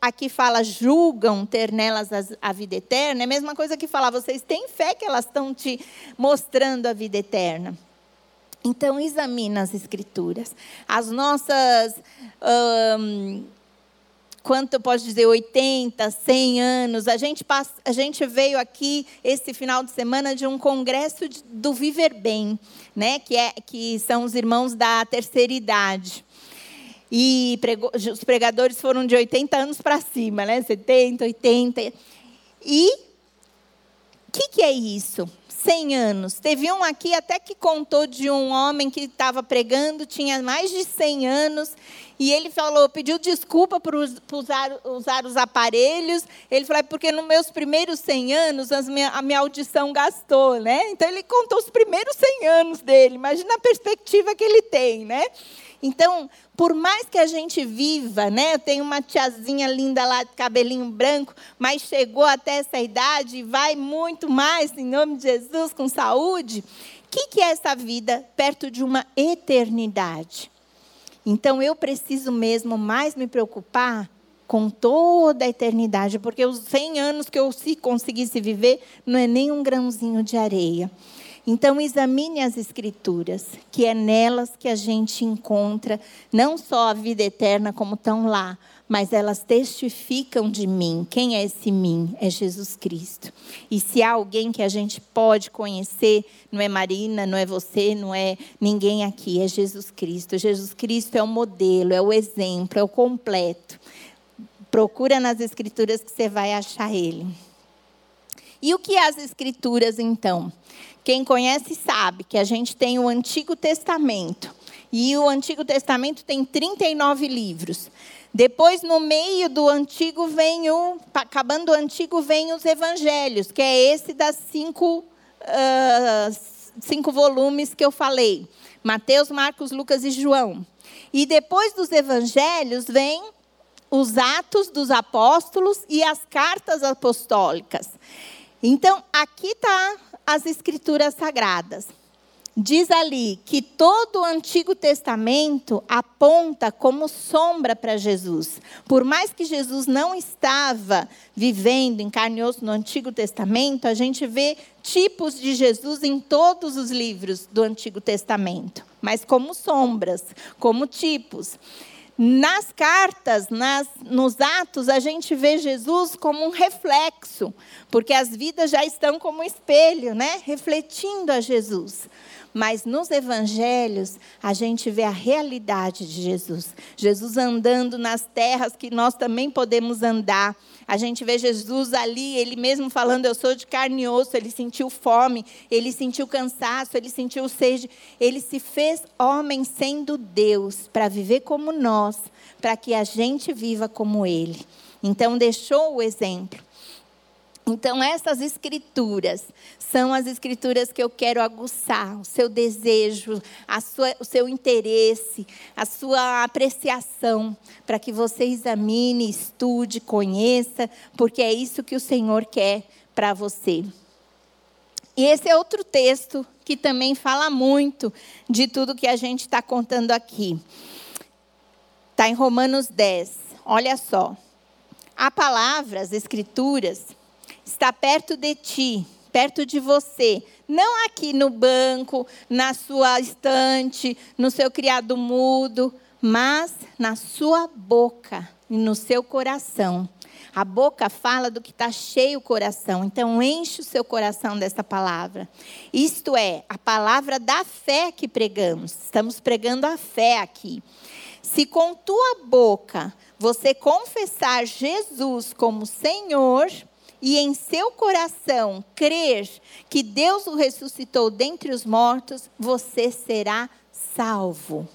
aqui 0.00 0.30
fala 0.30 0.64
julgam 0.64 1.44
ter 1.44 1.70
nelas 1.70 2.08
a 2.40 2.52
vida 2.54 2.76
eterna, 2.76 3.20
é 3.20 3.24
a 3.24 3.28
mesma 3.28 3.54
coisa 3.54 3.76
que 3.76 3.86
falar, 3.86 4.08
vocês 4.08 4.40
têm 4.40 4.66
fé 4.66 4.94
que 4.94 5.04
elas 5.04 5.26
estão 5.26 5.52
te 5.52 5.78
mostrando 6.16 6.86
a 6.86 6.94
vida 6.94 7.18
eterna. 7.18 7.76
Então, 8.64 8.98
examina 8.98 9.60
as 9.60 9.74
Escrituras. 9.74 10.56
As 10.88 11.10
nossas. 11.10 11.96
Hum, 12.98 13.44
quanto 14.42 14.74
eu 14.74 14.80
posso 14.80 15.04
dizer, 15.04 15.26
80, 15.26 16.10
100 16.10 16.60
anos. 16.60 17.08
A 17.08 17.16
gente, 17.16 17.44
passa, 17.44 17.72
a 17.84 17.92
gente 17.92 18.24
veio 18.26 18.58
aqui 18.58 19.06
esse 19.22 19.52
final 19.52 19.82
de 19.82 19.90
semana 19.90 20.34
de 20.34 20.46
um 20.46 20.58
congresso 20.58 21.28
de, 21.28 21.42
do 21.44 21.72
Viver 21.72 22.14
Bem, 22.14 22.58
né? 22.94 23.18
que, 23.18 23.36
é, 23.36 23.52
que 23.64 23.98
são 23.98 24.24
os 24.24 24.34
irmãos 24.34 24.74
da 24.74 25.04
terceira 25.04 25.52
idade. 25.52 26.24
E 27.10 27.58
prego, 27.60 27.90
os 27.94 28.22
pregadores 28.22 28.80
foram 28.80 29.06
de 29.06 29.16
80 29.16 29.56
anos 29.56 29.80
para 29.80 30.00
cima, 30.00 30.44
né? 30.44 30.60
70, 30.62 31.24
80. 31.24 31.92
E 32.64 32.92
o 32.92 34.32
que, 34.32 34.48
que 34.48 34.62
é 34.62 34.70
isso? 34.70 35.28
100 35.48 35.96
anos. 35.96 36.34
Teve 36.34 36.70
um 36.70 36.84
aqui 36.84 37.14
até 37.14 37.38
que 37.38 37.54
contou 37.54 38.06
de 38.06 38.30
um 38.30 38.50
homem 38.50 38.90
que 38.90 39.00
estava 39.00 39.42
pregando, 39.42 40.06
tinha 40.06 40.42
mais 40.42 40.70
de 40.70 40.84
100 40.84 41.26
anos, 41.26 41.72
e 42.18 42.32
ele 42.32 42.50
falou, 42.50 42.88
pediu 42.88 43.16
desculpa 43.18 43.78
por 43.78 43.94
usar, 43.94 44.80
usar 44.84 45.24
os 45.24 45.36
aparelhos. 45.36 46.24
Ele 46.50 46.64
falou, 46.64 46.80
é 46.80 46.82
porque 46.82 47.12
nos 47.12 47.24
meus 47.24 47.48
primeiros 47.50 48.00
100 48.00 48.34
anos 48.34 48.70
minha, 48.88 49.10
a 49.10 49.22
minha 49.22 49.38
audição 49.38 49.92
gastou, 49.92 50.58
né? 50.58 50.90
Então 50.90 51.08
ele 51.08 51.22
contou 51.22 51.58
os 51.58 51.70
primeiros 51.70 52.16
100 52.16 52.48
anos 52.48 52.80
dele. 52.80 53.14
Imagina 53.14 53.54
a 53.54 53.60
perspectiva 53.60 54.34
que 54.34 54.42
ele 54.42 54.62
tem, 54.62 55.04
né? 55.04 55.24
Então, 55.80 56.28
por 56.56 56.74
mais 56.74 57.08
que 57.08 57.18
a 57.18 57.26
gente 57.26 57.64
viva, 57.64 58.28
né? 58.28 58.54
Eu 58.54 58.58
tenho 58.58 58.82
uma 58.82 59.00
tiazinha 59.00 59.68
linda 59.68 60.04
lá 60.04 60.24
de 60.24 60.32
cabelinho 60.32 60.90
branco, 60.90 61.32
mas 61.56 61.82
chegou 61.82 62.24
até 62.24 62.56
essa 62.56 62.78
idade 62.78 63.36
e 63.36 63.42
vai 63.44 63.76
muito 63.76 64.28
mais, 64.28 64.76
em 64.76 64.84
nome 64.84 65.18
de 65.18 65.22
Jesus, 65.22 65.72
com 65.72 65.88
saúde. 65.88 66.64
O 67.04 67.08
que, 67.08 67.28
que 67.28 67.40
é 67.40 67.52
essa 67.52 67.76
vida 67.76 68.28
perto 68.36 68.72
de 68.72 68.82
uma 68.82 69.06
eternidade? 69.16 70.50
Então 71.30 71.62
eu 71.62 71.76
preciso 71.76 72.32
mesmo 72.32 72.78
mais 72.78 73.14
me 73.14 73.26
preocupar 73.26 74.08
com 74.46 74.70
toda 74.70 75.44
a 75.44 75.48
eternidade, 75.48 76.18
porque 76.18 76.46
os 76.46 76.60
100 76.60 76.98
anos 76.98 77.28
que 77.28 77.38
eu 77.38 77.52
se 77.52 77.76
conseguisse 77.76 78.40
viver 78.40 78.80
não 79.04 79.18
é 79.18 79.26
nem 79.26 79.52
um 79.52 79.62
grãozinho 79.62 80.22
de 80.22 80.38
areia. 80.38 80.90
Então, 81.46 81.78
examine 81.78 82.40
as 82.40 82.56
Escrituras, 82.56 83.46
que 83.70 83.84
é 83.84 83.92
nelas 83.92 84.52
que 84.58 84.68
a 84.68 84.74
gente 84.74 85.22
encontra 85.22 86.00
não 86.32 86.56
só 86.56 86.88
a 86.88 86.94
vida 86.94 87.22
eterna, 87.22 87.74
como 87.74 87.94
estão 87.94 88.26
lá, 88.26 88.56
mas 88.88 89.12
elas 89.12 89.40
testificam 89.40 90.50
de 90.50 90.66
mim. 90.66 91.06
Quem 91.08 91.36
é 91.36 91.44
esse 91.44 91.70
mim? 91.70 92.16
É 92.18 92.30
Jesus 92.30 92.74
Cristo. 92.74 93.30
E 93.70 93.78
se 93.78 94.02
há 94.02 94.12
alguém 94.12 94.50
que 94.50 94.62
a 94.62 94.68
gente 94.68 95.00
pode 95.00 95.50
conhecer, 95.50 96.24
não 96.50 96.60
é 96.60 96.68
Marina, 96.68 97.26
não 97.26 97.36
é 97.36 97.44
você, 97.44 97.94
não 97.94 98.14
é 98.14 98.38
ninguém 98.58 99.04
aqui, 99.04 99.40
é 99.40 99.46
Jesus 99.46 99.90
Cristo. 99.90 100.38
Jesus 100.38 100.72
Cristo 100.72 101.16
é 101.16 101.22
o 101.22 101.26
modelo, 101.26 101.92
é 101.92 102.00
o 102.00 102.12
exemplo, 102.12 102.78
é 102.78 102.82
o 102.82 102.88
completo. 102.88 103.78
Procura 104.70 105.20
nas 105.20 105.38
Escrituras 105.38 106.00
que 106.00 106.10
você 106.10 106.28
vai 106.28 106.54
achar 106.54 106.92
ele. 106.92 107.26
E 108.60 108.74
o 108.74 108.78
que 108.78 108.96
é 108.96 109.06
as 109.06 109.18
Escrituras, 109.18 109.98
então? 109.98 110.50
Quem 111.04 111.24
conhece 111.24 111.74
sabe 111.74 112.24
que 112.24 112.38
a 112.38 112.44
gente 112.44 112.74
tem 112.74 112.98
o 112.98 113.08
Antigo 113.08 113.54
Testamento. 113.54 114.54
E 114.90 115.16
o 115.16 115.28
Antigo 115.28 115.64
Testamento 115.64 116.24
tem 116.24 116.44
39 116.44 117.28
livros. 117.28 117.90
Depois, 118.32 118.82
no 118.82 119.00
meio 119.00 119.48
do 119.48 119.68
Antigo, 119.68 120.28
vem 120.28 120.70
o. 120.70 120.98
Acabando 121.14 121.72
o 121.72 121.74
Antigo, 121.74 122.20
vem 122.20 122.52
os 122.52 122.64
Evangelhos, 122.64 123.50
que 123.50 123.62
é 123.62 123.94
esse 123.94 124.12
das 124.12 124.36
cinco, 124.50 125.04
uh, 125.42 126.36
cinco 126.80 127.10
volumes 127.10 127.74
que 127.74 127.84
eu 127.84 127.90
falei: 127.90 128.46
Mateus, 128.82 129.30
Marcos, 129.30 129.70
Lucas 129.70 130.04
e 130.04 130.10
João. 130.10 130.66
E 131.12 131.26
depois 131.26 131.72
dos 131.72 131.90
Evangelhos, 131.90 132.84
vem 132.86 133.22
os 133.90 134.18
Atos 134.18 134.68
dos 134.68 134.90
Apóstolos 134.90 135.84
e 135.88 136.02
as 136.02 136.20
cartas 136.28 136.82
apostólicas. 136.82 137.88
Então, 138.62 139.02
aqui 139.12 139.48
está 139.48 139.96
as 140.26 140.44
Escrituras 140.44 141.14
Sagradas. 141.14 141.86
Diz 142.60 142.90
ali 142.90 143.38
que 143.44 143.62
todo 143.62 144.16
o 144.16 144.24
Antigo 144.24 144.74
Testamento 144.74 145.80
aponta 145.88 146.72
como 146.72 147.06
sombra 147.06 147.76
para 147.76 147.96
Jesus. 147.96 148.60
Por 148.84 149.04
mais 149.04 149.32
que 149.32 149.44
Jesus 149.44 149.86
não 149.86 150.12
estava 150.12 151.08
vivendo 151.36 152.00
em 152.00 152.10
carne 152.10 152.40
e 152.40 152.42
osso 152.42 152.64
no 152.64 152.72
Antigo 152.72 153.12
Testamento, 153.12 153.86
a 153.86 153.94
gente 153.94 154.26
vê 154.26 154.56
tipos 154.82 155.38
de 155.38 155.54
Jesus 155.54 156.02
em 156.02 156.18
todos 156.18 156.76
os 156.76 156.90
livros 156.90 157.46
do 157.46 157.62
Antigo 157.62 158.00
Testamento, 158.00 158.84
mas 159.00 159.24
como 159.24 159.54
sombras, 159.54 160.24
como 160.58 160.84
tipos. 160.88 161.56
Nas 162.20 162.72
cartas, 162.72 163.50
nas, 163.50 163.86
nos 164.04 164.40
atos, 164.40 164.88
a 164.88 164.98
gente 164.98 165.36
vê 165.36 165.58
Jesus 165.58 166.16
como 166.16 166.44
um 166.44 166.50
reflexo, 166.50 167.54
porque 167.88 168.12
as 168.12 168.30
vidas 168.30 168.72
já 168.72 168.84
estão 168.84 169.20
como 169.20 169.44
espelho, 169.44 170.12
né? 170.16 170.42
refletindo 170.44 171.30
a 171.30 171.40
Jesus. 171.40 172.08
Mas 172.58 172.84
nos 172.84 173.08
evangelhos, 173.12 174.18
a 174.42 174.52
gente 174.52 174.90
vê 174.90 175.04
a 175.04 175.10
realidade 175.10 176.04
de 176.04 176.22
Jesus. 176.22 176.74
Jesus 176.96 177.36
andando 177.36 177.96
nas 177.96 178.22
terras 178.22 178.74
que 178.74 178.90
nós 178.90 179.14
também 179.14 179.48
podemos 179.48 180.02
andar. 180.02 180.56
A 180.84 180.96
gente 180.96 181.24
vê 181.24 181.38
Jesus 181.38 181.94
ali, 181.94 182.36
ele 182.36 182.56
mesmo 182.56 182.90
falando: 182.90 183.26
Eu 183.26 183.34
sou 183.36 183.54
de 183.54 183.64
carne 183.64 184.02
e 184.02 184.08
osso. 184.08 184.36
Ele 184.36 184.50
sentiu 184.50 184.90
fome, 184.90 185.46
ele 185.70 185.92
sentiu 185.92 186.26
cansaço, 186.26 186.96
ele 186.96 187.08
sentiu 187.08 187.48
sede. 187.48 187.88
Ele 188.18 188.40
se 188.40 188.58
fez 188.58 189.04
homem 189.16 189.62
sendo 189.62 190.18
Deus, 190.18 190.90
para 190.92 191.08
viver 191.08 191.42
como 191.42 191.70
nós, 191.70 192.18
para 192.60 192.76
que 192.76 192.92
a 192.92 193.04
gente 193.04 193.52
viva 193.52 193.88
como 193.88 194.26
ele. 194.26 194.66
Então, 195.00 195.38
deixou 195.38 195.94
o 195.94 196.02
exemplo. 196.02 196.58
Então, 197.70 198.02
essas 198.02 198.40
escrituras 198.40 199.44
são 199.78 200.14
as 200.14 200.26
escrituras 200.26 200.90
que 200.90 201.02
eu 201.02 201.10
quero 201.10 201.42
aguçar 201.42 202.18
o 202.18 202.24
seu 202.24 202.48
desejo, 202.48 203.42
sua, 203.82 204.16
o 204.18 204.24
seu 204.24 204.48
interesse, 204.48 205.46
a 205.76 205.84
sua 205.84 206.44
apreciação, 206.44 207.54
para 207.86 207.98
que 207.98 208.10
você 208.10 208.44
examine, 208.44 209.28
estude, 209.28 210.00
conheça, 210.00 210.88
porque 211.14 211.42
é 211.42 211.52
isso 211.52 211.84
que 211.84 211.94
o 211.94 212.00
Senhor 212.00 212.46
quer 212.46 212.84
para 213.14 213.34
você. 213.34 213.84
E 215.14 215.26
esse 215.26 215.46
é 215.46 215.54
outro 215.54 215.84
texto 215.84 216.46
que 216.64 216.74
também 216.74 217.14
fala 217.14 217.50
muito 217.50 218.10
de 218.48 218.66
tudo 218.66 218.94
que 218.94 219.06
a 219.06 219.16
gente 219.16 219.40
está 219.40 219.60
contando 219.60 220.12
aqui. 220.12 220.58
Está 222.12 222.30
em 222.30 222.34
Romanos 222.34 222.86
10. 222.88 223.36
Olha 223.62 223.98
só. 223.98 224.34
A 225.14 225.30
palavra, 225.30 226.00
as 226.00 226.12
escrituras, 226.12 227.17
está 227.68 227.92
perto 227.92 228.36
de 228.36 228.54
ti, 228.54 229.06
perto 229.30 229.66
de 229.66 229.78
você. 229.78 230.42
Não 230.66 231.04
aqui 231.04 231.32
no 231.32 231.50
banco, 231.50 232.26
na 232.48 232.72
sua 232.72 233.20
estante, 233.20 234.16
no 234.36 234.50
seu 234.50 234.70
criado 234.70 235.16
mudo, 235.16 235.94
mas 236.20 236.74
na 236.98 237.14
sua 237.14 237.68
boca 237.68 238.48
e 238.70 238.76
no 238.76 238.94
seu 238.94 239.22
coração. 239.22 240.08
A 240.54 240.64
boca 240.64 241.10
fala 241.10 241.50
do 241.50 241.60
que 241.60 241.70
está 241.70 241.92
cheio 241.92 242.38
o 242.38 242.42
coração, 242.42 243.04
então 243.04 243.40
enche 243.42 243.82
o 243.82 243.84
seu 243.84 244.02
coração 244.02 244.58
dessa 244.58 244.82
palavra. 244.82 245.48
Isto 245.92 246.36
é, 246.36 246.64
a 246.68 246.78
palavra 246.78 247.38
da 247.38 247.64
fé 247.64 248.10
que 248.10 248.26
pregamos. 248.26 248.92
Estamos 249.04 249.40
pregando 249.40 249.86
a 249.86 249.96
fé 249.96 250.40
aqui. 250.40 250.82
Se 251.42 251.64
com 251.66 251.94
tua 251.94 252.44
boca 252.46 253.14
você 253.38 253.72
confessar 253.72 254.66
Jesus 254.66 255.52
como 255.52 255.86
Senhor 255.86 256.68
e 257.20 257.38
em 257.38 257.54
seu 257.54 257.90
coração 257.90 258.84
crer 258.94 259.48
que 259.88 260.02
Deus 260.02 260.46
o 260.46 260.54
ressuscitou 260.54 261.30
dentre 261.30 261.72
os 261.72 261.84
mortos, 261.84 262.50
você 262.58 263.10
será 263.10 263.68
salvo. 263.92 264.88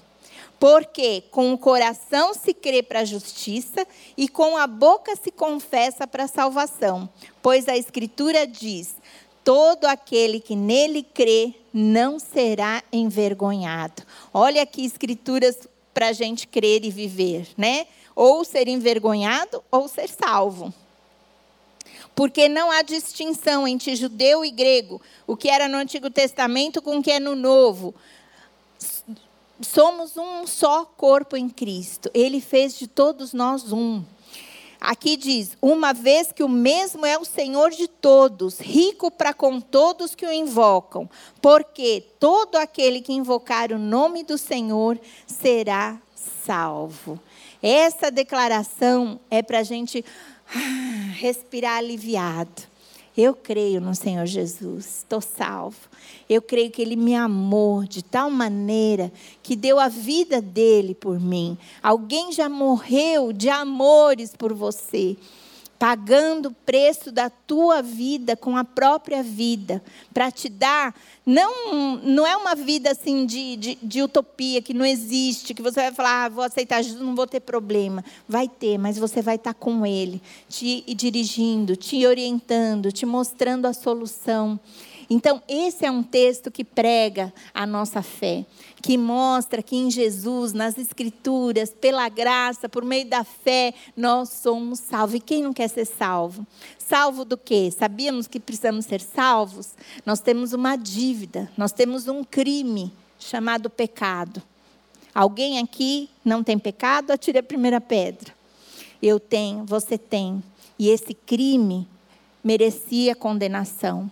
Porque 0.58 1.24
com 1.30 1.52
o 1.52 1.58
coração 1.58 2.32
se 2.32 2.54
crê 2.54 2.82
para 2.82 3.00
a 3.00 3.04
justiça 3.04 3.86
e 4.16 4.28
com 4.28 4.56
a 4.56 4.66
boca 4.66 5.14
se 5.16 5.30
confessa 5.30 6.06
para 6.06 6.24
a 6.24 6.28
salvação. 6.28 7.08
Pois 7.42 7.68
a 7.68 7.76
Escritura 7.76 8.46
diz: 8.46 8.94
todo 9.42 9.84
aquele 9.84 10.40
que 10.40 10.56
nele 10.56 11.02
crê 11.02 11.54
não 11.72 12.18
será 12.18 12.82
envergonhado. 12.90 14.02
Olha 14.32 14.62
aqui 14.62 14.84
escrituras 14.84 15.68
para 15.92 16.08
a 16.08 16.12
gente 16.12 16.48
crer 16.48 16.84
e 16.84 16.90
viver, 16.90 17.48
né? 17.56 17.86
Ou 18.16 18.44
ser 18.44 18.68
envergonhado 18.68 19.62
ou 19.70 19.86
ser 19.86 20.08
salvo. 20.08 20.72
Porque 22.14 22.48
não 22.48 22.70
há 22.70 22.82
distinção 22.82 23.66
entre 23.66 23.96
judeu 23.96 24.44
e 24.44 24.50
grego, 24.50 25.00
o 25.26 25.36
que 25.36 25.48
era 25.48 25.68
no 25.68 25.78
Antigo 25.78 26.10
Testamento 26.10 26.80
com 26.80 26.98
o 26.98 27.02
que 27.02 27.10
é 27.10 27.18
no 27.18 27.34
Novo. 27.34 27.94
Somos 29.60 30.16
um 30.16 30.46
só 30.46 30.84
corpo 30.84 31.36
em 31.36 31.48
Cristo. 31.48 32.10
Ele 32.14 32.40
fez 32.40 32.78
de 32.78 32.86
todos 32.86 33.32
nós 33.32 33.72
um. 33.72 34.04
Aqui 34.80 35.16
diz: 35.16 35.56
uma 35.62 35.94
vez 35.94 36.30
que 36.30 36.42
o 36.42 36.48
mesmo 36.48 37.06
é 37.06 37.16
o 37.18 37.24
Senhor 37.24 37.70
de 37.70 37.88
todos, 37.88 38.58
rico 38.58 39.10
para 39.10 39.32
com 39.32 39.60
todos 39.60 40.14
que 40.14 40.26
o 40.26 40.32
invocam, 40.32 41.08
porque 41.40 42.04
todo 42.20 42.56
aquele 42.56 43.00
que 43.00 43.12
invocar 43.12 43.72
o 43.72 43.78
nome 43.78 44.22
do 44.22 44.36
Senhor 44.36 45.00
será 45.26 45.98
salvo. 46.44 47.18
Essa 47.62 48.10
declaração 48.10 49.18
é 49.30 49.42
para 49.42 49.60
a 49.60 49.62
gente 49.62 50.04
respirar 51.18 51.78
aliviado. 51.78 52.62
Eu 53.16 53.32
creio 53.32 53.80
no 53.80 53.94
Senhor 53.94 54.26
Jesus, 54.26 54.98
estou 54.98 55.20
salvo. 55.20 55.78
Eu 56.28 56.42
creio 56.42 56.70
que 56.70 56.82
Ele 56.82 56.96
me 56.96 57.14
amou 57.14 57.84
de 57.84 58.02
tal 58.02 58.28
maneira 58.28 59.12
que 59.40 59.54
deu 59.54 59.78
a 59.78 59.88
vida 59.88 60.42
dele 60.42 60.94
por 60.96 61.20
mim. 61.20 61.56
Alguém 61.80 62.32
já 62.32 62.48
morreu 62.48 63.32
de 63.32 63.48
amores 63.48 64.34
por 64.36 64.52
você 64.52 65.16
pagando 65.84 66.46
o 66.46 66.54
preço 66.64 67.12
da 67.12 67.28
tua 67.28 67.82
vida 67.82 68.34
com 68.34 68.56
a 68.56 68.64
própria 68.64 69.22
vida, 69.22 69.84
para 70.14 70.30
te 70.30 70.48
dar, 70.48 70.94
não, 71.26 71.98
não 71.98 72.26
é 72.26 72.34
uma 72.34 72.54
vida 72.54 72.90
assim 72.90 73.26
de, 73.26 73.54
de, 73.56 73.78
de, 73.82 74.02
utopia, 74.02 74.62
que 74.62 74.72
não 74.72 74.86
existe, 74.86 75.52
que 75.52 75.60
você 75.60 75.82
vai 75.82 75.92
falar, 75.92 76.24
ah, 76.24 76.28
vou 76.30 76.42
aceitar 76.42 76.80
Jesus, 76.80 77.02
não 77.02 77.14
vou 77.14 77.26
ter 77.26 77.40
problema. 77.40 78.02
Vai 78.26 78.48
ter, 78.48 78.78
mas 78.78 78.96
você 78.96 79.20
vai 79.20 79.34
estar 79.34 79.52
com 79.52 79.84
Ele, 79.84 80.22
te 80.48 80.82
dirigindo, 80.94 81.76
te 81.76 82.06
orientando, 82.06 82.90
te 82.90 83.04
mostrando 83.04 83.66
a 83.66 83.74
solução. 83.74 84.58
Então, 85.08 85.42
esse 85.48 85.84
é 85.84 85.90
um 85.90 86.02
texto 86.02 86.50
que 86.50 86.64
prega 86.64 87.32
a 87.52 87.66
nossa 87.66 88.02
fé, 88.02 88.44
que 88.82 88.96
mostra 88.96 89.62
que 89.62 89.76
em 89.76 89.90
Jesus, 89.90 90.52
nas 90.52 90.78
Escrituras, 90.78 91.70
pela 91.70 92.08
graça, 92.08 92.68
por 92.68 92.84
meio 92.84 93.06
da 93.06 93.24
fé, 93.24 93.74
nós 93.96 94.30
somos 94.30 94.80
salvos. 94.80 95.16
E 95.16 95.20
quem 95.20 95.42
não 95.42 95.52
quer 95.52 95.68
ser 95.68 95.84
salvo? 95.84 96.46
Salvo 96.78 97.24
do 97.24 97.36
quê? 97.36 97.70
Sabíamos 97.76 98.26
que 98.26 98.38
precisamos 98.38 98.84
ser 98.84 99.00
salvos? 99.00 99.74
Nós 100.04 100.20
temos 100.20 100.52
uma 100.52 100.76
dívida, 100.76 101.50
nós 101.56 101.72
temos 101.72 102.08
um 102.08 102.22
crime 102.22 102.92
chamado 103.18 103.70
pecado. 103.70 104.42
Alguém 105.14 105.58
aqui 105.58 106.10
não 106.24 106.42
tem 106.42 106.58
pecado? 106.58 107.12
Atire 107.12 107.38
a 107.38 107.42
primeira 107.42 107.80
pedra. 107.80 108.34
Eu 109.00 109.20
tenho, 109.20 109.64
você 109.64 109.96
tem. 109.96 110.42
E 110.78 110.88
esse 110.88 111.14
crime 111.14 111.86
merecia 112.42 113.14
condenação. 113.14 114.10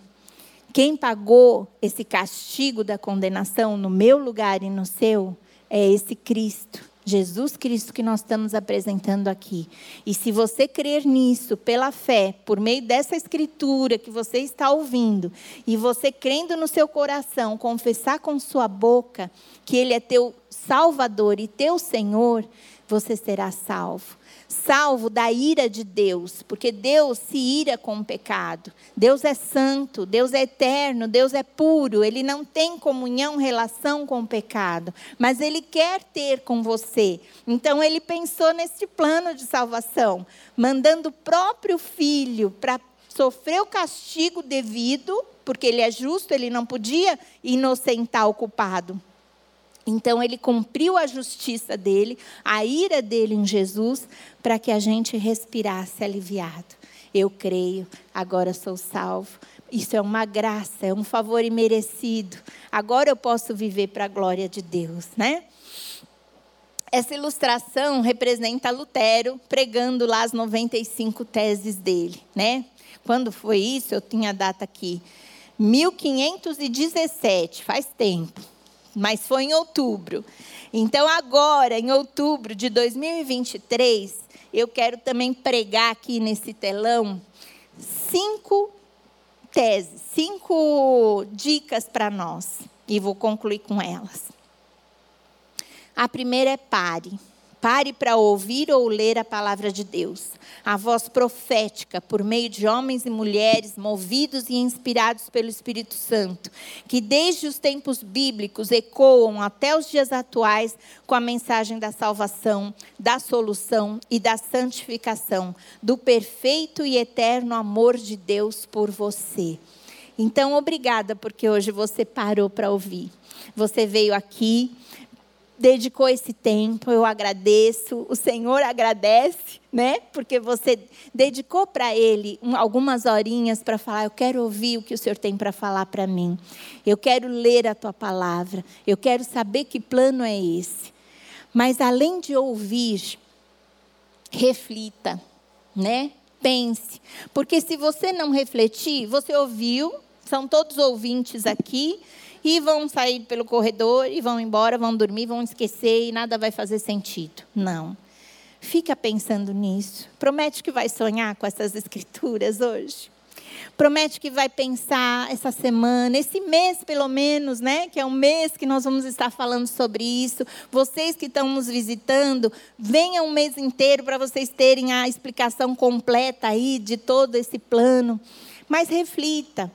Quem 0.73 0.97
pagou 0.97 1.67
esse 1.79 2.03
castigo 2.03 2.83
da 2.83 2.97
condenação 2.97 3.77
no 3.77 3.91
meu 3.91 4.17
lugar 4.17 4.63
e 4.63 4.71
no 4.71 4.87
seu 4.87 5.37
é 5.69 5.87
esse 5.87 6.15
Cristo. 6.15 6.83
Jesus 7.05 7.55
Cristo 7.55 7.93
que 7.93 8.01
nós 8.01 8.21
estamos 8.21 8.55
apresentando 8.55 9.27
aqui. 9.27 9.69
E 10.03 10.15
se 10.15 10.31
você 10.31 10.67
crer 10.67 11.05
nisso 11.05 11.55
pela 11.55 11.91
fé, 11.91 12.33
por 12.43 12.59
meio 12.59 12.81
dessa 12.81 13.15
escritura 13.15 13.99
que 13.99 14.09
você 14.09 14.39
está 14.39 14.71
ouvindo, 14.71 15.31
e 15.67 15.77
você 15.77 16.11
crendo 16.11 16.57
no 16.57 16.67
seu 16.67 16.87
coração, 16.87 17.55
confessar 17.55 18.17
com 18.17 18.39
sua 18.39 18.67
boca 18.67 19.29
que 19.63 19.77
Ele 19.77 19.93
é 19.93 19.99
teu 19.99 20.33
Salvador 20.49 21.39
e 21.39 21.47
teu 21.47 21.77
Senhor, 21.77 22.43
você 22.87 23.15
será 23.15 23.51
salvo 23.51 24.17
salvo 24.53 25.09
da 25.09 25.31
ira 25.31 25.69
de 25.69 25.83
Deus, 25.83 26.43
porque 26.43 26.71
Deus 26.71 27.17
se 27.17 27.37
ira 27.37 27.77
com 27.77 27.97
o 27.97 28.05
pecado. 28.05 28.71
Deus 28.95 29.25
é 29.25 29.33
santo, 29.33 30.05
Deus 30.05 30.31
é 30.33 30.43
eterno, 30.43 31.07
Deus 31.07 31.33
é 31.33 31.43
puro, 31.43 32.03
ele 32.03 32.23
não 32.23 32.45
tem 32.45 32.77
comunhão, 32.77 33.35
relação 33.35 34.05
com 34.05 34.21
o 34.21 34.27
pecado, 34.27 34.93
mas 35.17 35.41
ele 35.41 35.61
quer 35.61 36.03
ter 36.03 36.41
com 36.41 36.63
você. 36.63 37.19
Então 37.45 37.83
ele 37.83 37.99
pensou 37.99 38.53
nesse 38.53 38.87
plano 38.87 39.33
de 39.33 39.43
salvação, 39.43 40.25
mandando 40.55 41.09
o 41.09 41.11
próprio 41.11 41.77
filho 41.77 42.51
para 42.51 42.79
sofrer 43.09 43.61
o 43.61 43.65
castigo 43.65 44.41
devido, 44.41 45.23
porque 45.43 45.67
ele 45.67 45.81
é 45.81 45.91
justo, 45.91 46.33
ele 46.33 46.49
não 46.49 46.65
podia 46.65 47.19
inocentar 47.43 48.27
o 48.29 48.33
culpado. 48.33 49.01
Então 49.85 50.23
ele 50.23 50.37
cumpriu 50.37 50.97
a 50.97 51.05
justiça 51.05 51.75
dele, 51.75 52.17
a 52.43 52.65
ira 52.65 53.01
dele 53.01 53.35
em 53.35 53.45
Jesus, 53.45 54.07
para 54.41 54.57
que 54.57 54.71
a 54.71 54.79
gente 54.79 55.17
respirasse 55.17 56.03
aliviado. 56.03 56.75
Eu 57.13 57.29
creio, 57.29 57.85
agora 58.13 58.53
sou 58.53 58.77
salvo. 58.77 59.39
Isso 59.71 59.95
é 59.95 60.01
uma 60.01 60.25
graça, 60.25 60.85
é 60.85 60.93
um 60.93 61.03
favor 61.03 61.43
imerecido. 61.43 62.37
Agora 62.71 63.09
eu 63.09 63.15
posso 63.15 63.55
viver 63.55 63.87
para 63.87 64.05
a 64.05 64.07
glória 64.07 64.47
de 64.47 64.61
Deus, 64.61 65.07
né? 65.17 65.43
Essa 66.91 67.15
ilustração 67.15 68.01
representa 68.01 68.69
Lutero 68.69 69.39
pregando 69.49 70.05
lá 70.05 70.23
as 70.23 70.31
95 70.31 71.25
teses 71.25 71.75
dele, 71.75 72.21
né? 72.35 72.65
Quando 73.03 73.31
foi 73.31 73.57
isso? 73.57 73.93
Eu 73.93 74.01
tinha 74.01 74.29
a 74.29 74.33
data 74.33 74.63
aqui. 74.63 75.01
1517, 75.59 77.63
faz 77.63 77.87
tempo 77.97 78.52
mas 78.95 79.27
foi 79.27 79.43
em 79.43 79.53
outubro. 79.53 80.23
Então, 80.71 81.07
agora, 81.07 81.77
em 81.77 81.91
outubro 81.91 82.55
de 82.55 82.69
2023, 82.69 84.19
eu 84.53 84.67
quero 84.67 84.97
também 84.97 85.33
pregar 85.33 85.91
aqui 85.91 86.19
nesse 86.19 86.53
telão 86.53 87.21
cinco 87.79 88.71
teses, 89.51 90.01
cinco 90.13 91.25
dicas 91.31 91.85
para 91.85 92.09
nós. 92.09 92.59
E 92.87 92.99
vou 92.99 93.15
concluir 93.15 93.59
com 93.59 93.81
elas. 93.81 94.23
A 95.95 96.09
primeira 96.09 96.51
é 96.51 96.57
pare. 96.57 97.11
Pare 97.63 97.93
para 97.93 98.17
ouvir 98.17 98.69
ou 98.69 98.89
ler 98.89 99.17
a 99.17 99.23
palavra 99.23 99.71
de 99.71 99.85
Deus, 99.85 100.31
a 100.65 100.75
voz 100.75 101.07
profética 101.07 102.01
por 102.01 102.21
meio 102.21 102.49
de 102.49 102.67
homens 102.67 103.05
e 103.05 103.09
mulheres 103.09 103.77
movidos 103.77 104.49
e 104.49 104.55
inspirados 104.55 105.29
pelo 105.29 105.47
Espírito 105.47 105.93
Santo, 105.93 106.51
que 106.89 106.99
desde 106.99 107.47
os 107.47 107.57
tempos 107.57 108.03
bíblicos 108.03 108.69
ecoam 108.69 109.41
até 109.41 109.77
os 109.77 109.89
dias 109.89 110.11
atuais 110.11 110.77
com 111.07 111.15
a 111.15 111.21
mensagem 111.21 111.79
da 111.79 111.93
salvação, 111.93 112.73
da 112.99 113.17
solução 113.17 113.97
e 114.11 114.19
da 114.19 114.35
santificação, 114.35 115.55
do 115.81 115.97
perfeito 115.97 116.85
e 116.85 116.97
eterno 116.97 117.55
amor 117.55 117.95
de 117.95 118.17
Deus 118.17 118.65
por 118.65 118.91
você. 118.91 119.57
Então, 120.19 120.53
obrigada 120.53 121.15
porque 121.15 121.47
hoje 121.47 121.71
você 121.71 122.03
parou 122.03 122.49
para 122.49 122.69
ouvir. 122.69 123.09
Você 123.55 123.85
veio 123.85 124.13
aqui 124.13 124.75
dedicou 125.63 126.09
esse 126.09 126.33
tempo, 126.33 126.91
eu 126.91 127.05
agradeço, 127.05 128.05
o 128.09 128.17
Senhor 128.17 128.61
agradece, 128.63 129.61
né? 129.71 130.01
Porque 130.11 130.37
você 130.37 130.77
dedicou 131.15 131.65
para 131.65 131.95
Ele 131.95 132.37
algumas 132.57 133.05
horinhas 133.05 133.63
para 133.63 133.77
falar, 133.77 134.03
eu 134.03 134.09
quero 134.09 134.43
ouvir 134.43 134.77
o 134.77 134.83
que 134.83 134.93
o 134.93 134.97
Senhor 134.97 135.17
tem 135.17 135.37
para 135.37 135.53
falar 135.53 135.85
para 135.85 136.05
mim, 136.05 136.37
eu 136.85 136.97
quero 136.97 137.29
ler 137.29 137.65
a 137.65 137.73
Tua 137.73 137.93
palavra, 137.93 138.61
eu 138.85 138.97
quero 138.97 139.23
saber 139.23 139.63
que 139.63 139.79
plano 139.79 140.21
é 140.21 140.37
esse. 140.37 140.91
Mas 141.53 141.79
além 141.79 142.19
de 142.19 142.35
ouvir, 142.35 143.17
reflita, 144.31 145.21
né? 145.73 146.11
Pense, 146.41 146.99
porque 147.33 147.61
se 147.61 147.77
você 147.77 148.11
não 148.11 148.31
refletir, 148.31 149.05
você 149.05 149.33
ouviu, 149.33 149.93
são 150.25 150.45
todos 150.45 150.77
ouvintes 150.77 151.45
aqui, 151.45 152.01
e 152.43 152.59
vão 152.59 152.87
sair 152.89 153.21
pelo 153.21 153.45
corredor 153.45 154.07
e 154.07 154.19
vão 154.21 154.39
embora, 154.39 154.77
vão 154.77 154.95
dormir, 154.95 155.25
vão 155.25 155.41
esquecer 155.41 156.09
e 156.09 156.11
nada 156.11 156.37
vai 156.37 156.51
fazer 156.51 156.79
sentido. 156.79 157.43
Não. 157.55 157.95
Fica 158.59 158.95
pensando 158.95 159.53
nisso. 159.53 160.09
Promete 160.17 160.63
que 160.63 160.71
vai 160.71 160.87
sonhar 160.89 161.35
com 161.35 161.45
essas 161.45 161.75
escrituras 161.75 162.61
hoje. 162.61 163.11
Promete 163.75 164.19
que 164.19 164.29
vai 164.29 164.47
pensar 164.47 165.31
essa 165.31 165.51
semana, 165.51 166.17
esse 166.17 166.39
mês 166.41 166.83
pelo 166.83 167.07
menos, 167.07 167.59
né? 167.59 167.87
Que 167.87 167.99
é 167.99 168.05
um 168.05 168.11
mês 168.11 168.55
que 168.55 168.65
nós 168.65 168.83
vamos 168.83 169.03
estar 169.03 169.31
falando 169.31 169.67
sobre 169.67 170.03
isso. 170.03 170.45
Vocês 170.71 171.15
que 171.15 171.25
estão 171.25 171.49
nos 171.49 171.67
visitando, 171.67 172.51
venham 172.77 173.27
um 173.27 173.31
mês 173.31 173.57
inteiro 173.57 174.03
para 174.03 174.17
vocês 174.17 174.49
terem 174.49 174.93
a 174.93 175.07
explicação 175.07 175.75
completa 175.75 176.47
aí 176.47 176.79
de 176.79 176.97
todo 176.97 177.35
esse 177.35 177.57
plano. 177.57 178.19
Mas 178.67 178.89
reflita. 178.89 179.71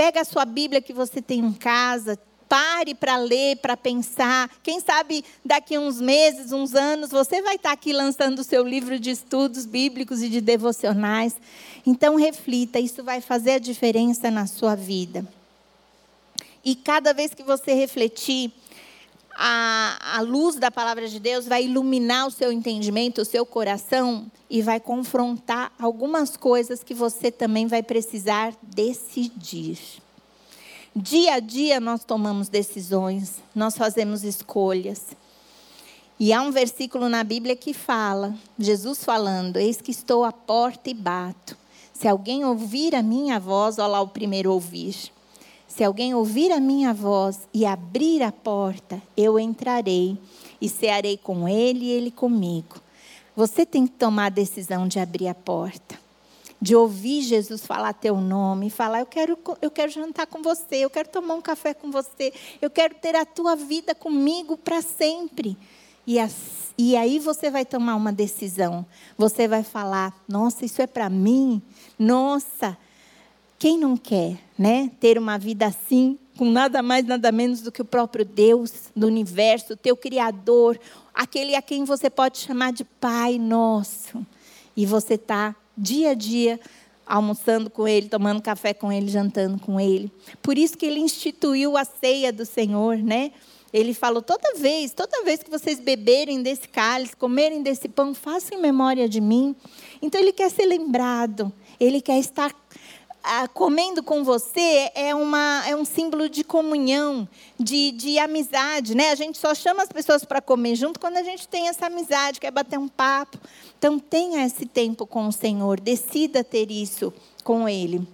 Pega 0.00 0.22
a 0.22 0.24
sua 0.24 0.46
Bíblia 0.46 0.80
que 0.80 0.94
você 0.94 1.20
tem 1.20 1.40
em 1.40 1.52
casa, 1.52 2.18
pare 2.48 2.94
para 2.94 3.18
ler, 3.18 3.58
para 3.58 3.76
pensar. 3.76 4.50
Quem 4.62 4.80
sabe 4.80 5.22
daqui 5.44 5.76
uns 5.76 6.00
meses, 6.00 6.52
uns 6.52 6.74
anos, 6.74 7.10
você 7.10 7.42
vai 7.42 7.56
estar 7.56 7.70
aqui 7.70 7.92
lançando 7.92 8.38
o 8.38 8.42
seu 8.42 8.66
livro 8.66 8.98
de 8.98 9.10
estudos 9.10 9.66
bíblicos 9.66 10.22
e 10.22 10.30
de 10.30 10.40
devocionais. 10.40 11.36
Então 11.86 12.16
reflita, 12.16 12.80
isso 12.80 13.04
vai 13.04 13.20
fazer 13.20 13.50
a 13.50 13.58
diferença 13.58 14.30
na 14.30 14.46
sua 14.46 14.74
vida. 14.74 15.22
E 16.64 16.74
cada 16.74 17.12
vez 17.12 17.34
que 17.34 17.42
você 17.42 17.74
refletir, 17.74 18.50
a, 19.42 20.18
a 20.18 20.20
luz 20.20 20.56
da 20.56 20.70
palavra 20.70 21.08
de 21.08 21.18
Deus 21.18 21.46
vai 21.46 21.64
iluminar 21.64 22.26
o 22.26 22.30
seu 22.30 22.52
entendimento, 22.52 23.22
o 23.22 23.24
seu 23.24 23.46
coração 23.46 24.30
e 24.50 24.60
vai 24.60 24.78
confrontar 24.78 25.72
algumas 25.78 26.36
coisas 26.36 26.84
que 26.84 26.92
você 26.92 27.30
também 27.30 27.66
vai 27.66 27.82
precisar 27.82 28.52
decidir. 28.62 29.78
Dia 30.94 31.36
a 31.36 31.40
dia 31.40 31.80
nós 31.80 32.04
tomamos 32.04 32.50
decisões, 32.50 33.36
nós 33.54 33.78
fazemos 33.78 34.24
escolhas. 34.24 35.06
E 36.18 36.34
há 36.34 36.42
um 36.42 36.50
versículo 36.50 37.08
na 37.08 37.24
Bíblia 37.24 37.56
que 37.56 37.72
fala, 37.72 38.34
Jesus 38.58 39.02
falando: 39.02 39.56
Eis 39.56 39.80
que 39.80 39.90
estou 39.90 40.22
à 40.22 40.32
porta 40.32 40.90
e 40.90 40.94
bato. 40.94 41.56
Se 41.94 42.06
alguém 42.06 42.44
ouvir 42.44 42.94
a 42.94 43.02
minha 43.02 43.40
voz, 43.40 43.78
olha 43.78 43.86
lá 43.86 44.00
o 44.02 44.08
primeiro 44.08 44.52
ouvir. 44.52 45.10
Se 45.70 45.84
alguém 45.84 46.12
ouvir 46.14 46.50
a 46.50 46.58
minha 46.58 46.92
voz 46.92 47.48
e 47.54 47.64
abrir 47.64 48.24
a 48.24 48.32
porta, 48.32 49.00
eu 49.16 49.38
entrarei 49.38 50.18
e 50.60 50.68
cearei 50.68 51.16
com 51.16 51.48
ele 51.48 51.84
e 51.84 51.90
ele 51.90 52.10
comigo. 52.10 52.80
Você 53.36 53.64
tem 53.64 53.86
que 53.86 53.92
tomar 53.92 54.26
a 54.26 54.30
decisão 54.30 54.88
de 54.88 54.98
abrir 54.98 55.28
a 55.28 55.34
porta, 55.34 55.96
de 56.60 56.74
ouvir 56.74 57.22
Jesus 57.22 57.64
falar 57.64 57.92
teu 57.92 58.16
nome, 58.20 58.68
falar: 58.68 58.98
eu 58.98 59.06
quero, 59.06 59.38
eu 59.62 59.70
quero 59.70 59.92
jantar 59.92 60.26
com 60.26 60.42
você, 60.42 60.76
eu 60.76 60.90
quero 60.90 61.08
tomar 61.08 61.34
um 61.34 61.40
café 61.40 61.72
com 61.72 61.88
você, 61.88 62.32
eu 62.60 62.68
quero 62.68 62.96
ter 62.96 63.14
a 63.14 63.24
tua 63.24 63.54
vida 63.54 63.94
comigo 63.94 64.56
para 64.56 64.82
sempre. 64.82 65.56
E, 66.04 66.18
as, 66.18 66.74
e 66.76 66.96
aí 66.96 67.20
você 67.20 67.48
vai 67.48 67.64
tomar 67.64 67.94
uma 67.94 68.12
decisão. 68.12 68.84
Você 69.16 69.46
vai 69.46 69.62
falar: 69.62 70.12
nossa, 70.28 70.64
isso 70.64 70.82
é 70.82 70.86
para 70.88 71.08
mim? 71.08 71.62
Nossa, 71.96 72.76
quem 73.60 73.76
não 73.76 73.94
quer, 73.94 74.38
né? 74.58 74.90
Ter 74.98 75.18
uma 75.18 75.36
vida 75.36 75.66
assim, 75.66 76.18
com 76.38 76.50
nada 76.50 76.82
mais, 76.82 77.04
nada 77.04 77.30
menos 77.30 77.60
do 77.60 77.70
que 77.70 77.82
o 77.82 77.84
próprio 77.84 78.24
Deus 78.24 78.90
do 78.96 79.06
universo, 79.06 79.76
teu 79.76 79.94
Criador, 79.94 80.80
aquele 81.12 81.54
a 81.54 81.60
quem 81.60 81.84
você 81.84 82.08
pode 82.08 82.38
chamar 82.38 82.72
de 82.72 82.84
Pai 82.84 83.38
Nosso. 83.38 84.26
E 84.74 84.86
você 84.86 85.12
está 85.14 85.54
dia 85.76 86.12
a 86.12 86.14
dia 86.14 86.58
almoçando 87.04 87.68
com 87.68 87.86
Ele, 87.86 88.08
tomando 88.08 88.40
café 88.40 88.72
com 88.72 88.90
Ele, 88.90 89.08
jantando 89.08 89.58
com 89.58 89.78
Ele. 89.78 90.10
Por 90.40 90.56
isso 90.56 90.78
que 90.78 90.86
Ele 90.86 90.98
instituiu 90.98 91.76
a 91.76 91.84
ceia 91.84 92.32
do 92.32 92.46
Senhor, 92.46 92.96
né? 92.96 93.30
Ele 93.74 93.92
falou: 93.92 94.22
toda 94.22 94.54
vez, 94.54 94.94
toda 94.94 95.22
vez 95.22 95.42
que 95.42 95.50
vocês 95.50 95.78
beberem 95.78 96.42
desse 96.42 96.66
cálice, 96.66 97.14
comerem 97.14 97.62
desse 97.62 97.90
pão, 97.90 98.14
façam 98.14 98.56
em 98.56 98.62
memória 98.62 99.06
de 99.06 99.20
mim. 99.20 99.54
Então 100.00 100.18
Ele 100.18 100.32
quer 100.32 100.50
ser 100.50 100.64
lembrado, 100.64 101.52
Ele 101.78 102.00
quer 102.00 102.18
estar 102.18 102.54
comendo 103.54 104.02
com 104.02 104.24
você 104.24 104.90
é, 104.94 105.14
uma, 105.14 105.62
é 105.66 105.76
um 105.76 105.84
símbolo 105.84 106.28
de 106.28 106.42
comunhão, 106.42 107.28
de, 107.58 107.92
de 107.92 108.18
amizade. 108.18 108.94
Né? 108.94 109.10
A 109.10 109.14
gente 109.14 109.38
só 109.38 109.54
chama 109.54 109.82
as 109.82 109.88
pessoas 109.88 110.24
para 110.24 110.40
comer 110.40 110.74
junto 110.74 110.98
quando 110.98 111.16
a 111.16 111.22
gente 111.22 111.46
tem 111.46 111.68
essa 111.68 111.86
amizade, 111.86 112.40
quer 112.40 112.50
bater 112.50 112.78
um 112.78 112.88
papo. 112.88 113.38
Então, 113.78 113.98
tenha 113.98 114.44
esse 114.44 114.66
tempo 114.66 115.06
com 115.06 115.28
o 115.28 115.32
Senhor, 115.32 115.80
decida 115.80 116.42
ter 116.42 116.70
isso 116.70 117.12
com 117.44 117.68
Ele. 117.68 118.06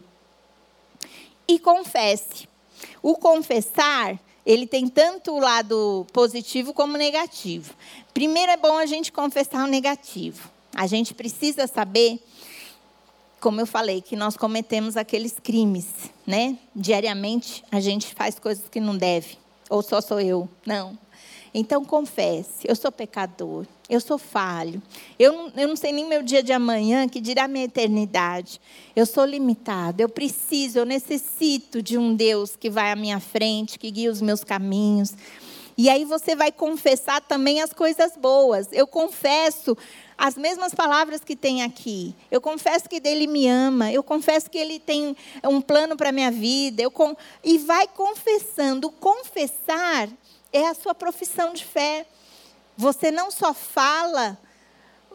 E 1.48 1.58
confesse. 1.58 2.48
O 3.02 3.16
confessar, 3.16 4.18
ele 4.44 4.66
tem 4.66 4.88
tanto 4.88 5.32
o 5.32 5.40
lado 5.40 6.06
positivo 6.12 6.74
como 6.74 6.96
negativo. 6.96 7.74
Primeiro 8.12 8.52
é 8.52 8.56
bom 8.56 8.76
a 8.76 8.86
gente 8.86 9.12
confessar 9.12 9.64
o 9.64 9.66
negativo. 9.68 10.50
A 10.74 10.86
gente 10.86 11.14
precisa 11.14 11.66
saber 11.66 12.20
como 13.46 13.60
eu 13.60 13.66
falei, 13.66 14.02
que 14.02 14.16
nós 14.16 14.36
cometemos 14.36 14.96
aqueles 14.96 15.38
crimes, 15.38 15.86
né? 16.26 16.58
Diariamente 16.74 17.62
a 17.70 17.78
gente 17.78 18.12
faz 18.12 18.40
coisas 18.40 18.68
que 18.68 18.80
não 18.80 18.96
deve. 18.96 19.38
Ou 19.70 19.82
só 19.82 20.00
sou 20.00 20.20
eu? 20.20 20.48
Não. 20.66 20.98
Então 21.54 21.84
confesse, 21.84 22.66
eu 22.66 22.74
sou 22.74 22.90
pecador, 22.90 23.64
eu 23.88 24.00
sou 24.00 24.18
falho, 24.18 24.82
eu, 25.16 25.52
eu 25.56 25.68
não 25.68 25.76
sei 25.76 25.92
nem 25.92 26.08
meu 26.08 26.24
dia 26.24 26.42
de 26.42 26.52
amanhã, 26.52 27.08
que 27.08 27.20
dirá 27.20 27.46
minha 27.46 27.66
eternidade. 27.66 28.60
Eu 28.96 29.06
sou 29.06 29.24
limitado, 29.24 30.02
eu 30.02 30.08
preciso, 30.08 30.80
eu 30.80 30.84
necessito 30.84 31.80
de 31.80 31.96
um 31.96 32.16
Deus 32.16 32.56
que 32.56 32.68
vai 32.68 32.90
à 32.90 32.96
minha 32.96 33.20
frente, 33.20 33.78
que 33.78 33.92
guia 33.92 34.10
os 34.10 34.20
meus 34.20 34.42
caminhos. 34.42 35.14
E 35.78 35.88
aí 35.88 36.04
você 36.04 36.34
vai 36.34 36.50
confessar 36.50 37.20
também 37.20 37.60
as 37.60 37.72
coisas 37.72 38.16
boas. 38.16 38.66
Eu 38.72 38.88
confesso 38.88 39.76
as 40.18 40.36
mesmas 40.36 40.74
palavras 40.74 41.22
que 41.22 41.36
tem 41.36 41.62
aqui. 41.62 42.14
Eu 42.30 42.40
confesso 42.40 42.88
que 42.88 43.00
Ele 43.04 43.26
me 43.26 43.46
ama. 43.46 43.92
Eu 43.92 44.02
confesso 44.02 44.50
que 44.50 44.56
Ele 44.56 44.78
tem 44.78 45.16
um 45.44 45.60
plano 45.60 45.96
para 45.96 46.08
a 46.08 46.12
minha 46.12 46.30
vida. 46.30 46.82
Eu 46.82 46.90
com... 46.90 47.14
E 47.44 47.58
vai 47.58 47.86
confessando. 47.86 48.90
Confessar 48.90 50.08
é 50.52 50.66
a 50.66 50.74
sua 50.74 50.94
profissão 50.94 51.52
de 51.52 51.64
fé. 51.64 52.06
Você 52.76 53.10
não 53.10 53.30
só 53.30 53.52
fala, 53.52 54.38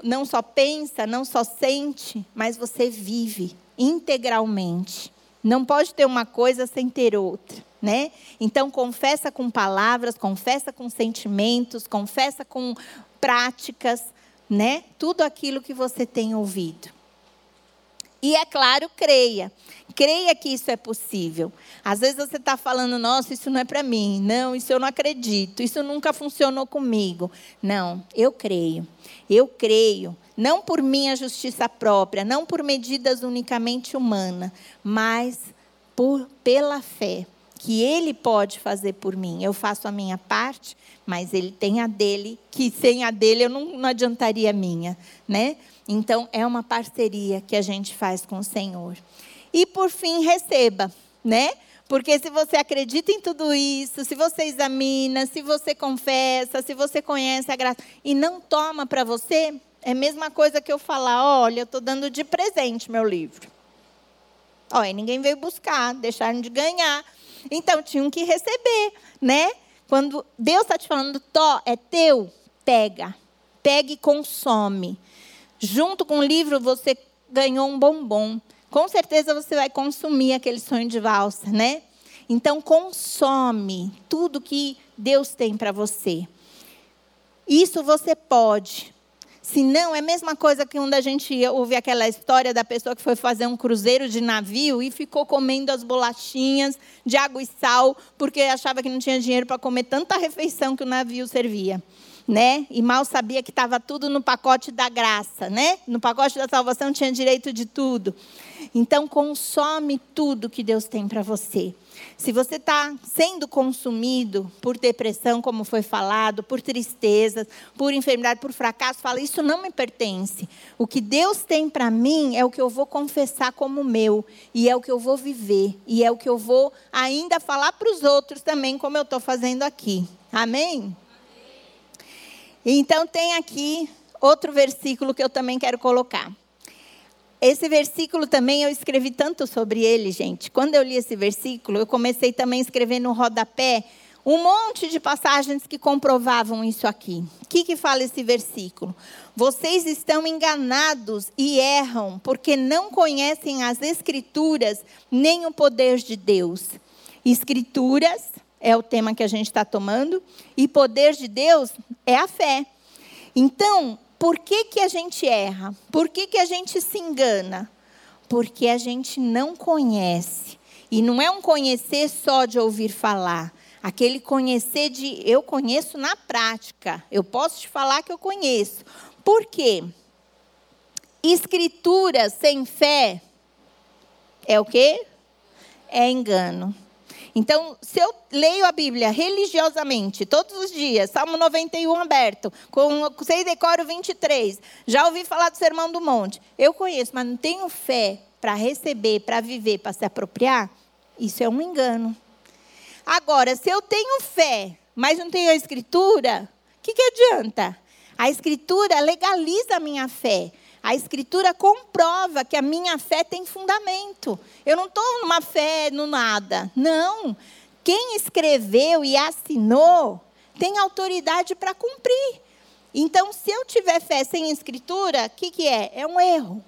não 0.04 0.26
só 0.26 0.42
pensa, 0.42 1.08
não 1.08 1.26
só 1.26 1.44
sente, 1.44 2.26
mas 2.34 2.58
você 2.58 2.90
vive 2.90 3.56
integralmente. 3.78 5.12
Não 5.44 5.66
pode 5.66 5.94
ter 5.94 6.06
uma 6.06 6.26
coisa 6.26 6.68
sem 6.68 6.88
ter 6.88 7.16
outra, 7.16 7.64
né? 7.82 8.12
Então 8.40 8.70
confessa 8.70 9.32
com 9.32 9.50
palavras, 9.50 10.16
confessa 10.16 10.72
com 10.72 10.88
sentimentos, 10.90 11.88
confessa 11.88 12.46
com 12.46 12.76
práticas, 13.20 14.04
né? 14.52 14.84
Tudo 15.00 15.22
aquilo 15.22 15.62
que 15.62 15.74
você 15.74 16.06
tem 16.06 16.36
ouvido. 16.36 16.90
E 18.22 18.36
é 18.36 18.46
claro, 18.46 18.92
creia. 18.98 19.50
Creia 19.96 20.36
que 20.36 20.50
isso 20.50 20.70
é 20.70 20.76
possível. 20.76 21.54
Às 21.86 22.02
vezes 22.02 22.18
você 22.18 22.36
está 22.36 22.58
falando, 22.58 23.00
nossa, 23.00 23.34
isso 23.34 23.50
não 23.50 23.62
é 23.62 23.64
para 23.64 23.82
mim. 23.82 24.20
Não, 24.22 24.54
isso 24.54 24.72
eu 24.74 24.78
não 24.78 24.90
acredito. 24.90 25.64
Isso 25.64 25.82
nunca 25.82 26.12
funcionou 26.12 26.68
comigo. 26.68 27.32
Não, 27.64 28.06
eu 28.14 28.30
creio. 28.34 28.86
Eu 29.30 29.48
creio. 29.48 30.16
Não 30.36 30.62
por 30.62 30.82
minha 30.82 31.16
justiça 31.16 31.70
própria, 31.70 32.26
não 32.26 32.46
por 32.46 32.62
medidas 32.62 33.24
unicamente 33.24 33.96
humanas, 33.96 34.52
mas 34.84 35.40
por, 35.96 36.28
pela 36.44 36.82
fé 36.82 37.26
que 37.62 37.84
Ele 37.84 38.12
pode 38.12 38.60
fazer 38.60 38.94
por 38.94 39.16
mim. 39.16 39.44
Eu 39.44 39.54
faço 39.54 39.88
a 39.88 39.92
minha 39.92 40.18
parte, 40.18 40.76
mas 41.06 41.32
Ele 41.32 41.52
tem 41.52 41.80
a 41.80 41.86
dele, 41.86 42.40
que 42.50 42.72
sem 42.72 43.04
a 43.04 43.12
dele 43.12 43.44
eu 43.44 43.50
não, 43.50 43.78
não 43.78 43.88
adiantaria 43.88 44.50
a 44.50 44.54
minha, 44.54 44.98
né? 45.28 45.58
Então 45.88 46.28
é 46.34 46.44
uma 46.44 46.64
parceria 46.64 47.40
que 47.40 47.56
a 47.56 47.62
gente 47.62 47.96
faz 47.96 48.26
com 48.26 48.40
o 48.40 48.44
Senhor. 48.44 48.98
E 49.54 49.68
por 49.68 49.92
fim, 49.92 50.24
receba, 50.24 50.92
né? 51.24 51.52
Porque 51.88 52.18
se 52.18 52.32
você 52.32 52.58
acredita 52.58 53.12
em 53.12 53.22
tudo 53.22 53.54
isso, 53.54 54.04
se 54.06 54.16
você 54.16 54.46
examina, 54.46 55.28
se 55.28 55.44
você 55.44 55.76
confessa, 55.76 56.64
se 56.64 56.74
você 56.74 57.00
conhece 57.00 57.52
a 57.52 57.56
graça 57.56 57.78
e 58.04 58.16
não 58.16 58.42
toma 58.42 58.88
para 58.88 59.04
você, 59.04 59.54
é 59.84 59.92
a 59.92 59.96
mesma 59.96 60.32
coisa 60.32 60.60
que 60.60 60.74
eu 60.74 60.80
falar: 60.80 61.24
olha, 61.44 61.60
eu 61.60 61.66
estou 61.66 61.80
dando 61.80 62.10
de 62.10 62.24
presente 62.24 62.90
meu 62.90 63.04
livro. 63.04 63.61
Olha, 64.72 64.94
ninguém 64.94 65.22
veio 65.22 65.36
buscar, 65.38 65.94
deixaram 65.94 66.42
de 66.42 66.50
ganhar. 66.50 67.04
Então 67.50 67.82
tinham 67.82 68.10
que 68.10 68.24
receber, 68.24 68.94
né? 69.20 69.52
Quando 69.88 70.26
Deus 70.38 70.62
está 70.62 70.78
te 70.78 70.88
falando, 70.88 71.20
Tó, 71.20 71.62
é 71.66 71.76
teu, 71.76 72.32
pega. 72.64 73.14
Pega 73.62 73.92
e 73.92 73.98
consome. 73.98 74.98
Junto 75.60 76.06
com 76.06 76.20
o 76.20 76.24
livro, 76.24 76.60
você 76.60 76.98
ganhou 77.30 77.68
um 77.68 77.78
bombom. 77.78 78.40
Com 78.70 78.88
certeza 78.88 79.34
você 79.34 79.56
vai 79.56 79.70
consumir 79.70 80.34
aquele 80.34 80.60
sonho 80.60 80.88
de 80.88 81.00
valsa, 81.00 81.50
né? 81.50 81.82
Então, 82.30 82.62
consome 82.62 83.92
tudo 84.08 84.40
que 84.40 84.78
Deus 84.98 85.36
tem 85.36 85.58
para 85.58 85.74
você. 85.74 86.26
Isso 87.46 87.84
você 87.84 88.16
pode. 88.16 88.91
Se 89.52 89.64
não, 89.64 89.94
é 89.94 90.00
a 90.00 90.02
mesma 90.02 90.34
coisa 90.34 90.66
que 90.66 90.78
quando 90.78 90.94
a 90.94 91.02
gente 91.02 91.46
ouve 91.48 91.76
aquela 91.76 92.08
história 92.08 92.54
da 92.54 92.64
pessoa 92.64 92.96
que 92.96 93.02
foi 93.02 93.18
fazer 93.18 93.48
um 93.48 93.58
cruzeiro 93.58 94.08
de 94.08 94.22
navio 94.22 94.82
e 94.82 94.90
ficou 94.90 95.26
comendo 95.26 95.74
as 95.74 95.84
bolachinhas 95.84 96.80
de 97.06 97.18
água 97.18 97.44
e 97.44 97.50
sal, 97.60 97.98
porque 98.18 98.40
achava 98.44 98.82
que 98.82 98.88
não 98.88 98.98
tinha 98.98 99.20
dinheiro 99.20 99.46
para 99.46 99.60
comer 99.60 99.84
tanta 99.84 100.18
refeição 100.18 100.74
que 100.74 100.84
o 100.84 100.86
navio 100.86 101.28
servia. 101.28 101.84
Né? 102.26 102.66
E 102.70 102.82
mal 102.82 103.04
sabia 103.04 103.44
que 103.44 103.50
estava 103.50 103.78
tudo 103.78 104.08
no 104.08 104.22
pacote 104.22 104.72
da 104.72 104.88
graça, 104.88 105.50
né? 105.50 105.80
No 105.86 106.00
pacote 106.00 106.38
da 106.38 106.48
salvação 106.48 106.94
tinha 106.94 107.12
direito 107.12 107.52
de 107.52 107.66
tudo. 107.66 108.16
Então 108.74 109.06
consome 109.06 110.00
tudo 110.16 110.50
que 110.50 110.64
Deus 110.64 110.86
tem 110.86 111.10
para 111.10 111.22
você. 111.24 111.76
Se 112.18 112.32
você 112.32 112.56
está 112.56 112.94
sendo 113.04 113.48
consumido 113.48 114.52
por 114.62 114.78
depressão, 114.78 115.42
como 115.42 115.64
foi 115.64 115.82
falado, 115.82 116.44
por 116.44 116.62
tristezas, 116.62 117.48
por 117.78 117.94
enfermidade, 117.94 118.40
por 118.40 118.54
fracasso, 118.54 119.00
fala: 119.00 119.20
Isso 119.20 119.42
não 119.42 119.62
me 119.62 119.72
pertence. 119.72 120.48
O 120.78 120.86
que 120.86 121.02
Deus 121.02 121.44
tem 121.44 121.70
para 121.70 121.90
mim 121.90 122.36
é 122.36 122.46
o 122.46 122.52
que 122.52 122.62
eu 122.62 122.70
vou 122.70 122.86
confessar 122.86 123.52
como 123.52 123.84
meu, 123.84 124.26
e 124.54 124.70
é 124.70 124.76
o 124.76 124.82
que 124.82 124.92
eu 124.92 125.00
vou 125.00 125.18
viver, 125.18 125.78
e 125.88 126.04
é 126.04 126.12
o 126.12 126.18
que 126.18 126.30
eu 126.30 126.38
vou 126.38 126.72
ainda 126.92 127.40
falar 127.40 127.74
para 127.74 127.92
os 127.92 128.04
outros 128.04 128.42
também, 128.42 128.78
como 128.78 128.98
eu 128.98 129.04
estou 129.04 129.20
fazendo 129.20 129.64
aqui. 129.64 130.08
Amém? 130.32 130.74
Amém? 130.74 130.96
Então, 132.64 133.08
tem 133.08 133.34
aqui 133.36 133.90
outro 134.22 134.54
versículo 134.54 135.14
que 135.14 135.24
eu 135.24 135.30
também 135.30 135.58
quero 135.58 135.80
colocar. 135.80 136.32
Esse 137.42 137.68
versículo 137.68 138.28
também 138.28 138.62
eu 138.62 138.70
escrevi 138.70 139.10
tanto 139.10 139.48
sobre 139.48 139.84
ele, 139.84 140.12
gente. 140.12 140.52
Quando 140.52 140.76
eu 140.76 140.84
li 140.84 140.96
esse 140.96 141.16
versículo, 141.16 141.80
eu 141.80 141.88
comecei 141.88 142.32
também 142.32 142.60
a 142.60 142.62
escrever 142.62 143.00
no 143.00 143.14
rodapé 143.14 143.84
um 144.24 144.44
monte 144.44 144.88
de 144.88 145.00
passagens 145.00 145.66
que 145.66 145.80
comprovavam 145.80 146.64
isso 146.64 146.86
aqui. 146.86 147.24
O 147.42 147.48
que, 147.48 147.64
que 147.64 147.76
fala 147.76 148.04
esse 148.04 148.22
versículo? 148.22 148.96
Vocês 149.36 149.88
estão 149.88 150.28
enganados 150.28 151.32
e 151.36 151.60
erram, 151.60 152.20
porque 152.24 152.56
não 152.56 152.92
conhecem 152.92 153.64
as 153.64 153.82
Escrituras 153.82 154.86
nem 155.10 155.48
o 155.48 155.52
poder 155.52 155.98
de 155.98 156.16
Deus. 156.16 156.70
Escrituras 157.26 158.22
é 158.60 158.78
o 158.78 158.84
tema 158.84 159.16
que 159.16 159.24
a 159.24 159.28
gente 159.28 159.48
está 159.48 159.66
tomando, 159.66 160.22
e 160.56 160.68
poder 160.68 161.16
de 161.16 161.28
Deus 161.28 161.72
é 162.06 162.16
a 162.16 162.28
fé. 162.28 162.64
Então, 163.36 163.98
por 164.22 164.38
que, 164.38 164.66
que 164.66 164.80
a 164.80 164.88
gente 164.88 165.28
erra? 165.28 165.76
Por 165.92 166.08
que, 166.08 166.28
que 166.28 166.38
a 166.38 166.46
gente 166.46 166.80
se 166.80 167.00
engana? 167.00 167.68
Porque 168.30 168.68
a 168.68 168.78
gente 168.78 169.20
não 169.20 169.56
conhece. 169.56 170.60
E 170.92 171.02
não 171.02 171.20
é 171.20 171.32
um 171.32 171.42
conhecer 171.42 172.08
só 172.08 172.46
de 172.46 172.60
ouvir 172.60 172.90
falar. 172.90 173.52
Aquele 173.82 174.20
conhecer 174.20 174.92
de 174.92 175.28
eu 175.28 175.42
conheço 175.42 175.98
na 175.98 176.16
prática. 176.16 177.04
Eu 177.10 177.24
posso 177.24 177.62
te 177.62 177.68
falar 177.68 178.04
que 178.04 178.12
eu 178.12 178.18
conheço. 178.20 178.86
Por 179.24 179.44
quê? 179.48 179.84
Escritura 181.24 182.30
sem 182.30 182.64
fé 182.64 183.20
é 184.46 184.60
o 184.60 184.66
quê? 184.66 185.04
É 185.88 186.08
engano. 186.08 186.76
Então, 187.34 187.78
se 187.82 188.00
eu 188.00 188.14
leio 188.32 188.66
a 188.66 188.72
Bíblia 188.72 189.10
religiosamente, 189.10 190.26
todos 190.26 190.54
os 190.58 190.72
dias, 190.72 191.10
Salmo 191.10 191.38
91 191.38 191.96
aberto, 191.96 192.52
com, 192.70 193.10
sei 193.24 193.44
decoro 193.44 193.86
23, 193.86 194.60
já 194.86 195.06
ouvi 195.06 195.24
falar 195.24 195.50
do 195.50 195.58
Sermão 195.58 195.92
do 195.92 196.02
Monte, 196.02 196.42
eu 196.58 196.74
conheço, 196.74 197.12
mas 197.14 197.26
não 197.26 197.38
tenho 197.38 197.70
fé 197.70 198.20
para 198.42 198.54
receber, 198.54 199.22
para 199.22 199.40
viver, 199.40 199.78
para 199.78 199.94
se 199.94 200.04
apropriar, 200.04 200.70
isso 201.18 201.42
é 201.44 201.48
um 201.48 201.62
engano. 201.62 202.16
Agora, 203.06 203.56
se 203.56 203.70
eu 203.70 203.82
tenho 203.82 204.22
fé, 204.22 204.78
mas 204.96 205.18
não 205.18 205.32
tenho 205.32 205.52
a 205.52 205.56
Escritura, 205.56 206.50
o 206.80 206.82
que, 206.82 206.94
que 206.94 207.02
adianta? 207.02 207.78
A 208.18 208.30
Escritura 208.30 209.00
legaliza 209.00 209.78
a 209.78 209.80
minha 209.80 210.08
fé. 210.08 210.52
A 210.84 210.96
Escritura 210.96 211.54
comprova 211.54 212.44
que 212.44 212.56
a 212.56 212.62
minha 212.62 212.98
fé 212.98 213.24
tem 213.24 213.46
fundamento. 213.46 214.40
Eu 214.66 214.76
não 214.76 214.86
estou 214.86 215.22
numa 215.22 215.42
fé 215.42 215.90
no 215.92 216.08
nada. 216.08 216.72
Não. 216.76 217.36
Quem 217.84 218.16
escreveu 218.16 219.06
e 219.06 219.16
assinou 219.16 220.20
tem 220.58 220.78
autoridade 220.78 221.56
para 221.56 221.74
cumprir. 221.74 222.42
Então, 222.94 223.32
se 223.32 223.50
eu 223.50 223.64
tiver 223.66 224.02
fé 224.02 224.24
sem 224.24 224.52
Escritura, 224.52 225.28
o 225.28 225.30
que, 225.30 225.50
que 225.52 225.68
é? 225.68 225.92
É 225.96 226.08
um 226.08 226.20
erro. 226.20 226.64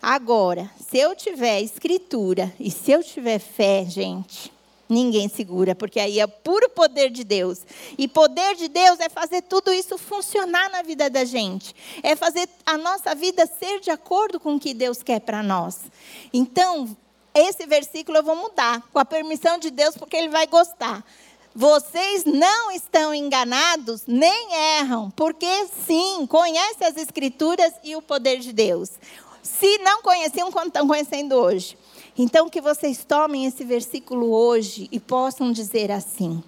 Agora, 0.00 0.70
se 0.90 0.98
eu 0.98 1.14
tiver 1.14 1.60
Escritura 1.60 2.52
e 2.58 2.70
se 2.70 2.90
eu 2.90 3.02
tiver 3.02 3.38
fé, 3.38 3.84
gente, 3.84 4.52
ninguém 4.92 5.28
segura, 5.28 5.74
porque 5.74 5.98
aí 5.98 6.20
é 6.20 6.26
puro 6.26 6.68
poder 6.70 7.10
de 7.10 7.24
Deus. 7.24 7.60
E 7.96 8.06
poder 8.06 8.54
de 8.54 8.68
Deus 8.68 9.00
é 9.00 9.08
fazer 9.08 9.42
tudo 9.42 9.72
isso 9.72 9.96
funcionar 9.98 10.70
na 10.70 10.82
vida 10.82 11.08
da 11.08 11.24
gente. 11.24 11.74
É 12.02 12.14
fazer 12.14 12.48
a 12.64 12.76
nossa 12.76 13.14
vida 13.14 13.46
ser 13.46 13.80
de 13.80 13.90
acordo 13.90 14.38
com 14.38 14.54
o 14.54 14.60
que 14.60 14.74
Deus 14.74 15.02
quer 15.02 15.20
para 15.20 15.42
nós. 15.42 15.78
Então, 16.32 16.96
esse 17.34 17.66
versículo 17.66 18.18
eu 18.18 18.22
vou 18.22 18.36
mudar, 18.36 18.82
com 18.92 18.98
a 18.98 19.04
permissão 19.04 19.58
de 19.58 19.70
Deus, 19.70 19.96
porque 19.96 20.16
Ele 20.16 20.28
vai 20.28 20.46
gostar. 20.46 21.04
Vocês 21.54 22.24
não 22.24 22.70
estão 22.70 23.14
enganados, 23.14 24.02
nem 24.06 24.54
erram, 24.78 25.10
porque 25.10 25.66
sim, 25.86 26.26
conhecem 26.26 26.86
as 26.86 26.96
Escrituras 26.96 27.72
e 27.84 27.94
o 27.94 28.00
poder 28.02 28.38
de 28.38 28.52
Deus. 28.52 28.90
Se 29.42 29.78
não 29.78 30.02
conheciam, 30.02 30.52
quando 30.52 30.68
estão 30.68 30.86
conhecendo 30.86 31.34
hoje. 31.34 31.76
Então, 32.16 32.48
que 32.48 32.60
vocês 32.60 33.04
tomem 33.04 33.46
esse 33.46 33.64
versículo 33.64 34.32
hoje 34.32 34.88
e 34.92 35.00
possam 35.00 35.50
dizer 35.50 35.90
assim: 35.90 36.42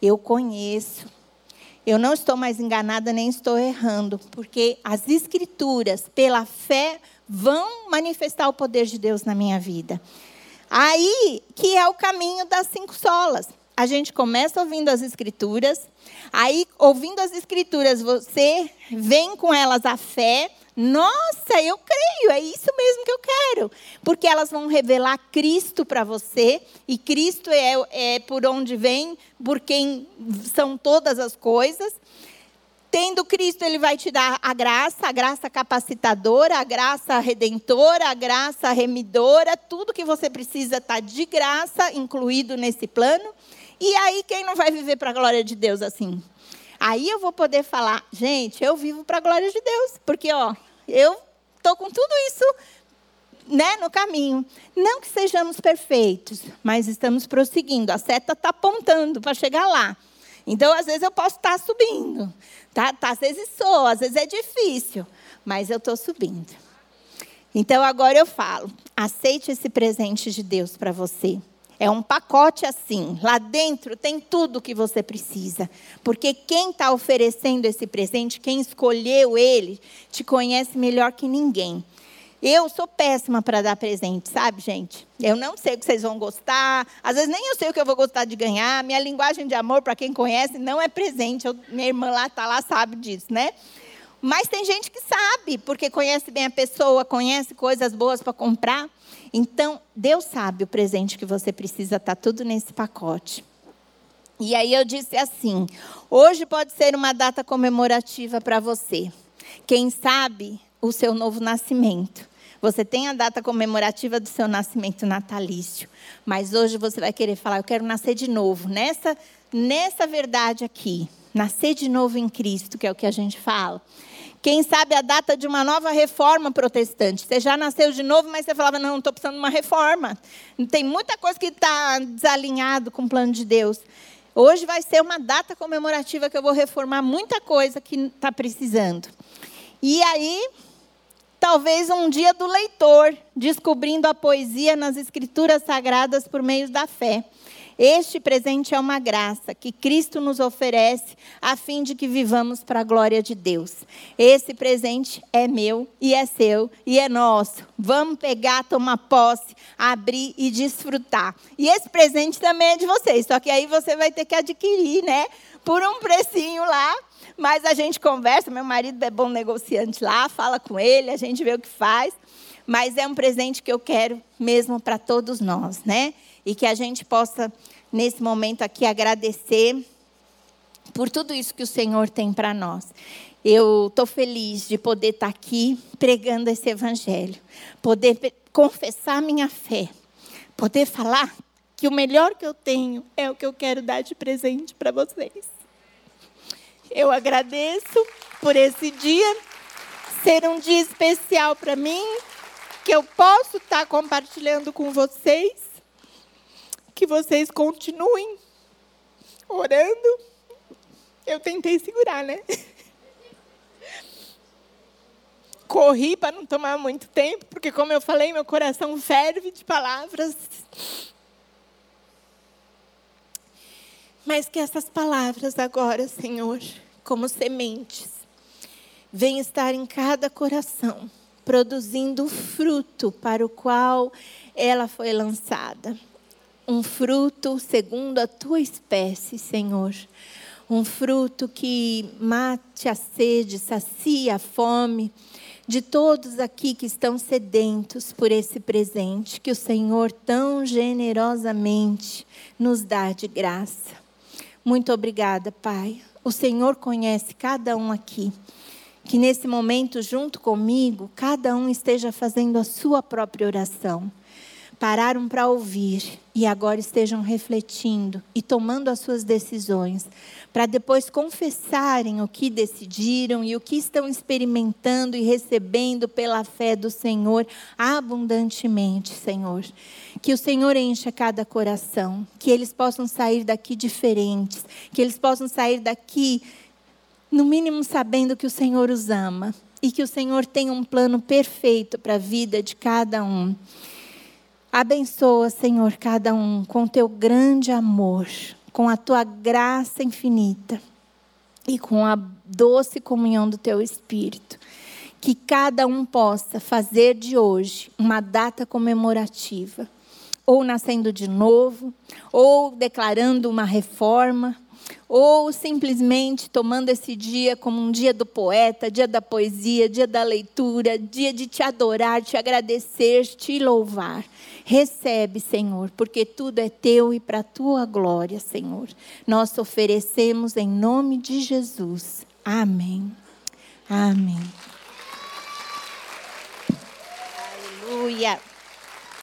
Eu 0.00 0.16
conheço, 0.16 1.06
eu 1.86 1.98
não 1.98 2.14
estou 2.14 2.36
mais 2.36 2.58
enganada 2.58 3.12
nem 3.12 3.28
estou 3.28 3.58
errando, 3.58 4.18
porque 4.30 4.78
as 4.82 5.08
Escrituras, 5.08 6.06
pela 6.14 6.46
fé, 6.46 7.00
vão 7.28 7.90
manifestar 7.90 8.48
o 8.48 8.52
poder 8.52 8.86
de 8.86 8.98
Deus 8.98 9.24
na 9.24 9.34
minha 9.34 9.60
vida. 9.60 10.00
Aí 10.70 11.42
que 11.54 11.76
é 11.76 11.86
o 11.88 11.94
caminho 11.94 12.46
das 12.46 12.68
cinco 12.68 12.94
solas. 12.94 13.48
A 13.76 13.86
gente 13.86 14.12
começa 14.12 14.60
ouvindo 14.60 14.88
as 14.88 15.02
Escrituras, 15.02 15.88
aí, 16.32 16.66
ouvindo 16.78 17.20
as 17.20 17.32
Escrituras, 17.32 18.02
você 18.02 18.70
vem 18.90 19.36
com 19.36 19.52
elas 19.52 19.84
a 19.84 19.96
fé 19.96 20.50
nossa, 20.76 21.60
eu 21.62 21.76
creio, 21.76 22.30
é 22.30 22.40
isso 22.40 22.68
mesmo 22.74 23.04
que 23.04 23.10
eu 23.10 23.18
quero. 23.18 23.70
Porque 24.02 24.26
elas 24.26 24.50
vão 24.50 24.66
revelar 24.66 25.18
Cristo 25.30 25.84
para 25.84 26.04
você, 26.04 26.62
e 26.88 26.96
Cristo 26.96 27.50
é, 27.50 27.74
é 27.90 28.18
por 28.20 28.46
onde 28.46 28.76
vem, 28.76 29.18
por 29.44 29.60
quem 29.60 30.08
são 30.54 30.78
todas 30.78 31.18
as 31.18 31.36
coisas. 31.36 31.92
Tendo 32.90 33.24
Cristo, 33.24 33.62
Ele 33.62 33.78
vai 33.78 33.96
te 33.96 34.10
dar 34.10 34.38
a 34.40 34.54
graça, 34.54 35.06
a 35.06 35.12
graça 35.12 35.50
capacitadora, 35.50 36.58
a 36.58 36.64
graça 36.64 37.18
redentora, 37.18 38.08
a 38.08 38.14
graça 38.14 38.72
remidora, 38.72 39.58
tudo 39.58 39.92
que 39.92 40.04
você 40.04 40.30
precisa 40.30 40.78
está 40.78 40.98
de 40.98 41.26
graça, 41.26 41.92
incluído 41.92 42.56
nesse 42.56 42.86
plano. 42.86 43.34
E 43.80 43.96
aí, 43.96 44.22
quem 44.26 44.44
não 44.44 44.54
vai 44.54 44.70
viver 44.70 44.96
para 44.96 45.10
a 45.10 45.14
glória 45.14 45.42
de 45.42 45.54
Deus 45.54 45.80
assim? 45.80 46.22
Aí 46.78 47.08
eu 47.08 47.18
vou 47.18 47.32
poder 47.32 47.62
falar, 47.62 48.04
gente, 48.12 48.62
eu 48.62 48.76
vivo 48.76 49.04
para 49.04 49.18
a 49.18 49.20
glória 49.20 49.50
de 49.50 49.60
Deus, 49.60 49.92
porque 50.04 50.32
ó, 50.32 50.54
eu 50.86 51.16
estou 51.56 51.76
com 51.76 51.90
tudo 51.90 52.12
isso 52.26 52.44
né, 53.46 53.76
no 53.76 53.90
caminho. 53.90 54.44
Não 54.76 55.00
que 55.00 55.08
sejamos 55.08 55.60
perfeitos, 55.60 56.42
mas 56.62 56.88
estamos 56.88 57.26
prosseguindo. 57.26 57.92
A 57.92 57.98
seta 57.98 58.32
está 58.32 58.50
apontando 58.50 59.20
para 59.20 59.34
chegar 59.34 59.66
lá. 59.66 59.96
Então, 60.46 60.72
às 60.72 60.86
vezes, 60.86 61.02
eu 61.02 61.10
posso 61.10 61.36
estar 61.36 61.58
tá 61.58 61.64
subindo. 61.64 62.32
Tá? 62.72 62.92
tá? 62.92 63.10
Às 63.10 63.18
vezes 63.18 63.48
sou, 63.56 63.86
às 63.86 64.00
vezes 64.00 64.16
é 64.16 64.26
difícil, 64.26 65.06
mas 65.44 65.70
eu 65.70 65.78
estou 65.78 65.96
subindo. 65.96 66.54
Então, 67.54 67.82
agora 67.82 68.18
eu 68.18 68.26
falo: 68.26 68.70
aceite 68.96 69.50
esse 69.50 69.68
presente 69.68 70.30
de 70.30 70.42
Deus 70.42 70.76
para 70.76 70.92
você. 70.92 71.40
É 71.80 71.88
um 71.88 72.02
pacote 72.02 72.66
assim. 72.66 73.18
Lá 73.22 73.38
dentro 73.38 73.96
tem 73.96 74.20
tudo 74.20 74.58
o 74.58 74.60
que 74.60 74.74
você 74.74 75.02
precisa. 75.02 75.68
Porque 76.04 76.34
quem 76.34 76.72
está 76.72 76.92
oferecendo 76.92 77.64
esse 77.64 77.86
presente, 77.86 78.38
quem 78.38 78.60
escolheu 78.60 79.38
ele, 79.38 79.80
te 80.10 80.22
conhece 80.22 80.76
melhor 80.76 81.10
que 81.12 81.26
ninguém. 81.26 81.82
Eu 82.42 82.68
sou 82.68 82.86
péssima 82.86 83.40
para 83.40 83.62
dar 83.62 83.76
presente, 83.76 84.28
sabe, 84.28 84.60
gente? 84.60 85.08
Eu 85.18 85.36
não 85.36 85.56
sei 85.56 85.74
o 85.74 85.78
que 85.78 85.86
vocês 85.86 86.02
vão 86.02 86.18
gostar. 86.18 86.86
Às 87.02 87.16
vezes 87.16 87.30
nem 87.30 87.48
eu 87.48 87.56
sei 87.56 87.70
o 87.70 87.72
que 87.72 87.80
eu 87.80 87.86
vou 87.86 87.96
gostar 87.96 88.26
de 88.26 88.36
ganhar. 88.36 88.84
Minha 88.84 89.00
linguagem 89.00 89.46
de 89.46 89.54
amor, 89.54 89.80
para 89.80 89.96
quem 89.96 90.12
conhece, 90.12 90.58
não 90.58 90.82
é 90.82 90.88
presente. 90.88 91.46
Eu, 91.46 91.56
minha 91.70 91.88
irmã 91.88 92.10
lá 92.10 92.26
está 92.26 92.46
lá 92.46 92.60
sabe 92.60 92.96
disso, 92.96 93.26
né? 93.30 93.52
Mas 94.20 94.48
tem 94.48 94.66
gente 94.66 94.90
que 94.90 95.00
sabe, 95.00 95.56
porque 95.56 95.88
conhece 95.88 96.30
bem 96.30 96.44
a 96.44 96.50
pessoa, 96.50 97.06
conhece 97.06 97.54
coisas 97.54 97.94
boas 97.94 98.22
para 98.22 98.34
comprar. 98.34 98.86
Então, 99.32 99.80
Deus 99.94 100.24
sabe 100.24 100.64
o 100.64 100.66
presente 100.66 101.16
que 101.16 101.24
você 101.24 101.52
precisa, 101.52 101.96
está 101.96 102.16
tudo 102.16 102.44
nesse 102.44 102.72
pacote. 102.72 103.44
E 104.38 104.54
aí 104.54 104.72
eu 104.74 104.84
disse 104.84 105.16
assim: 105.16 105.66
hoje 106.08 106.46
pode 106.46 106.72
ser 106.72 106.94
uma 106.94 107.12
data 107.12 107.44
comemorativa 107.44 108.40
para 108.40 108.58
você. 108.58 109.12
Quem 109.66 109.90
sabe 109.90 110.58
o 110.80 110.92
seu 110.92 111.14
novo 111.14 111.40
nascimento. 111.40 112.28
Você 112.62 112.84
tem 112.84 113.08
a 113.08 113.14
data 113.14 113.42
comemorativa 113.42 114.20
do 114.20 114.28
seu 114.28 114.46
nascimento 114.46 115.06
natalício, 115.06 115.88
mas 116.26 116.52
hoje 116.52 116.76
você 116.76 117.00
vai 117.00 117.12
querer 117.12 117.36
falar: 117.36 117.58
eu 117.58 117.64
quero 117.64 117.84
nascer 117.84 118.14
de 118.14 118.28
novo 118.28 118.68
nessa 118.68 119.16
nessa 119.52 120.06
verdade 120.06 120.64
aqui, 120.64 121.08
nascer 121.34 121.74
de 121.74 121.88
novo 121.88 122.18
em 122.18 122.28
Cristo, 122.28 122.78
que 122.78 122.86
é 122.86 122.90
o 122.90 122.94
que 122.94 123.06
a 123.06 123.10
gente 123.10 123.38
fala. 123.38 123.80
Quem 124.42 124.62
sabe 124.62 124.94
a 124.94 125.02
data 125.02 125.36
de 125.36 125.46
uma 125.46 125.62
nova 125.62 125.90
reforma 125.90 126.50
protestante. 126.50 127.26
Você 127.26 127.40
já 127.40 127.58
nasceu 127.58 127.92
de 127.92 128.02
novo, 128.02 128.30
mas 128.30 128.46
você 128.46 128.54
falava, 128.54 128.78
não, 128.78 128.96
estou 128.96 129.12
precisando 129.12 129.34
de 129.34 129.38
uma 129.38 129.50
reforma. 129.50 130.16
Tem 130.70 130.82
muita 130.82 131.18
coisa 131.18 131.38
que 131.38 131.46
está 131.46 131.98
desalinhado 131.98 132.90
com 132.90 133.02
o 133.02 133.08
plano 133.08 133.32
de 133.32 133.44
Deus. 133.44 133.78
Hoje 134.34 134.64
vai 134.64 134.80
ser 134.80 135.02
uma 135.02 135.18
data 135.18 135.54
comemorativa 135.54 136.30
que 136.30 136.38
eu 136.38 136.42
vou 136.42 136.52
reformar 136.52 137.02
muita 137.02 137.38
coisa 137.40 137.82
que 137.82 137.96
está 137.96 138.32
precisando. 138.32 139.08
E 139.82 140.02
aí, 140.04 140.48
talvez 141.38 141.90
um 141.90 142.08
dia 142.08 142.32
do 142.32 142.46
leitor, 142.46 143.14
descobrindo 143.36 144.08
a 144.08 144.14
poesia 144.14 144.74
nas 144.74 144.96
escrituras 144.96 145.64
sagradas 145.64 146.26
por 146.26 146.42
meio 146.42 146.70
da 146.70 146.86
fé. 146.86 147.24
Este 147.82 148.20
presente 148.20 148.74
é 148.74 148.78
uma 148.78 148.98
graça 148.98 149.54
que 149.54 149.72
Cristo 149.72 150.20
nos 150.20 150.38
oferece 150.38 151.16
a 151.40 151.56
fim 151.56 151.82
de 151.82 151.94
que 151.94 152.06
vivamos 152.06 152.62
para 152.62 152.80
a 152.80 152.84
glória 152.84 153.22
de 153.22 153.34
Deus. 153.34 153.72
Esse 154.18 154.52
presente 154.52 155.22
é 155.32 155.48
meu 155.48 155.88
e 155.98 156.12
é 156.12 156.26
seu 156.26 156.70
e 156.84 156.98
é 156.98 157.08
nosso. 157.08 157.66
Vamos 157.78 158.18
pegar, 158.18 158.64
tomar 158.64 158.98
posse, 158.98 159.56
abrir 159.78 160.34
e 160.36 160.50
desfrutar. 160.50 161.34
E 161.56 161.70
esse 161.70 161.88
presente 161.88 162.38
também 162.38 162.68
é 162.68 162.76
de 162.76 162.84
vocês, 162.84 163.24
só 163.24 163.40
que 163.40 163.48
aí 163.48 163.64
você 163.64 163.96
vai 163.96 164.12
ter 164.12 164.26
que 164.26 164.34
adquirir, 164.34 165.02
né? 165.02 165.24
Por 165.64 165.82
um 165.82 166.00
precinho 166.00 166.62
lá, 166.66 166.94
mas 167.34 167.64
a 167.64 167.72
gente 167.72 167.98
conversa, 167.98 168.50
meu 168.50 168.62
marido 168.64 169.02
é 169.02 169.10
bom 169.10 169.30
negociante 169.30 170.04
lá, 170.04 170.28
fala 170.28 170.60
com 170.60 170.78
ele, 170.78 171.10
a 171.10 171.16
gente 171.16 171.42
vê 171.42 171.54
o 171.54 171.58
que 171.58 171.66
faz. 171.66 172.12
Mas 172.66 172.96
é 172.96 173.06
um 173.06 173.14
presente 173.14 173.62
que 173.62 173.72
eu 173.72 173.78
quero 173.78 174.20
mesmo 174.38 174.80
para 174.80 174.98
todos 174.98 175.40
nós, 175.40 175.84
né? 175.84 176.14
E 176.44 176.54
que 176.54 176.66
a 176.66 176.74
gente 176.74 177.04
possa, 177.04 177.52
nesse 177.92 178.22
momento 178.22 178.62
aqui, 178.62 178.86
agradecer 178.86 179.84
por 180.92 181.10
tudo 181.10 181.34
isso 181.34 181.54
que 181.54 181.62
o 181.62 181.66
Senhor 181.66 182.08
tem 182.08 182.32
para 182.32 182.54
nós. 182.54 182.86
Eu 183.44 183.86
estou 183.88 184.06
feliz 184.06 184.68
de 184.68 184.76
poder 184.76 185.10
estar 185.10 185.32
tá 185.32 185.38
aqui 185.38 185.78
pregando 185.98 186.50
esse 186.50 186.68
evangelho, 186.68 187.36
poder 187.80 188.18
confessar 188.52 189.22
minha 189.22 189.48
fé, 189.48 189.88
poder 190.56 190.86
falar 190.86 191.34
que 191.76 191.88
o 191.88 191.92
melhor 191.92 192.34
que 192.34 192.44
eu 192.44 192.52
tenho 192.52 193.04
é 193.16 193.30
o 193.30 193.34
que 193.34 193.46
eu 193.46 193.52
quero 193.52 193.80
dar 193.80 194.02
de 194.02 194.14
presente 194.14 194.74
para 194.74 194.92
vocês. 194.92 195.46
Eu 196.90 197.10
agradeço 197.10 198.06
por 198.40 198.54
esse 198.54 198.90
dia 198.90 199.36
ser 200.22 200.46
um 200.46 200.58
dia 200.58 200.80
especial 200.82 201.56
para 201.56 201.74
mim, 201.74 202.04
que 202.90 202.96
eu 202.96 203.04
posso 203.04 203.58
estar 203.58 203.86
compartilhando 203.86 204.72
com 204.72 204.92
vocês, 204.92 205.52
que 206.92 207.06
vocês 207.06 207.48
continuem 207.48 208.36
orando. 209.48 210.18
Eu 211.24 211.38
tentei 211.38 211.78
segurar, 211.78 212.24
né? 212.24 212.40
Corri 215.68 216.16
para 216.16 216.34
não 216.34 216.44
tomar 216.44 216.76
muito 216.78 217.06
tempo, 217.06 217.46
porque, 217.46 217.70
como 217.70 217.92
eu 217.92 218.00
falei, 218.00 218.32
meu 218.32 218.44
coração 218.44 219.00
ferve 219.00 219.52
de 219.52 219.64
palavras. 219.64 220.34
Mas 224.26 224.48
que 224.48 224.58
essas 224.58 224.90
palavras 224.90 225.60
agora, 225.60 226.08
Senhor, 226.08 226.58
como 227.04 227.28
sementes, 227.28 228.10
venham 229.12 229.38
estar 229.38 229.76
em 229.76 229.86
cada 229.86 230.28
coração 230.28 231.08
produzindo 231.50 232.28
fruto 232.28 233.10
para 233.10 233.44
o 233.44 233.48
qual 233.48 234.12
ela 234.54 234.86
foi 234.86 235.12
lançada. 235.12 235.98
Um 236.68 236.80
fruto 236.80 237.58
segundo 237.58 238.20
a 238.20 238.28
tua 238.28 238.60
espécie, 238.60 239.36
Senhor. 239.36 239.92
Um 240.70 240.84
fruto 240.84 241.48
que 241.48 242.08
mate 242.20 242.88
a 242.88 242.94
sede, 242.94 243.58
sacia 243.58 244.36
a 244.36 244.38
fome 244.38 245.12
de 245.66 245.82
todos 245.82 246.38
aqui 246.38 246.72
que 246.72 246.86
estão 246.86 247.18
sedentos 247.18 248.12
por 248.12 248.30
esse 248.30 248.60
presente 248.60 249.40
que 249.40 249.50
o 249.50 249.56
Senhor 249.56 250.12
tão 250.12 250.64
generosamente 250.64 252.24
nos 252.60 252.84
dá 252.84 253.10
de 253.10 253.26
graça. 253.26 253.96
Muito 254.64 254.92
obrigada, 254.92 255.50
Pai. 255.50 256.00
O 256.22 256.30
Senhor 256.30 256.76
conhece 256.76 257.34
cada 257.34 257.76
um 257.76 257.90
aqui 257.90 258.32
que 259.10 259.18
nesse 259.18 259.48
momento, 259.48 260.00
junto 260.00 260.38
comigo, 260.38 261.10
cada 261.16 261.56
um 261.56 261.68
esteja 261.68 262.12
fazendo 262.12 262.56
a 262.56 262.62
sua 262.62 263.02
própria 263.02 263.44
oração. 263.44 264.08
Pararam 264.78 265.28
para 265.28 265.48
ouvir 265.48 266.20
e 266.32 266.46
agora 266.46 266.78
estejam 266.78 267.20
refletindo 267.20 268.22
e 268.32 268.40
tomando 268.40 268.88
as 268.88 269.00
suas 269.00 269.24
decisões, 269.24 270.06
para 270.52 270.64
depois 270.64 271.10
confessarem 271.10 272.22
o 272.22 272.28
que 272.28 272.48
decidiram 272.48 273.42
e 273.42 273.56
o 273.56 273.60
que 273.60 273.74
estão 273.74 274.06
experimentando 274.06 275.16
e 275.16 275.22
recebendo 275.22 276.08
pela 276.08 276.44
fé 276.44 276.76
do 276.76 276.88
Senhor 276.88 277.44
abundantemente, 277.76 279.10
Senhor. 279.10 279.64
Que 280.22 280.32
o 280.32 280.38
Senhor 280.38 280.76
encha 280.76 281.10
cada 281.10 281.44
coração, 281.44 282.24
que 282.38 282.48
eles 282.48 282.72
possam 282.72 283.08
sair 283.08 283.42
daqui 283.42 283.74
diferentes, 283.74 284.64
que 284.92 285.02
eles 285.02 285.18
possam 285.18 285.48
sair 285.48 285.80
daqui 285.80 286.42
no 287.30 287.44
mínimo 287.44 287.84
sabendo 287.84 288.36
que 288.36 288.46
o 288.46 288.50
Senhor 288.50 288.90
os 288.90 289.08
ama 289.08 289.54
e 289.82 289.90
que 289.92 290.02
o 290.02 290.06
Senhor 290.06 290.44
tem 290.44 290.70
um 290.70 290.82
plano 290.82 291.20
perfeito 291.20 291.98
para 291.98 292.14
a 292.14 292.18
vida 292.18 292.62
de 292.62 292.74
cada 292.74 293.22
um. 293.22 293.54
Abençoa, 294.72 295.50
Senhor, 295.50 295.96
cada 295.96 296.34
um 296.34 296.64
com 296.64 296.86
teu 296.86 297.08
grande 297.08 297.72
amor, 297.72 298.26
com 298.72 298.88
a 298.88 298.96
tua 298.96 299.24
graça 299.24 300.02
infinita 300.02 300.80
e 301.66 301.78
com 301.78 302.04
a 302.04 302.16
doce 302.44 303.00
comunhão 303.00 303.48
do 303.48 303.58
teu 303.58 303.80
Espírito. 303.80 304.58
Que 305.20 305.34
cada 305.34 305.86
um 305.86 306.04
possa 306.04 306.58
fazer 306.58 307.14
de 307.14 307.36
hoje 307.36 307.90
uma 307.98 308.20
data 308.20 308.64
comemorativa, 308.64 309.88
ou 310.46 310.64
nascendo 310.64 311.12
de 311.12 311.28
novo, 311.28 311.92
ou 312.32 312.70
declarando 312.70 313.50
uma 313.50 313.64
reforma 313.64 314.56
ou 315.08 315.52
simplesmente 315.52 316.48
tomando 316.48 316.88
esse 316.88 317.16
dia 317.16 317.56
como 317.56 317.80
um 317.80 317.90
dia 317.90 318.14
do 318.14 318.24
poeta, 318.24 318.90
dia 318.90 319.08
da 319.08 319.20
poesia, 319.20 319.88
dia 319.88 320.06
da 320.06 320.22
leitura, 320.22 320.98
dia 320.98 321.32
de 321.32 321.46
te 321.46 321.62
adorar, 321.62 322.22
te 322.22 322.36
agradecer, 322.36 323.26
te 323.26 323.58
louvar. 323.58 324.24
Recebe, 324.64 325.40
Senhor, 325.40 325.90
porque 325.96 326.24
tudo 326.24 326.60
é 326.60 326.68
teu 326.68 327.12
e 327.12 327.18
para 327.18 327.40
a 327.40 327.42
tua 327.42 327.84
glória, 327.84 328.38
Senhor. 328.38 328.88
Nós 329.26 329.56
oferecemos 329.58 330.56
em 330.56 330.68
nome 330.68 331.16
de 331.16 331.40
Jesus. 331.40 332.24
Amém. 332.44 333.10
Amém. 333.88 334.40
Aleluia. 337.90 338.49